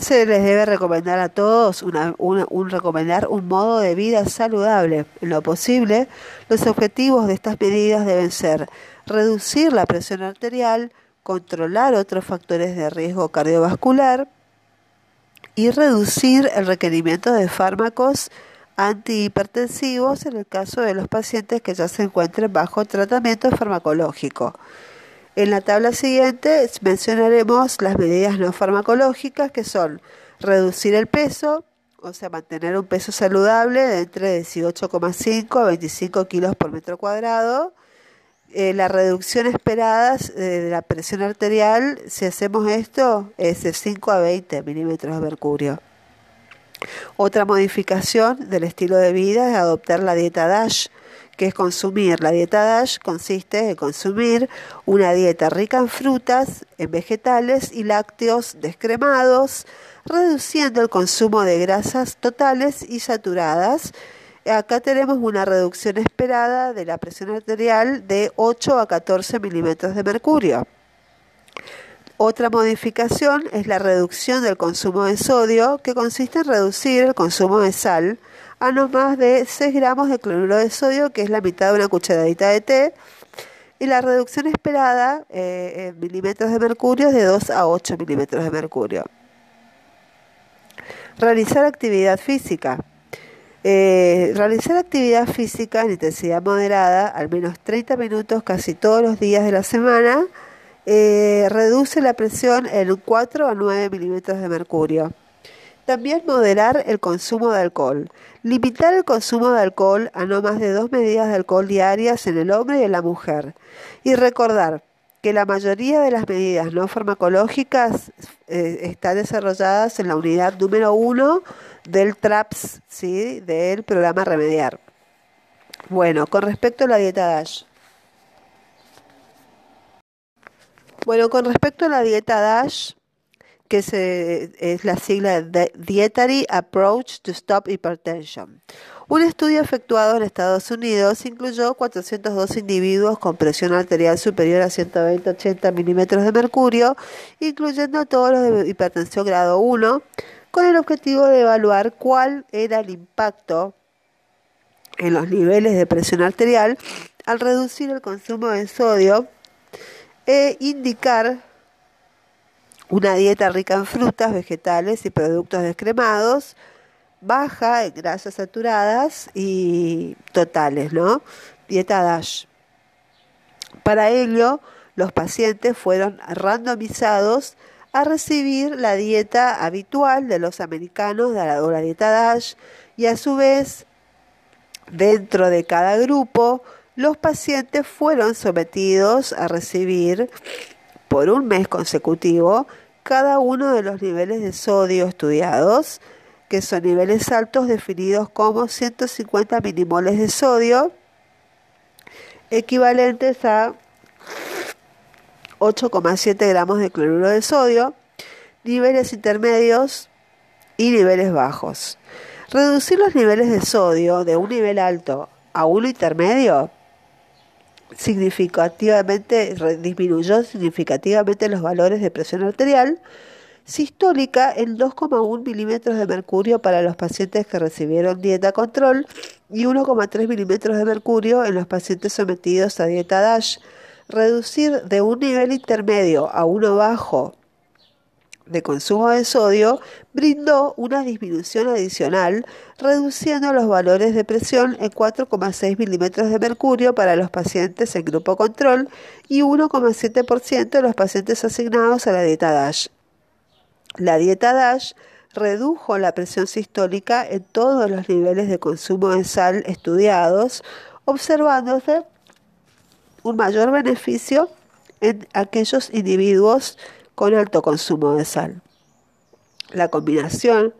se 0.00 0.26
les 0.26 0.42
debe 0.42 0.66
recomendar 0.66 1.18
a 1.18 1.28
todos 1.28 1.82
un 1.82 2.70
recomendar 2.70 3.26
un 3.28 3.48
modo 3.48 3.78
de 3.80 3.94
vida 3.94 4.24
saludable. 4.26 5.06
En 5.20 5.28
lo 5.28 5.42
posible, 5.42 6.08
los 6.48 6.66
objetivos 6.66 7.26
de 7.26 7.34
estas 7.34 7.60
medidas 7.60 8.06
deben 8.06 8.30
ser 8.30 8.68
reducir 9.06 9.72
la 9.72 9.86
presión 9.86 10.22
arterial, 10.22 10.92
controlar 11.22 11.94
otros 11.94 12.24
factores 12.24 12.76
de 12.76 12.90
riesgo 12.90 13.28
cardiovascular 13.28 14.28
y 15.54 15.70
reducir 15.70 16.50
el 16.54 16.66
requerimiento 16.66 17.32
de 17.32 17.48
fármacos 17.48 18.30
antihipertensivos 18.76 20.24
en 20.26 20.36
el 20.36 20.46
caso 20.46 20.80
de 20.80 20.94
los 20.94 21.08
pacientes 21.08 21.60
que 21.60 21.74
ya 21.74 21.88
se 21.88 22.04
encuentren 22.04 22.52
bajo 22.52 22.84
tratamiento 22.84 23.50
farmacológico. 23.50 24.54
En 25.40 25.48
la 25.48 25.62
tabla 25.62 25.92
siguiente 25.92 26.70
mencionaremos 26.82 27.80
las 27.80 27.96
medidas 27.96 28.38
no 28.38 28.52
farmacológicas 28.52 29.50
que 29.50 29.64
son 29.64 30.02
reducir 30.38 30.94
el 30.94 31.06
peso, 31.06 31.64
o 31.96 32.12
sea, 32.12 32.28
mantener 32.28 32.76
un 32.76 32.84
peso 32.84 33.10
saludable 33.10 34.00
entre 34.00 34.42
18,5 34.42 35.58
a 35.58 35.64
25 35.64 36.28
kilos 36.28 36.54
por 36.56 36.70
metro 36.70 36.98
cuadrado. 36.98 37.72
Eh, 38.52 38.74
la 38.74 38.88
reducción 38.88 39.46
esperada 39.46 40.18
de 40.18 40.68
la 40.68 40.82
presión 40.82 41.22
arterial, 41.22 41.98
si 42.06 42.26
hacemos 42.26 42.70
esto, 42.70 43.32
es 43.38 43.62
de 43.62 43.72
5 43.72 44.10
a 44.10 44.18
20 44.18 44.62
milímetros 44.62 45.16
de 45.16 45.22
mercurio. 45.22 45.80
Otra 47.16 47.46
modificación 47.46 48.50
del 48.50 48.64
estilo 48.64 48.98
de 48.98 49.14
vida 49.14 49.48
es 49.52 49.56
adoptar 49.56 50.02
la 50.02 50.14
dieta 50.14 50.48
DASH, 50.48 50.88
que 51.40 51.46
es 51.46 51.54
consumir. 51.54 52.22
La 52.22 52.32
dieta 52.32 52.62
DASH 52.62 52.98
consiste 52.98 53.70
en 53.70 53.74
consumir 53.74 54.50
una 54.84 55.14
dieta 55.14 55.48
rica 55.48 55.78
en 55.78 55.88
frutas, 55.88 56.66
en 56.76 56.90
vegetales 56.90 57.72
y 57.72 57.84
lácteos 57.84 58.58
descremados, 58.60 59.66
reduciendo 60.04 60.82
el 60.82 60.90
consumo 60.90 61.40
de 61.40 61.58
grasas 61.58 62.18
totales 62.18 62.82
y 62.86 63.00
saturadas. 63.00 63.94
Acá 64.44 64.80
tenemos 64.80 65.16
una 65.18 65.46
reducción 65.46 65.96
esperada 65.96 66.74
de 66.74 66.84
la 66.84 66.98
presión 66.98 67.30
arterial 67.30 68.06
de 68.06 68.30
8 68.36 68.78
a 68.78 68.86
14 68.86 69.40
milímetros 69.40 69.94
de 69.94 70.04
mercurio. 70.04 70.68
Otra 72.18 72.50
modificación 72.50 73.44
es 73.52 73.66
la 73.66 73.78
reducción 73.78 74.42
del 74.42 74.58
consumo 74.58 75.04
de 75.04 75.16
sodio, 75.16 75.78
que 75.78 75.94
consiste 75.94 76.40
en 76.40 76.44
reducir 76.44 77.04
el 77.04 77.14
consumo 77.14 77.60
de 77.60 77.72
sal 77.72 78.18
a 78.60 78.72
no 78.72 78.88
más 78.88 79.16
de 79.16 79.46
6 79.46 79.74
gramos 79.74 80.10
de 80.10 80.18
cloruro 80.18 80.56
de 80.56 80.68
sodio, 80.68 81.10
que 81.10 81.22
es 81.22 81.30
la 81.30 81.40
mitad 81.40 81.70
de 81.70 81.78
una 81.78 81.88
cucharadita 81.88 82.50
de 82.50 82.60
té, 82.60 82.94
y 83.78 83.86
la 83.86 84.02
reducción 84.02 84.46
esperada 84.46 85.24
eh, 85.30 85.88
en 85.88 85.98
milímetros 85.98 86.52
de 86.52 86.58
mercurio 86.58 87.08
es 87.08 87.14
de 87.14 87.24
2 87.24 87.48
a 87.50 87.66
8 87.66 87.96
milímetros 87.96 88.44
de 88.44 88.50
mercurio. 88.50 89.04
Realizar 91.18 91.64
actividad 91.64 92.20
física. 92.20 92.78
Eh, 93.64 94.32
realizar 94.36 94.76
actividad 94.76 95.26
física 95.26 95.82
en 95.82 95.92
intensidad 95.92 96.42
moderada, 96.42 97.08
al 97.08 97.30
menos 97.30 97.58
30 97.60 97.96
minutos 97.96 98.42
casi 98.42 98.74
todos 98.74 99.00
los 99.00 99.18
días 99.18 99.42
de 99.42 99.52
la 99.52 99.62
semana, 99.62 100.26
eh, 100.84 101.46
reduce 101.48 102.02
la 102.02 102.12
presión 102.12 102.66
en 102.66 102.94
4 102.96 103.48
a 103.48 103.54
9 103.54 103.88
milímetros 103.88 104.38
de 104.38 104.48
mercurio. 104.50 105.12
También 105.90 106.22
moderar 106.24 106.84
el 106.86 107.00
consumo 107.00 107.50
de 107.50 107.62
alcohol. 107.62 108.12
Limitar 108.44 108.94
el 108.94 109.04
consumo 109.04 109.50
de 109.50 109.60
alcohol 109.60 110.08
a 110.14 110.24
no 110.24 110.40
más 110.40 110.60
de 110.60 110.70
dos 110.70 110.92
medidas 110.92 111.26
de 111.26 111.34
alcohol 111.34 111.66
diarias 111.66 112.28
en 112.28 112.38
el 112.38 112.52
hombre 112.52 112.78
y 112.78 112.84
en 112.84 112.92
la 112.92 113.02
mujer. 113.02 113.56
Y 114.04 114.14
recordar 114.14 114.84
que 115.20 115.32
la 115.32 115.46
mayoría 115.46 116.00
de 116.00 116.12
las 116.12 116.28
medidas 116.28 116.72
no 116.72 116.86
farmacológicas 116.86 118.12
eh, 118.46 118.78
están 118.82 119.16
desarrolladas 119.16 119.98
en 119.98 120.06
la 120.06 120.14
unidad 120.14 120.56
número 120.60 120.94
uno 120.94 121.42
del 121.88 122.16
TRAPS, 122.16 122.82
¿sí? 122.86 123.40
del 123.40 123.82
programa 123.82 124.24
Remediar. 124.24 124.78
Bueno, 125.88 126.28
con 126.28 126.42
respecto 126.42 126.84
a 126.84 126.86
la 126.86 126.98
dieta 126.98 127.26
DASH. 127.26 127.64
Bueno, 131.04 131.28
con 131.30 131.46
respecto 131.46 131.86
a 131.86 131.88
la 131.88 132.02
dieta 132.02 132.40
DASH, 132.40 132.92
que 133.70 134.50
es 134.58 134.84
la 134.84 134.96
sigla 134.96 135.42
de 135.42 135.72
Dietary 135.76 136.44
Approach 136.48 137.20
to 137.22 137.30
Stop 137.30 137.68
Hypertension. 137.68 138.60
Un 139.06 139.22
estudio 139.22 139.60
efectuado 139.60 140.16
en 140.16 140.24
Estados 140.24 140.72
Unidos 140.72 141.24
incluyó 141.24 141.74
402 141.74 142.56
individuos 142.56 143.20
con 143.20 143.36
presión 143.36 143.72
arterial 143.72 144.18
superior 144.18 144.62
a 144.62 144.66
120-80 144.66 145.72
milímetros 145.72 146.24
de 146.24 146.32
mercurio, 146.32 146.96
incluyendo 147.38 148.00
a 148.00 148.06
todos 148.06 148.32
los 148.32 148.64
de 148.64 148.68
hipertensión 148.68 149.24
grado 149.24 149.60
1, 149.60 150.02
con 150.50 150.66
el 150.66 150.76
objetivo 150.76 151.26
de 151.26 151.42
evaluar 151.42 151.92
cuál 151.92 152.46
era 152.50 152.80
el 152.80 152.90
impacto 152.90 153.74
en 154.98 155.14
los 155.14 155.28
niveles 155.28 155.76
de 155.76 155.86
presión 155.86 156.22
arterial 156.22 156.76
al 157.24 157.38
reducir 157.38 157.90
el 157.90 158.00
consumo 158.00 158.48
de 158.48 158.66
sodio 158.66 159.28
e 160.26 160.56
indicar 160.58 161.49
una 162.90 163.14
dieta 163.14 163.48
rica 163.50 163.74
en 163.74 163.86
frutas, 163.86 164.32
vegetales 164.32 165.06
y 165.06 165.10
productos 165.10 165.62
descremados, 165.62 166.56
baja 167.20 167.84
en 167.84 167.94
grasas 167.94 168.34
saturadas 168.34 169.30
y 169.34 170.16
totales, 170.32 170.92
¿no? 170.92 171.22
Dieta 171.68 172.02
DASH. 172.02 172.46
Para 173.82 174.10
ello, 174.10 174.60
los 174.96 175.12
pacientes 175.12 175.78
fueron 175.78 176.18
randomizados 176.28 177.56
a 177.92 178.04
recibir 178.04 178.76
la 178.76 178.94
dieta 178.94 179.64
habitual 179.64 180.28
de 180.28 180.38
los 180.38 180.60
americanos 180.60 181.32
de 181.32 181.44
la, 181.44 181.80
dieta 181.80 182.10
DASH 182.10 182.54
y 182.96 183.06
a 183.06 183.16
su 183.16 183.36
vez 183.36 183.86
Dentro 184.90 185.50
de 185.50 185.64
cada 185.64 185.96
grupo, 185.98 186.62
los 186.96 187.16
pacientes 187.16 187.86
fueron 187.86 188.34
sometidos 188.34 189.32
a 189.32 189.46
recibir 189.46 190.28
por 191.08 191.30
un 191.30 191.46
mes 191.46 191.68
consecutivo 191.68 192.66
cada 193.02 193.38
uno 193.38 193.72
de 193.72 193.82
los 193.82 194.02
niveles 194.02 194.40
de 194.42 194.52
sodio 194.52 195.06
estudiados, 195.06 196.00
que 196.48 196.62
son 196.62 196.82
niveles 196.82 197.30
altos 197.30 197.68
definidos 197.68 198.28
como 198.28 198.68
150 198.68 199.60
milimoles 199.60 200.18
de 200.18 200.28
sodio, 200.28 200.92
equivalentes 202.50 203.44
a 203.44 203.74
8,7 205.58 206.48
gramos 206.48 206.78
de 206.78 206.90
cloruro 206.90 207.28
de 207.28 207.42
sodio, 207.42 207.94
niveles 208.64 209.12
intermedios 209.12 210.08
y 210.76 210.90
niveles 210.90 211.32
bajos. 211.32 211.98
Reducir 212.50 212.98
los 212.98 213.14
niveles 213.14 213.50
de 213.50 213.60
sodio 213.60 214.24
de 214.24 214.36
un 214.36 214.48
nivel 214.48 214.78
alto 214.78 215.28
a 215.52 215.66
uno 215.66 215.86
intermedio 215.88 216.70
significativamente 217.96 219.54
disminuyó 219.78 220.42
significativamente 220.42 221.48
los 221.48 221.62
valores 221.62 222.00
de 222.00 222.10
presión 222.10 222.42
arterial 222.42 223.00
sistólica 223.64 224.52
en 224.54 224.76
2,1 224.76 225.44
milímetros 225.44 225.96
de 225.96 226.06
mercurio 226.06 226.60
para 226.60 226.82
los 226.82 226.96
pacientes 226.96 227.46
que 227.46 227.58
recibieron 227.58 228.20
dieta 228.20 228.52
control 228.52 229.06
y 229.48 229.64
1,3 229.64 230.28
milímetros 230.28 230.76
de 230.76 230.84
mercurio 230.84 231.44
en 231.44 231.54
los 231.54 231.66
pacientes 231.66 232.12
sometidos 232.12 232.80
a 232.80 232.86
dieta 232.86 233.20
DASH. 233.20 233.58
Reducir 234.08 234.82
de 234.82 235.02
un 235.02 235.20
nivel 235.20 235.52
intermedio 235.52 236.28
a 236.30 236.44
uno 236.44 236.74
bajo 236.74 237.36
de 238.50 238.62
consumo 238.62 239.08
de 239.08 239.24
sodio 239.24 239.80
brindó 240.12 240.74
una 240.76 241.02
disminución 241.02 241.68
adicional, 241.68 242.44
reduciendo 242.78 243.52
los 243.52 243.68
valores 243.68 244.14
de 244.14 244.24
presión 244.24 244.76
en 244.80 244.90
4,6 244.90 245.78
milímetros 245.78 246.30
de 246.30 246.38
mercurio 246.38 246.94
para 246.94 247.16
los 247.16 247.30
pacientes 247.30 247.94
en 247.96 248.04
grupo 248.04 248.36
control 248.36 248.88
y 249.28 249.42
1,7% 249.42 250.70
de 250.70 250.82
los 250.82 250.94
pacientes 250.94 251.44
asignados 251.44 252.06
a 252.06 252.12
la 252.12 252.22
dieta 252.22 252.52
DASH. 252.52 252.88
La 253.96 254.18
dieta 254.18 254.52
DASH 254.52 254.94
redujo 255.32 255.98
la 255.98 256.12
presión 256.12 256.46
sistólica 256.46 257.26
en 257.26 257.42
todos 257.44 257.88
los 257.88 258.08
niveles 258.08 258.48
de 258.48 258.58
consumo 258.58 259.10
de 259.10 259.24
sal 259.24 259.62
estudiados, 259.66 260.64
observándose 261.04 262.02
un 263.22 263.36
mayor 263.36 263.70
beneficio 263.70 264.48
en 265.00 265.26
aquellos 265.32 265.90
individuos 265.92 266.78
con 267.14 267.34
alto 267.34 267.62
consumo 267.62 268.14
de 268.14 268.24
sal. 268.24 268.62
La 269.72 269.88
combinación 269.88 270.74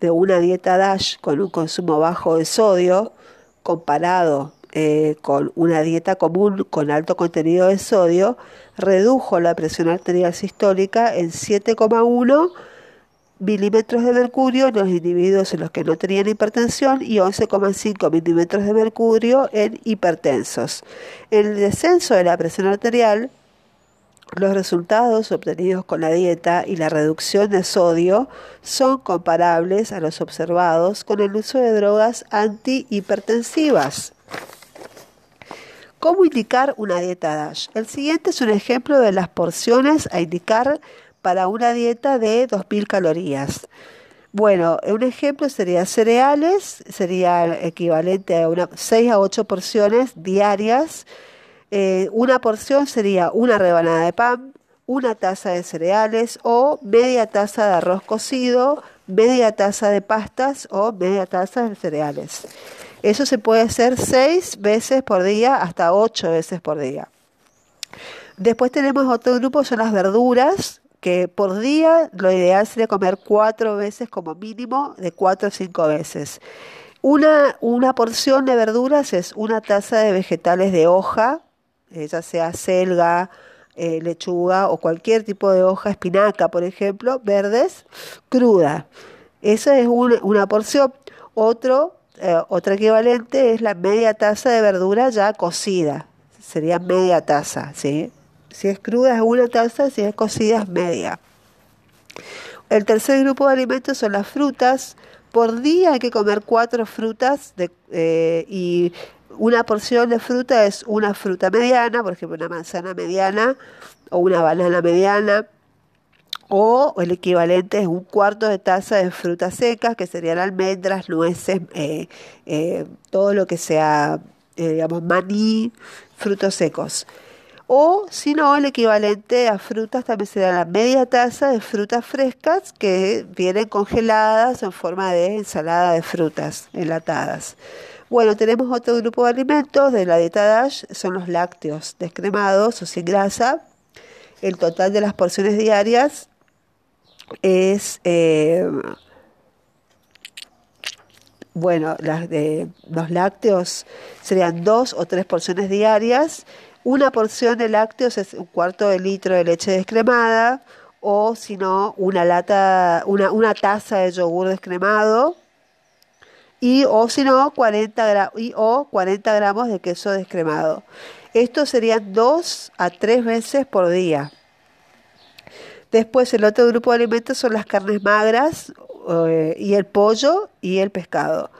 de 0.00 0.10
una 0.10 0.38
dieta 0.38 0.76
DASH 0.76 1.18
con 1.20 1.40
un 1.40 1.50
consumo 1.50 1.98
bajo 1.98 2.36
de 2.36 2.44
sodio 2.44 3.12
comparado 3.62 4.52
eh, 4.72 5.16
con 5.22 5.50
una 5.56 5.80
dieta 5.80 6.16
común 6.16 6.66
con 6.68 6.90
alto 6.90 7.16
contenido 7.16 7.68
de 7.68 7.78
sodio 7.78 8.36
redujo 8.76 9.40
la 9.40 9.54
presión 9.54 9.88
arterial 9.88 10.34
sistólica 10.34 11.16
en 11.16 11.30
7,1 11.30 12.52
milímetros 13.38 14.04
de 14.04 14.12
mercurio 14.12 14.68
en 14.68 14.74
los 14.74 14.88
individuos 14.88 15.54
en 15.54 15.60
los 15.60 15.70
que 15.70 15.84
no 15.84 15.96
tenían 15.96 16.28
hipertensión 16.28 17.00
y 17.02 17.16
11,5 17.16 18.10
milímetros 18.10 18.64
de 18.64 18.74
mercurio 18.74 19.48
en 19.52 19.80
hipertensos. 19.84 20.84
El 21.30 21.56
descenso 21.56 22.14
de 22.14 22.24
la 22.24 22.36
presión 22.36 22.66
arterial 22.66 23.30
los 24.36 24.54
resultados 24.54 25.32
obtenidos 25.32 25.84
con 25.84 26.00
la 26.00 26.10
dieta 26.10 26.64
y 26.66 26.76
la 26.76 26.88
reducción 26.88 27.50
de 27.50 27.64
sodio 27.64 28.28
son 28.62 28.98
comparables 28.98 29.92
a 29.92 30.00
los 30.00 30.20
observados 30.20 31.04
con 31.04 31.20
el 31.20 31.34
uso 31.34 31.58
de 31.58 31.72
drogas 31.72 32.24
antihipertensivas. 32.30 34.12
¿Cómo 35.98 36.24
indicar 36.24 36.74
una 36.76 37.00
dieta 37.00 37.34
DASH? 37.34 37.68
El 37.74 37.86
siguiente 37.86 38.30
es 38.30 38.40
un 38.40 38.50
ejemplo 38.50 39.00
de 39.00 39.10
las 39.10 39.28
porciones 39.28 40.08
a 40.12 40.20
indicar 40.20 40.80
para 41.22 41.48
una 41.48 41.72
dieta 41.72 42.18
de 42.18 42.46
2.000 42.46 42.86
calorías. 42.86 43.68
Bueno, 44.30 44.78
un 44.86 45.02
ejemplo 45.02 45.48
sería 45.48 45.86
cereales, 45.86 46.84
sería 46.88 47.60
equivalente 47.66 48.40
a 48.40 48.48
una 48.48 48.68
6 48.74 49.10
a 49.10 49.18
8 49.18 49.44
porciones 49.44 50.12
diarias 50.14 51.06
eh, 51.70 52.08
una 52.12 52.40
porción 52.40 52.86
sería 52.86 53.30
una 53.32 53.58
rebanada 53.58 54.04
de 54.04 54.12
pan, 54.12 54.52
una 54.86 55.14
taza 55.14 55.50
de 55.50 55.62
cereales 55.62 56.38
o 56.42 56.78
media 56.82 57.26
taza 57.26 57.66
de 57.66 57.74
arroz 57.74 58.02
cocido, 58.02 58.82
media 59.06 59.52
taza 59.52 59.90
de 59.90 60.00
pastas 60.00 60.66
o 60.70 60.92
media 60.92 61.26
taza 61.26 61.68
de 61.68 61.74
cereales. 61.74 62.46
Eso 63.02 63.26
se 63.26 63.38
puede 63.38 63.60
hacer 63.60 63.98
seis 63.98 64.60
veces 64.60 65.02
por 65.02 65.22
día 65.22 65.56
hasta 65.56 65.92
ocho 65.92 66.30
veces 66.30 66.60
por 66.60 66.78
día. 66.78 67.08
Después 68.38 68.72
tenemos 68.72 69.06
otro 69.12 69.34
grupo, 69.34 69.62
son 69.62 69.78
las 69.78 69.92
verduras, 69.92 70.80
que 71.00 71.28
por 71.28 71.58
día 71.58 72.10
lo 72.12 72.32
ideal 72.32 72.66
sería 72.66 72.86
comer 72.86 73.18
cuatro 73.18 73.76
veces 73.76 74.08
como 74.08 74.34
mínimo, 74.34 74.94
de 74.96 75.12
cuatro 75.12 75.48
a 75.48 75.50
cinco 75.50 75.86
veces. 75.86 76.40
Una, 77.02 77.56
una 77.60 77.94
porción 77.94 78.44
de 78.44 78.56
verduras 78.56 79.12
es 79.12 79.32
una 79.36 79.60
taza 79.60 79.98
de 79.98 80.12
vegetales 80.12 80.72
de 80.72 80.86
hoja, 80.86 81.40
eh, 81.92 82.06
ya 82.06 82.22
sea 82.22 82.52
selga, 82.52 83.30
eh, 83.74 84.00
lechuga 84.02 84.68
o 84.68 84.76
cualquier 84.76 85.24
tipo 85.24 85.50
de 85.50 85.62
hoja, 85.62 85.90
espinaca, 85.90 86.48
por 86.48 86.64
ejemplo, 86.64 87.20
verdes, 87.24 87.86
cruda. 88.28 88.86
Esa 89.40 89.78
es 89.78 89.86
una, 89.86 90.46
porción. 90.48 90.92
Otro, 91.34 91.94
eh, 92.18 92.36
otra 92.48 92.74
equivalente 92.74 93.54
es 93.54 93.60
la 93.60 93.74
media 93.74 94.14
taza 94.14 94.50
de 94.50 94.60
verdura 94.60 95.08
ya 95.10 95.32
cocida. 95.32 96.06
Sería 96.42 96.78
media 96.78 97.20
taza, 97.20 97.72
¿sí? 97.74 98.10
Si 98.50 98.68
es 98.68 98.78
cruda 98.80 99.14
es 99.14 99.22
una 99.22 99.46
taza, 99.46 99.90
si 99.90 100.02
es 100.02 100.14
cocida 100.14 100.62
es 100.62 100.68
media. 100.68 101.20
El 102.68 102.84
tercer 102.84 103.22
grupo 103.22 103.46
de 103.46 103.52
alimentos 103.52 103.98
son 103.98 104.12
las 104.12 104.26
frutas. 104.26 104.96
Por 105.30 105.60
día 105.60 105.92
hay 105.92 105.98
que 106.00 106.10
comer 106.10 106.42
cuatro 106.44 106.84
frutas 106.84 107.54
de, 107.56 107.70
y 108.48 108.92
una 109.38 109.64
porción 109.64 110.10
de 110.10 110.18
fruta 110.18 110.66
es 110.66 110.84
una 110.86 111.14
fruta 111.14 111.50
mediana, 111.50 112.02
por 112.02 112.12
ejemplo, 112.12 112.36
una 112.36 112.48
manzana 112.48 112.94
mediana 112.94 113.56
o 114.10 114.18
una 114.18 114.42
banana 114.42 114.82
mediana, 114.82 115.46
o 116.48 116.94
el 116.98 117.10
equivalente 117.10 117.78
es 117.80 117.86
un 117.86 118.04
cuarto 118.04 118.48
de 118.48 118.58
taza 118.58 118.96
de 118.96 119.10
frutas 119.10 119.54
secas, 119.54 119.96
que 119.96 120.06
serían 120.06 120.38
almendras, 120.38 121.08
nueces, 121.08 121.60
eh, 121.74 122.08
eh, 122.46 122.86
todo 123.10 123.34
lo 123.34 123.46
que 123.46 123.58
sea, 123.58 124.18
eh, 124.56 124.68
digamos, 124.72 125.02
maní, 125.02 125.72
frutos 126.16 126.54
secos. 126.54 127.06
O 127.66 128.06
si 128.08 128.32
no, 128.32 128.56
el 128.56 128.64
equivalente 128.64 129.48
a 129.48 129.58
frutas 129.58 130.06
también 130.06 130.26
sería 130.26 130.52
la 130.52 130.64
media 130.64 131.04
taza 131.04 131.50
de 131.50 131.60
frutas 131.60 132.04
frescas 132.04 132.72
que 132.72 133.26
vienen 133.36 133.68
congeladas 133.68 134.62
en 134.62 134.72
forma 134.72 135.12
de 135.12 135.36
ensalada 135.36 135.92
de 135.92 136.00
frutas 136.00 136.70
enlatadas. 136.72 137.56
Bueno, 138.10 138.38
tenemos 138.38 138.74
otro 138.74 138.96
grupo 138.96 139.24
de 139.24 139.30
alimentos 139.30 139.92
de 139.92 140.06
la 140.06 140.16
dieta 140.16 140.42
DASH, 140.42 140.84
son 140.92 141.12
los 141.12 141.28
lácteos 141.28 141.94
descremados 141.98 142.80
o 142.80 142.86
sin 142.86 143.04
grasa. 143.04 143.60
El 144.40 144.56
total 144.56 144.94
de 144.94 145.02
las 145.02 145.12
porciones 145.12 145.58
diarias 145.58 146.30
es, 147.42 148.00
eh, 148.04 148.66
bueno, 151.52 151.96
las 151.98 152.30
de 152.30 152.68
los 152.88 153.10
lácteos 153.10 153.84
serían 154.22 154.64
dos 154.64 154.94
o 154.94 155.04
tres 155.04 155.26
porciones 155.26 155.68
diarias. 155.68 156.46
Una 156.84 157.10
porción 157.10 157.58
de 157.58 157.68
lácteos 157.68 158.16
es 158.16 158.32
un 158.32 158.46
cuarto 158.46 158.88
de 158.88 159.00
litro 159.00 159.34
de 159.34 159.44
leche 159.44 159.72
descremada 159.72 160.62
o 161.00 161.34
si 161.36 161.58
no, 161.58 161.94
una 161.98 162.24
lata, 162.24 163.02
una, 163.04 163.32
una 163.32 163.52
taza 163.52 163.98
de 163.98 164.12
yogur 164.12 164.48
descremado 164.48 165.36
y 166.60 166.84
o 166.84 167.08
si 167.08 167.24
no 167.24 167.52
40 167.52 168.32
y, 168.36 168.52
o 168.56 168.88
40 168.90 169.34
gramos 169.34 169.68
de 169.68 169.80
queso 169.80 170.10
descremado. 170.10 170.82
Esto 171.34 171.66
serían 171.66 172.12
dos 172.12 172.72
a 172.78 172.90
tres 172.90 173.24
veces 173.24 173.66
por 173.66 173.88
día. 173.88 174.32
Después 175.92 176.32
el 176.34 176.44
otro 176.44 176.66
grupo 176.66 176.90
de 176.90 176.96
alimentos 176.96 177.38
son 177.38 177.52
las 177.52 177.64
carnes 177.64 178.02
magras 178.02 178.72
eh, 179.08 179.54
y 179.58 179.74
el 179.74 179.86
pollo 179.86 180.50
y 180.60 180.78
el 180.78 180.90
pescado. 180.90 181.50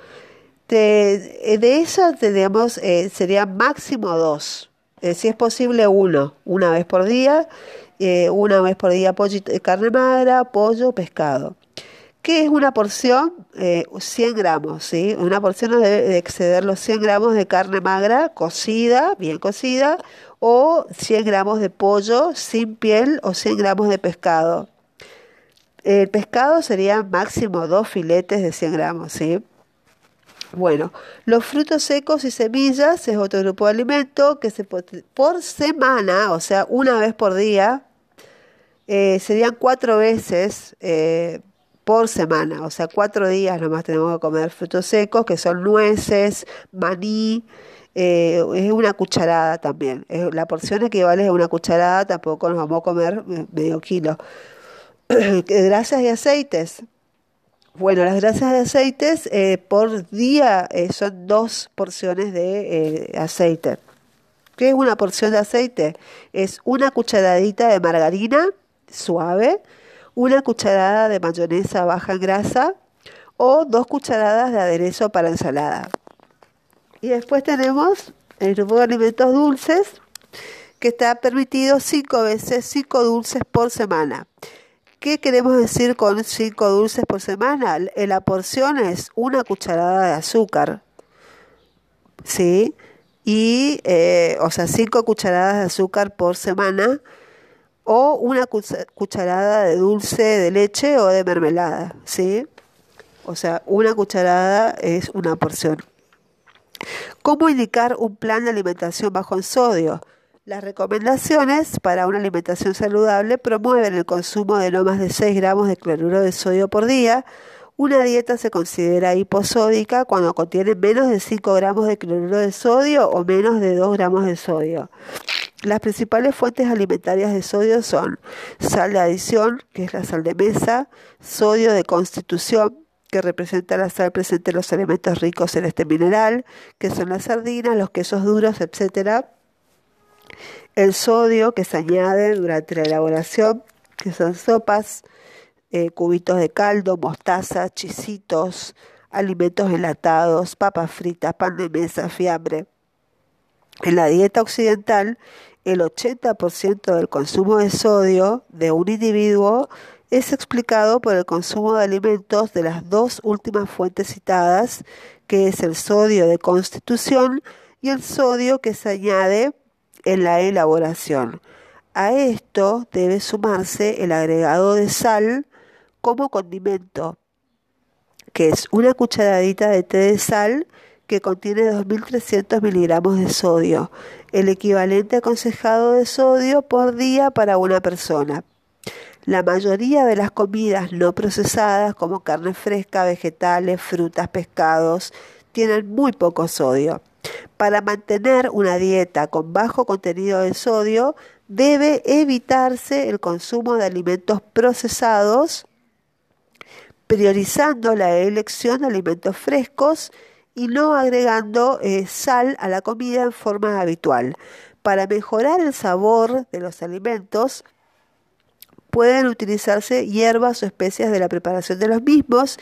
De, 0.69 1.59
de 1.59 1.81
esas 1.81 2.19
tenemos, 2.19 2.79
eh, 2.79 3.11
serían 3.13 3.57
máximo 3.57 4.17
dos. 4.19 4.71
Eh, 5.01 5.15
si 5.15 5.29
es 5.29 5.37
posible 5.37 5.87
uno, 5.87 6.35
una 6.45 6.71
vez 6.71 6.85
por 6.85 7.05
día. 7.05 7.49
una 8.31 8.61
vez 8.61 8.77
por 8.77 8.91
día 8.91 9.13
pollo, 9.13 9.41
carne 9.63 9.91
magra, 9.91 10.45
pollo, 10.45 10.93
pescado. 10.93 11.57
¿Qué 12.23 12.45
es 12.45 12.51
una 12.51 12.73
porción? 12.75 13.33
100 13.55 13.85
eh, 14.29 14.33
gramos, 14.35 14.85
¿sí? 14.85 15.17
Una 15.19 15.41
porción 15.41 15.71
no 15.71 15.81
debe 15.81 16.19
exceder 16.19 16.65
los 16.65 16.81
100 16.81 17.01
gramos 17.01 17.35
de 17.35 17.47
carne 17.47 17.81
magra 17.81 18.31
cocida, 18.31 19.15
bien 19.19 19.39
cocida, 19.39 19.99
o 20.39 20.87
100 20.93 21.25
gramos 21.25 21.61
de 21.61 21.71
pollo 21.71 22.33
sin 22.35 22.77
piel 22.77 23.21
o 23.23 23.35
100 23.35 23.57
gramos 23.57 23.89
de 23.89 23.99
pescado. 23.99 24.69
El 25.85 26.09
pescado 26.09 26.61
sería 26.63 27.03
máximo 27.03 27.67
dos 27.67 27.89
filetes 27.89 28.43
de 28.43 28.53
100 28.53 28.73
gramos, 28.73 29.13
¿sí? 29.13 29.43
Bueno, 30.53 30.93
los 31.25 31.45
frutos 31.45 31.83
secos 31.83 32.25
y 32.25 32.31
semillas 32.31 33.07
es 33.07 33.17
otro 33.17 33.41
grupo 33.41 33.67
de 33.67 33.73
alimento 33.73 34.41
que 34.41 34.51
se 34.51 34.65
por 34.65 35.43
semana, 35.43 36.33
o 36.33 36.41
sea, 36.41 36.67
una 36.71 36.99
vez 36.99 37.15
por 37.15 37.35
día, 37.35 37.83
eh, 38.87 39.19
serían 39.21 39.57
cuatro 39.59 39.99
veces 39.99 40.75
eh, 40.81 41.41
por 41.89 42.07
semana, 42.07 42.67
o 42.67 42.71
sea, 42.71 42.87
cuatro 42.87 43.27
días 43.27 43.59
nomás 43.59 43.83
tenemos 43.83 44.13
que 44.13 44.21
comer 44.21 44.51
frutos 44.51 44.85
secos, 44.85 45.25
que 45.25 45.39
son 45.39 45.63
nueces, 45.63 46.47
maní, 46.71 47.47
eh, 47.95 48.45
es 48.57 48.71
una 48.73 48.93
cucharada 48.93 49.57
también. 49.57 50.05
la 50.11 50.45
porción 50.45 50.85
equivale 50.85 51.27
a 51.27 51.33
una 51.33 51.49
cucharada, 51.49 52.07
tampoco 52.07 52.51
nos 52.51 52.59
vamos 52.59 52.81
a 52.81 52.83
comer 52.83 53.25
medio 53.25 53.81
kilo. 53.81 54.19
Grasas 55.09 56.03
y 56.03 56.09
aceites. 56.09 56.83
Bueno, 57.73 58.05
las 58.05 58.17
grasas 58.17 58.53
de 58.53 58.59
aceites 58.59 59.31
por 59.69 60.11
día 60.11 60.69
son 60.93 61.27
dos 61.27 61.71
porciones 61.75 62.35
de 62.35 63.15
aceite. 63.17 63.79
¿Qué 64.57 64.69
es 64.69 64.75
una 64.75 64.95
porción 64.97 65.31
de 65.31 65.39
aceite? 65.39 65.97
Es 66.35 66.61
una 66.65 66.91
cucharadita 66.91 67.69
de 67.69 67.81
margarina, 67.81 68.47
suave, 68.93 69.63
una 70.19 70.43
cucharada 70.43 71.09
de 71.09 71.21
mayonesa 71.21 71.85
baja 71.85 72.15
en 72.15 72.19
grasa 72.19 72.75
o 73.37 73.65
dos 73.65 73.87
cucharadas 73.87 74.51
de 74.51 74.59
aderezo 74.59 75.11
para 75.11 75.29
ensalada. 75.29 75.89
Y 77.01 77.07
después 77.07 77.45
tenemos 77.45 78.13
el 78.41 78.57
grupo 78.57 78.79
de 78.79 78.83
alimentos 78.83 79.33
dulces 79.33 79.93
que 80.81 80.89
está 80.89 81.15
permitido 81.15 81.79
cinco 81.79 82.23
veces, 82.23 82.65
cinco 82.65 83.05
dulces 83.05 83.43
por 83.49 83.71
semana. 83.71 84.27
¿Qué 84.99 85.21
queremos 85.21 85.57
decir 85.57 85.95
con 85.95 86.25
cinco 86.25 86.69
dulces 86.69 87.05
por 87.07 87.21
semana? 87.21 87.79
La 87.95 88.21
porción 88.21 88.79
es 88.79 89.13
una 89.15 89.45
cucharada 89.45 90.05
de 90.05 90.15
azúcar, 90.15 90.83
¿sí? 92.25 92.75
Y, 93.25 93.79
eh, 93.85 94.37
o 94.41 94.51
sea, 94.51 94.67
cinco 94.67 95.05
cucharadas 95.05 95.59
de 95.59 95.67
azúcar 95.67 96.17
por 96.17 96.35
semana 96.35 97.01
o 97.91 98.17
una 98.17 98.45
cucharada 98.47 99.65
de 99.65 99.77
dulce 99.77 100.23
de 100.23 100.51
leche 100.51 100.99
o 100.99 101.07
de 101.07 101.25
mermelada, 101.25 101.97
¿sí? 102.05 102.47
O 103.25 103.35
sea, 103.35 103.63
una 103.65 103.95
cucharada 103.95 104.73
es 104.73 105.09
una 105.15 105.37
porción. 105.37 105.79
¿Cómo 107.23 107.49
indicar 107.49 107.97
un 107.99 108.15
plan 108.15 108.45
de 108.45 108.51
alimentación 108.51 109.11
bajo 109.11 109.37
en 109.37 109.43
sodio? 109.43 110.03
Las 110.45 110.63
recomendaciones 110.63 111.81
para 111.81 112.07
una 112.07 112.19
alimentación 112.19 112.75
saludable 112.75 113.39
promueven 113.39 113.95
el 113.95 114.05
consumo 114.05 114.59
de 114.59 114.71
no 114.71 114.85
más 114.85 114.99
de 114.99 115.09
6 115.09 115.35
gramos 115.37 115.67
de 115.67 115.79
cloruro 115.79 116.21
de 116.21 116.33
sodio 116.33 116.69
por 116.69 116.85
día. 116.85 117.25
Una 117.79 118.01
dieta 118.01 118.37
se 118.37 118.51
considera 118.51 119.15
hiposódica 119.15 120.05
cuando 120.05 120.35
contiene 120.35 120.75
menos 120.75 121.09
de 121.09 121.21
5 121.21 121.55
gramos 121.55 121.87
de 121.87 121.97
cloruro 121.97 122.37
de 122.37 122.53
sodio 122.53 123.09
o 123.09 123.25
menos 123.25 123.61
de 123.61 123.77
2 123.77 123.97
gramos 123.97 124.27
de 124.27 124.37
sodio. 124.37 124.91
Las 125.65 125.81
principales 125.81 126.37
fuentes 126.37 126.69
alimentarias 126.69 127.33
de 127.33 127.43
sodio 127.43 127.83
son 127.83 128.21
sal 128.61 128.93
de 128.93 129.01
adición, 129.01 129.61
que 129.73 129.85
es 129.85 129.93
la 129.93 130.05
sal 130.05 130.23
de 130.23 130.37
mesa, 130.37 130.89
sodio 131.21 131.73
de 131.73 131.83
constitución, 131.83 132.87
que 133.11 133.23
representa 133.23 133.77
la 133.77 133.91
sal 133.91 134.13
presente 134.13 134.53
en 134.53 134.57
los 134.57 134.73
elementos 134.73 135.19
ricos 135.21 135.57
en 135.57 135.65
este 135.65 135.85
mineral, 135.85 136.45
que 136.79 136.91
son 136.91 137.09
las 137.09 137.25
sardinas, 137.25 137.77
los 137.77 137.91
quesos 137.91 138.23
duros, 138.23 138.61
etc. 138.61 139.27
El 140.77 140.95
sodio 140.95 141.53
que 141.53 141.65
se 141.65 141.79
añade 141.79 142.37
durante 142.37 142.77
la 142.77 142.83
elaboración, 142.83 143.65
que 143.97 144.13
son 144.13 144.37
sopas, 144.37 145.03
eh, 145.73 145.91
cubitos 145.91 146.39
de 146.39 146.51
caldo, 146.51 146.97
mostaza, 146.97 147.69
chisitos, 147.69 148.77
alimentos 149.11 149.73
enlatados, 149.73 150.55
papas 150.55 150.91
fritas, 150.93 151.35
pan 151.35 151.57
de 151.57 151.69
mesa, 151.69 152.09
fiambre. 152.09 152.67
En 153.83 153.95
la 153.97 154.07
dieta 154.07 154.43
occidental, 154.43 155.19
el 155.65 155.81
80% 155.81 156.95
del 156.95 157.09
consumo 157.09 157.59
de 157.59 157.71
sodio 157.71 158.45
de 158.49 158.73
un 158.73 158.89
individuo 158.89 159.69
es 160.11 160.33
explicado 160.33 161.01
por 161.01 161.15
el 161.15 161.27
consumo 161.27 161.75
de 161.75 161.85
alimentos 161.85 162.53
de 162.53 162.63
las 162.63 162.89
dos 162.89 163.21
últimas 163.23 163.69
fuentes 163.71 164.09
citadas, 164.09 164.85
que 165.27 165.49
es 165.49 165.61
el 165.61 165.77
sodio 165.77 166.27
de 166.27 166.39
constitución 166.39 167.43
y 167.81 167.91
el 167.91 168.03
sodio 168.03 168.61
que 168.61 168.75
se 168.75 168.89
añade 168.89 169.53
en 170.05 170.25
la 170.25 170.41
elaboración. 170.41 171.41
A 171.95 172.13
esto 172.13 172.89
debe 172.93 173.21
sumarse 173.21 174.03
el 174.03 174.13
agregado 174.13 174.75
de 174.75 174.89
sal 174.89 175.47
como 176.01 176.31
condimento, 176.31 177.19
que 178.33 178.49
es 178.49 178.67
una 178.71 178.95
cucharadita 178.95 179.69
de 179.69 179.83
té 179.83 179.99
de 179.99 180.19
sal 180.19 180.67
que 181.09 181.23
contiene 181.23 181.63
2.300 181.73 182.61
miligramos 182.61 183.19
de 183.19 183.31
sodio, 183.31 183.91
el 184.31 184.51
equivalente 184.51 185.17
aconsejado 185.17 185.93
de 185.93 186.05
sodio 186.05 186.61
por 186.61 186.95
día 186.97 187.31
para 187.31 187.57
una 187.57 187.81
persona. 187.81 188.45
La 189.25 189.43
mayoría 189.43 190.05
de 190.05 190.17
las 190.17 190.31
comidas 190.31 190.93
no 190.93 191.15
procesadas, 191.15 191.95
como 191.95 192.21
carne 192.21 192.53
fresca, 192.53 193.05
vegetales, 193.05 193.81
frutas, 193.81 194.29
pescados, 194.29 195.15
tienen 195.53 195.89
muy 195.95 196.13
poco 196.13 196.47
sodio. 196.47 197.01
Para 197.57 197.81
mantener 197.81 198.51
una 198.53 198.77
dieta 198.77 199.29
con 199.29 199.55
bajo 199.55 199.87
contenido 199.87 200.41
de 200.41 200.53
sodio, 200.53 201.17
debe 201.49 202.03
evitarse 202.05 203.09
el 203.09 203.19
consumo 203.19 203.77
de 203.77 203.87
alimentos 203.87 204.43
procesados, 204.53 205.67
priorizando 207.07 207.95
la 207.95 208.15
elección 208.19 208.83
de 208.83 208.89
alimentos 208.89 209.39
frescos 209.39 210.13
y 210.59 210.67
no 210.67 210.95
agregando 210.95 211.79
eh, 211.83 212.07
sal 212.09 212.57
a 212.59 212.69
la 212.69 212.83
comida 212.83 213.23
en 213.23 213.33
forma 213.33 213.81
habitual. 213.81 214.35
Para 214.83 215.07
mejorar 215.07 215.61
el 215.61 215.73
sabor 215.73 216.49
de 216.51 216.59
los 216.59 216.83
alimentos, 216.83 217.65
pueden 218.91 219.29
utilizarse 219.29 220.09
hierbas 220.09 220.63
o 220.63 220.67
especias 220.67 221.13
de 221.13 221.21
la 221.21 221.29
preparación 221.29 221.79
de 221.79 221.87
los 221.87 222.03
mismos 222.03 222.59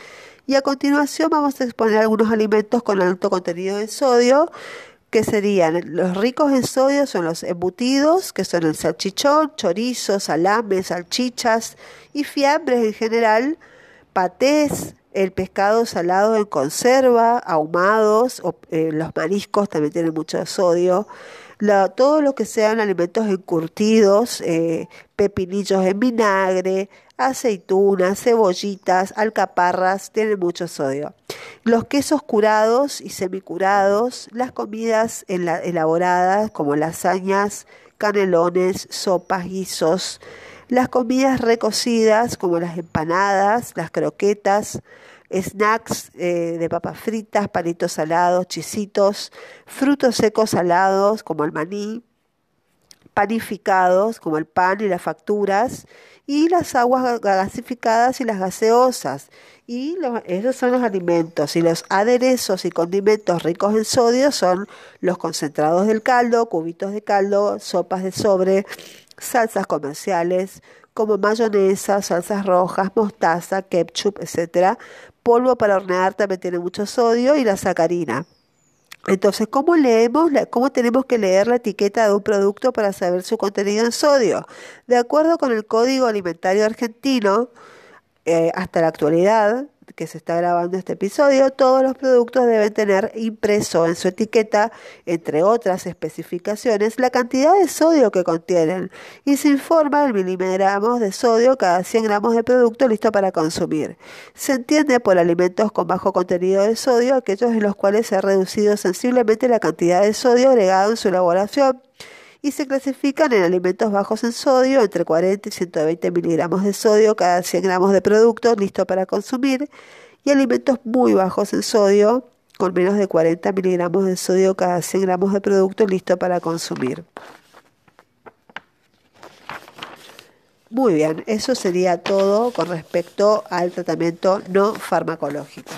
y 0.47 0.57
a 0.57 0.63
continuación 0.63 1.31
vamos 1.31 1.59
a 1.61 1.65
exponer 1.65 1.99
algunos 1.99 2.31
alimentos 2.31 2.83
con 2.83 3.01
alto 3.01 3.31
contenido 3.31 3.79
de 3.79 3.89
sodio 3.89 4.51
que 5.09 5.25
serían 5.25 5.81
los 5.97 6.17
ricos 6.17 6.53
en 6.53 6.67
sodio 6.67 7.07
son 7.07 7.25
los 7.25 7.43
embutidos, 7.43 8.35
que 8.35 8.45
son 8.45 8.65
el 8.65 8.75
salchichón, 8.75 9.53
chorizo, 9.57 10.21
salames, 10.21 10.89
salchichas 10.89 11.79
y 12.13 12.25
fiambres 12.25 12.85
en 12.85 12.93
general, 12.93 13.59
patés, 14.13 14.95
el 15.17 15.33
pescado 15.33 15.87
salado 15.87 16.37
en 16.37 16.45
conserva, 16.45 17.39
ahumados, 17.39 18.41
o, 18.45 18.55
eh, 18.71 18.91
los 18.93 19.11
mariscos 19.17 19.69
también 19.69 19.93
tienen 19.93 20.13
mucho 20.13 20.45
sodio, 20.45 21.09
todo 21.97 22.21
lo 22.21 22.35
que 22.35 22.45
sean 22.45 22.81
alimentos 22.81 23.27
encurtidos, 23.29 24.43
eh, 24.43 24.89
pepinillos 25.17 25.85
en 25.87 25.99
vinagre, 25.99 26.91
aceitunas, 27.17 28.21
cebollitas, 28.21 29.15
alcaparras, 29.17 30.11
tienen 30.13 30.39
mucho 30.39 30.69
sodio. 30.69 31.15
Los 31.65 31.85
quesos 31.87 32.23
curados 32.23 33.01
y 33.01 33.09
semicurados, 33.09 34.29
las 34.33 34.53
comidas 34.53 35.25
elaboradas 35.29 36.51
como 36.51 36.77
lasañas, 36.77 37.67
canelones, 37.97 38.87
sopas, 38.91 39.45
guisos, 39.47 40.21
las 40.69 40.89
comidas 40.89 41.41
recocidas 41.41 42.37
como 42.37 42.59
las 42.59 42.79
empanadas, 42.79 43.73
las 43.77 43.91
croquetas, 43.91 44.81
snacks 45.33 46.11
eh, 46.15 46.57
de 46.59 46.69
papas 46.69 46.99
fritas, 46.99 47.49
palitos 47.49 47.93
salados, 47.93 48.47
chisitos, 48.47 49.33
frutos 49.67 50.17
secos 50.17 50.51
salados 50.51 51.23
como 51.23 51.45
el 51.45 51.53
maní, 51.53 52.03
panificados 53.15 54.21
como 54.21 54.39
el 54.39 54.47
pan 54.47 54.81
y 54.81 54.89
las 54.89 55.03
facturas, 55.03 55.87
y 56.27 56.49
las 56.49 56.75
aguas 56.75 57.21
gasificadas 57.21 58.21
y 58.21 58.25
las 58.25 58.39
gaseosas. 58.39 59.29
Y 59.69 59.97
esos 60.27 60.57
son 60.57 60.73
los 60.73 60.83
alimentos. 60.83 61.57
Y 61.57 61.63
los 61.63 61.85
aderezos 61.89 62.65
y 62.65 62.71
condimentos 62.71 63.43
ricos 63.43 63.75
en 63.75 63.85
sodio 63.85 64.33
son 64.33 64.69
los 65.01 65.19
concentrados 65.19 65.87
del 65.87 66.03
caldo, 66.03 66.47
cubitos 66.49 66.93
de 66.93 67.03
caldo, 67.03 67.59
sopas 67.61 68.03
de 68.03 68.13
sobre, 68.13 68.67
salsas 69.19 69.67
comerciales 69.67 70.63
como 70.95 71.19
mayonesa, 71.19 72.01
salsas 72.03 72.47
rojas, 72.47 72.91
mostaza, 72.95 73.63
ketchup, 73.63 74.19
etc. 74.21 74.79
Polvo 75.23 75.57
para 75.57 75.77
hornear 75.77 76.15
también 76.15 76.41
tiene 76.41 76.59
mucho 76.59 76.87
sodio 76.87 77.37
y 77.37 77.45
la 77.45 77.57
sacarina. 77.57 78.27
Entonces, 79.07 79.47
¿cómo 79.49 79.77
leemos, 79.77 80.31
cómo 80.51 80.73
tenemos 80.73 81.05
que 81.05 81.19
leer 81.19 81.47
la 81.47 81.57
etiqueta 81.57 82.09
de 82.09 82.15
un 82.15 82.23
producto 82.23 82.73
para 82.73 82.93
saber 82.93 83.23
su 83.23 83.39
contenido 83.39 83.85
en 83.85 83.93
sodio? 83.93 84.47
De 84.87 84.97
acuerdo 84.97 85.39
con 85.39 85.53
el 85.53 85.65
Código 85.65 86.07
Alimentario 86.07 86.65
Argentino, 86.65 87.51
eh, 88.25 88.51
hasta 88.55 88.81
la 88.81 88.89
actualidad, 88.89 89.67
que 89.95 90.07
se 90.07 90.19
está 90.19 90.37
grabando 90.37 90.77
este 90.77 90.95
episodio, 90.95 91.51
todos 91.51 91.83
los 91.83 91.95
productos 91.95 92.47
deben 92.47 92.73
tener 92.73 93.13
impreso 93.15 93.87
en 93.87 93.95
su 93.95 94.09
etiqueta, 94.09 94.73
entre 95.07 95.43
otras 95.43 95.87
especificaciones, 95.87 96.99
la 96.99 97.11
cantidad 97.11 97.55
de 97.55 97.69
sodio 97.69 98.11
que 98.11 98.25
contienen 98.25 98.91
y 99.25 99.37
se 99.37 99.49
informa 99.49 100.05
el 100.05 100.15
miligramos 100.15 101.01
de 101.01 101.13
sodio 101.13 101.57
cada 101.57 101.85
100 101.85 102.05
gramos 102.05 102.35
de 102.35 102.43
producto 102.43 102.89
listo 102.89 103.13
para 103.13 103.33
consumir. 103.33 103.97
Se 104.35 104.53
entiende 104.53 105.01
por 105.01 105.19
alimentos 105.19 105.73
con 105.73 105.87
bajo 105.87 106.13
contenido 106.13 106.65
de 106.65 106.77
sodio 106.77 107.15
aquellos 107.15 107.53
en 107.53 107.63
los 107.63 107.77
cuales 107.77 108.07
se 108.07 108.17
ha 108.17 108.21
reducido 108.21 108.77
sensiblemente 108.77 109.49
la 109.49 109.61
cantidad 109.61 110.03
de 110.03 110.15
sodio 110.15 110.51
agregado 110.51 110.91
en 110.91 110.97
su 110.97 111.09
elaboración 111.09 111.81
y 112.47 112.53
se 112.53 112.69
clasifican 112.69 113.33
en 113.33 113.43
alimentos 113.43 113.91
bajos 113.91 114.23
en 114.23 114.31
sodio, 114.31 114.81
entre 114.81 115.05
40 115.05 115.49
y 115.49 115.53
120 115.53 116.13
miligramos 116.13 116.63
de 116.63 116.73
sodio 116.73 117.17
cada 117.17 117.43
100 117.43 117.65
gramos 117.65 117.93
de 117.93 118.01
producto 118.01 118.55
listo 118.55 118.87
para 118.87 119.05
consumir, 119.05 119.69
y 120.23 120.31
alimentos 120.31 120.79
muy 120.85 121.13
bajos 121.13 121.53
en 121.55 121.65
sodio, 121.65 122.29
con 122.57 122.73
menos 122.73 122.95
de 122.95 123.09
40 123.09 123.51
miligramos 123.51 124.07
de 124.07 124.17
sodio 124.17 124.55
cada 124.55 124.81
100 124.81 125.03
gramos 125.03 125.33
de 125.33 125.41
producto 125.41 125.89
listo 125.89 126.17
para 126.19 126.39
consumir. 126.39 127.05
Muy 130.71 130.95
bien, 130.95 131.25
eso 131.27 131.57
sería 131.57 132.01
todo 132.01 132.53
con 132.53 132.69
respecto 132.69 133.43
al 133.51 133.73
tratamiento 133.73 134.41
no 134.51 134.73
farmacológico. 134.73 135.73